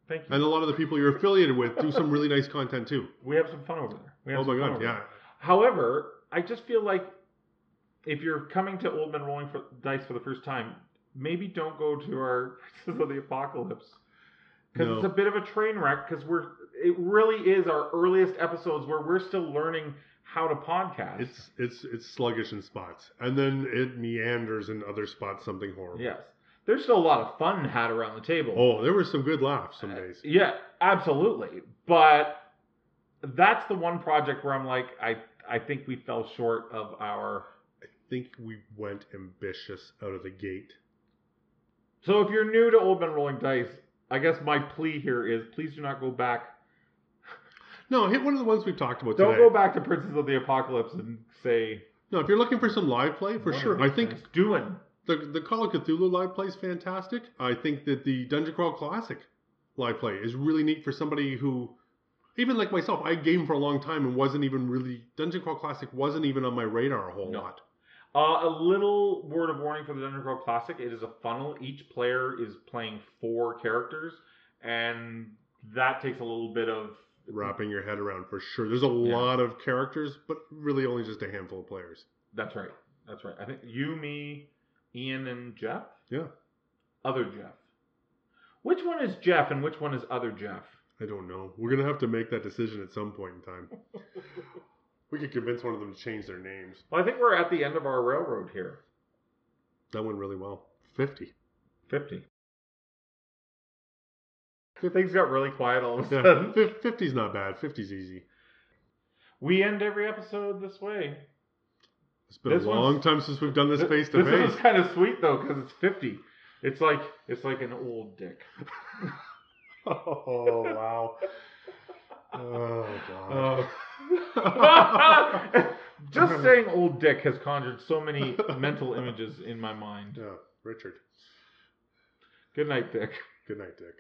thank 0.09 0.23
you. 0.23 0.35
and 0.35 0.43
a 0.43 0.47
lot 0.47 0.63
of 0.63 0.69
the 0.69 0.75
people 0.75 0.99
you're 0.99 1.17
affiliated 1.17 1.57
with 1.57 1.79
do 1.81 1.93
some 1.93 2.11
really 2.11 2.29
nice 2.29 2.49
content 2.49 2.89
too. 2.89 3.07
we 3.23 3.37
have 3.37 3.47
some 3.49 3.63
fun 3.65 3.79
over 3.79 3.95
there. 4.25 4.37
Oh 4.37 4.43
my 4.43 4.57
god, 4.57 4.83
yeah. 4.83 4.95
there. 4.95 5.05
However, 5.39 6.15
I 6.33 6.41
just 6.41 6.67
feel 6.67 6.83
like 6.83 7.05
if 8.07 8.23
you're 8.23 8.47
coming 8.47 8.79
to 8.79 8.91
Old 8.91 9.13
Men 9.13 9.23
Rolling 9.23 9.49
for, 9.51 9.65
Dice 9.85 10.05
for 10.07 10.15
the 10.15 10.21
first 10.21 10.43
time, 10.45 10.75
maybe 11.15 11.47
don't 11.47 11.79
go 11.79 11.95
to 11.95 12.19
our 12.19 12.57
Princes 12.85 13.01
of 13.01 13.09
the 13.09 13.19
Apocalypse 13.19 13.87
because 14.77 14.89
No. 14.89 14.97
it's 14.97 15.05
a 15.07 15.09
bit 15.17 15.27
of 15.27 15.35
a 15.35 15.41
train 15.41 15.79
wreck. 15.79 16.09
Because 16.09 16.25
we're 16.25 16.43
it 16.75 16.95
really 16.99 17.51
is 17.51 17.67
our 17.67 17.89
earliest 17.91 18.35
episodes 18.39 18.87
where 18.87 19.01
we're 19.01 19.19
still 19.21 19.51
learning 19.53 19.95
how 20.25 20.47
to 20.49 20.55
podcast. 20.55 21.21
It's 21.21 21.51
it's 21.59 21.85
it's 21.85 22.07
sluggish 22.07 22.53
in 22.53 22.61
spots, 22.63 23.11
and 23.21 23.37
then 23.39 23.67
it 23.73 23.97
meanders 23.99 24.69
in 24.69 24.83
other 24.89 25.07
spots. 25.07 25.45
Something 25.45 25.73
horrible. 25.75 26.01
yes, 26.03 26.19
there's 26.67 26.83
still 26.83 26.99
a 26.99 27.07
lot 27.07 27.21
of 27.21 27.39
fun 27.39 27.65
had 27.65 27.91
around 27.91 28.21
the 28.21 28.27
table. 28.27 28.55
Oh, 28.57 28.83
there 28.83 28.93
were 28.93 29.05
some 29.05 29.23
good 29.23 29.41
laughs 29.41 29.81
some 29.81 29.93
uh, 29.93 29.95
days. 29.95 30.21
Yeah, 30.25 30.53
absolutely. 30.81 31.63
But 31.87 32.37
that's 33.23 33.67
the 33.69 33.75
one 33.75 33.99
project 34.01 34.45
where 34.45 34.53
I'm 34.55 34.67
like, 34.67 34.87
I 35.01 35.17
I 35.49 35.59
think 35.61 35.87
we 35.87 35.97
fell 35.97 36.29
short 36.37 36.65
of 36.73 36.95
our. 37.01 37.45
I 37.83 37.87
think 38.11 38.27
we 38.39 38.59
went 38.77 39.05
ambitious 39.15 39.93
out 40.03 40.11
of 40.13 40.23
the 40.23 40.31
gate. 40.31 40.73
So 42.05 42.21
if 42.21 42.31
you're 42.31 42.51
new 42.51 42.71
to 42.71 42.79
Old 42.79 43.01
Men 43.01 43.11
Rolling 43.11 43.39
Dice, 43.39 43.67
I 44.11 44.19
guess 44.19 44.37
my 44.45 44.59
plea 44.59 45.01
here 45.01 45.27
is 45.27 45.43
please 45.55 45.75
do 45.75 45.81
not 45.83 46.01
go 46.01 46.11
back. 46.11 46.43
No, 47.89 48.09
hit 48.09 48.23
one 48.23 48.35
of 48.35 48.41
the 48.41 48.45
ones 48.45 48.65
we've 48.65 48.77
talked 48.77 49.03
about 49.03 49.17
Don't 49.17 49.31
today. 49.35 49.43
go 49.45 49.51
back 49.51 49.73
to 49.75 49.81
Princes 49.81 50.17
of 50.17 50.27
the 50.27 50.37
Apocalypse 50.37 50.93
and 50.95 51.19
say 51.45 51.83
No, 52.11 52.19
if 52.19 52.27
you're 52.29 52.37
looking 52.39 52.59
for 52.59 52.69
some 52.69 52.89
live 52.89 53.17
play, 53.17 53.39
for 53.39 53.53
sure. 53.53 53.81
I 53.81 53.89
think 53.89 54.13
doing. 54.33 54.75
the 55.07 55.17
the 55.33 55.41
Call 55.41 55.65
of 55.65 55.71
Cthulhu 55.73 56.11
live 56.11 56.35
play 56.35 56.47
is 56.47 56.57
fantastic. 56.57 57.23
I 57.39 57.55
think 57.55 57.85
that 57.85 58.05
the 58.05 58.25
Dungeon 58.25 58.55
Crawl 58.55 58.73
Classic 58.73 59.19
live 59.77 60.01
play 60.01 60.15
is 60.15 60.35
really 60.35 60.65
neat 60.65 60.83
for 60.83 60.91
somebody 60.91 61.37
who, 61.37 61.71
even 62.37 62.57
like 62.57 62.73
myself, 62.73 63.03
I 63.05 63.15
game 63.15 63.47
for 63.47 63.53
a 63.53 63.59
long 63.59 63.81
time 63.81 64.05
and 64.05 64.17
wasn't 64.17 64.43
even 64.43 64.69
really 64.69 65.05
Dungeon 65.17 65.43
Crawl 65.43 65.55
Classic 65.57 65.89
wasn't 65.93 66.25
even 66.25 66.45
on 66.45 66.55
my 66.55 66.65
radar 66.65 67.11
a 67.11 67.13
whole 67.13 67.31
No. 67.31 67.41
lot. 67.41 67.61
Uh, 68.17 68.49
a 68.49 68.49
little 68.61 69.29
word 69.29 69.51
of 69.51 69.59
warning 69.59 69.85
for 69.85 69.93
the 69.93 70.01
Dungeon 70.01 70.23
Crawl 70.23 70.39
Classic: 70.39 70.77
it 70.81 70.91
is 70.93 71.03
a 71.03 71.11
funnel. 71.23 71.55
Each 71.61 71.87
player 71.91 72.41
is 72.43 72.55
playing 72.67 73.01
four 73.21 73.59
characters, 73.61 74.15
and 74.63 75.27
that 75.75 76.01
takes 76.01 76.21
a 76.21 76.25
little 76.25 76.55
bit 76.55 76.69
of 76.71 76.91
Wrapping 77.29 77.69
your 77.69 77.83
head 77.83 77.99
around 77.99 78.25
for 78.31 78.39
sure. 78.55 78.69
There's 78.69 78.85
a 78.85 78.87
Yeah. 78.87 79.17
lot 79.17 79.41
of 79.41 79.59
characters, 79.59 80.17
but 80.29 80.39
really 80.51 80.87
only 80.87 81.03
just 81.03 81.21
a 81.23 81.31
handful 81.31 81.61
of 81.61 81.67
players. 81.67 82.05
That's 82.35 82.55
right. 82.55 82.71
That's 83.09 83.25
right. 83.25 83.35
I 83.41 83.45
think 83.45 83.61
you, 83.65 83.97
me, 83.97 84.49
Ian, 84.95 85.27
and 85.27 85.57
Jeff. 85.57 85.83
Yeah. 86.09 86.29
Other 87.05 87.25
Jeff. 87.25 87.55
Which 88.63 88.85
one 88.85 89.03
is 89.03 89.17
Jeff 89.17 89.51
and 89.51 89.63
which 89.63 89.81
one 89.81 89.93
is 89.93 90.05
other 90.09 90.31
Jeff? 90.31 90.63
I 91.01 91.05
don't 91.07 91.27
know. 91.29 91.53
We're 91.59 91.71
gonna 91.71 91.85
have 91.89 91.99
to 91.99 92.07
make 92.07 92.31
that 92.31 92.43
decision 92.45 92.81
at 92.81 92.93
some 92.93 93.11
point 93.13 93.35
in 93.35 93.43
time. 93.43 93.71
we 95.11 95.19
could 95.19 95.33
convince 95.33 95.63
one 95.63 95.75
of 95.75 95.81
them 95.81 95.95
to 95.95 96.01
change 96.01 96.27
their 96.27 96.39
names. 96.39 96.77
Well, 96.91 97.01
I 97.01 97.05
think 97.05 97.19
we're 97.21 97.37
at 97.37 97.51
the 97.51 97.65
end 97.65 97.77
of 97.77 97.87
our 97.87 98.03
railroad 98.03 98.51
here. 98.53 98.81
That 99.93 100.03
went 100.03 100.19
really 100.19 100.37
well. 100.37 100.67
Fifty. 100.97 101.33
50. 101.89 102.25
Things 104.93 105.13
got 105.13 105.31
really 105.31 105.51
quiet 105.51 105.83
all 105.85 105.99
of 106.01 106.07
a 106.07 106.09
sudden. 106.09 106.53
fif- 106.55 106.83
50's 106.83 107.15
not 107.15 107.33
bad. 107.33 107.57
50's 107.57 107.93
easy. 107.93 108.25
We 109.41 109.63
end 109.63 109.83
every 109.83 110.09
episode 110.09 110.61
this 110.61 110.81
way. 110.81 111.17
It's 112.29 112.39
been 112.39 112.53
This 112.53 112.65
a 112.65 112.69
long 112.69 113.01
time 113.01 113.21
since 113.21 113.41
we've 113.41 113.55
done 113.55 113.71
this 113.71 113.83
face 113.89 114.09
to 114.11 114.25
face. 114.25 114.49
This 114.49 114.55
is 114.55 114.61
kind 114.61 114.77
of 114.77 114.93
sweet 114.95 115.21
though 115.21 115.39
because 115.39 115.63
it's 115.63 115.73
50. 115.81 116.19
It's 116.63 116.81
like 116.81 117.01
it's 117.29 117.45
like 117.45 117.63
an 117.63 117.73
old 117.73 118.17
dick. 118.17 118.41
Oh 119.89 120.63
wow. 120.65 121.15
Oh 122.35 122.87
god. 123.09 123.69
Oh. 124.37 125.73
Just 126.11 126.43
saying 126.43 126.67
old 126.69 127.01
dick 127.01 127.21
has 127.23 127.35
conjured 127.43 127.81
so 127.87 128.01
many 128.01 128.37
mental 128.59 128.95
images 128.95 129.35
in 129.45 129.59
my 129.59 129.73
mind. 129.73 130.17
Yeah, 130.19 130.35
Richard. 130.63 130.95
Good 132.55 132.69
night, 132.69 132.93
Dick. 132.93 133.11
Good 133.49 133.59
night, 133.59 133.77
Dick. 133.79 133.95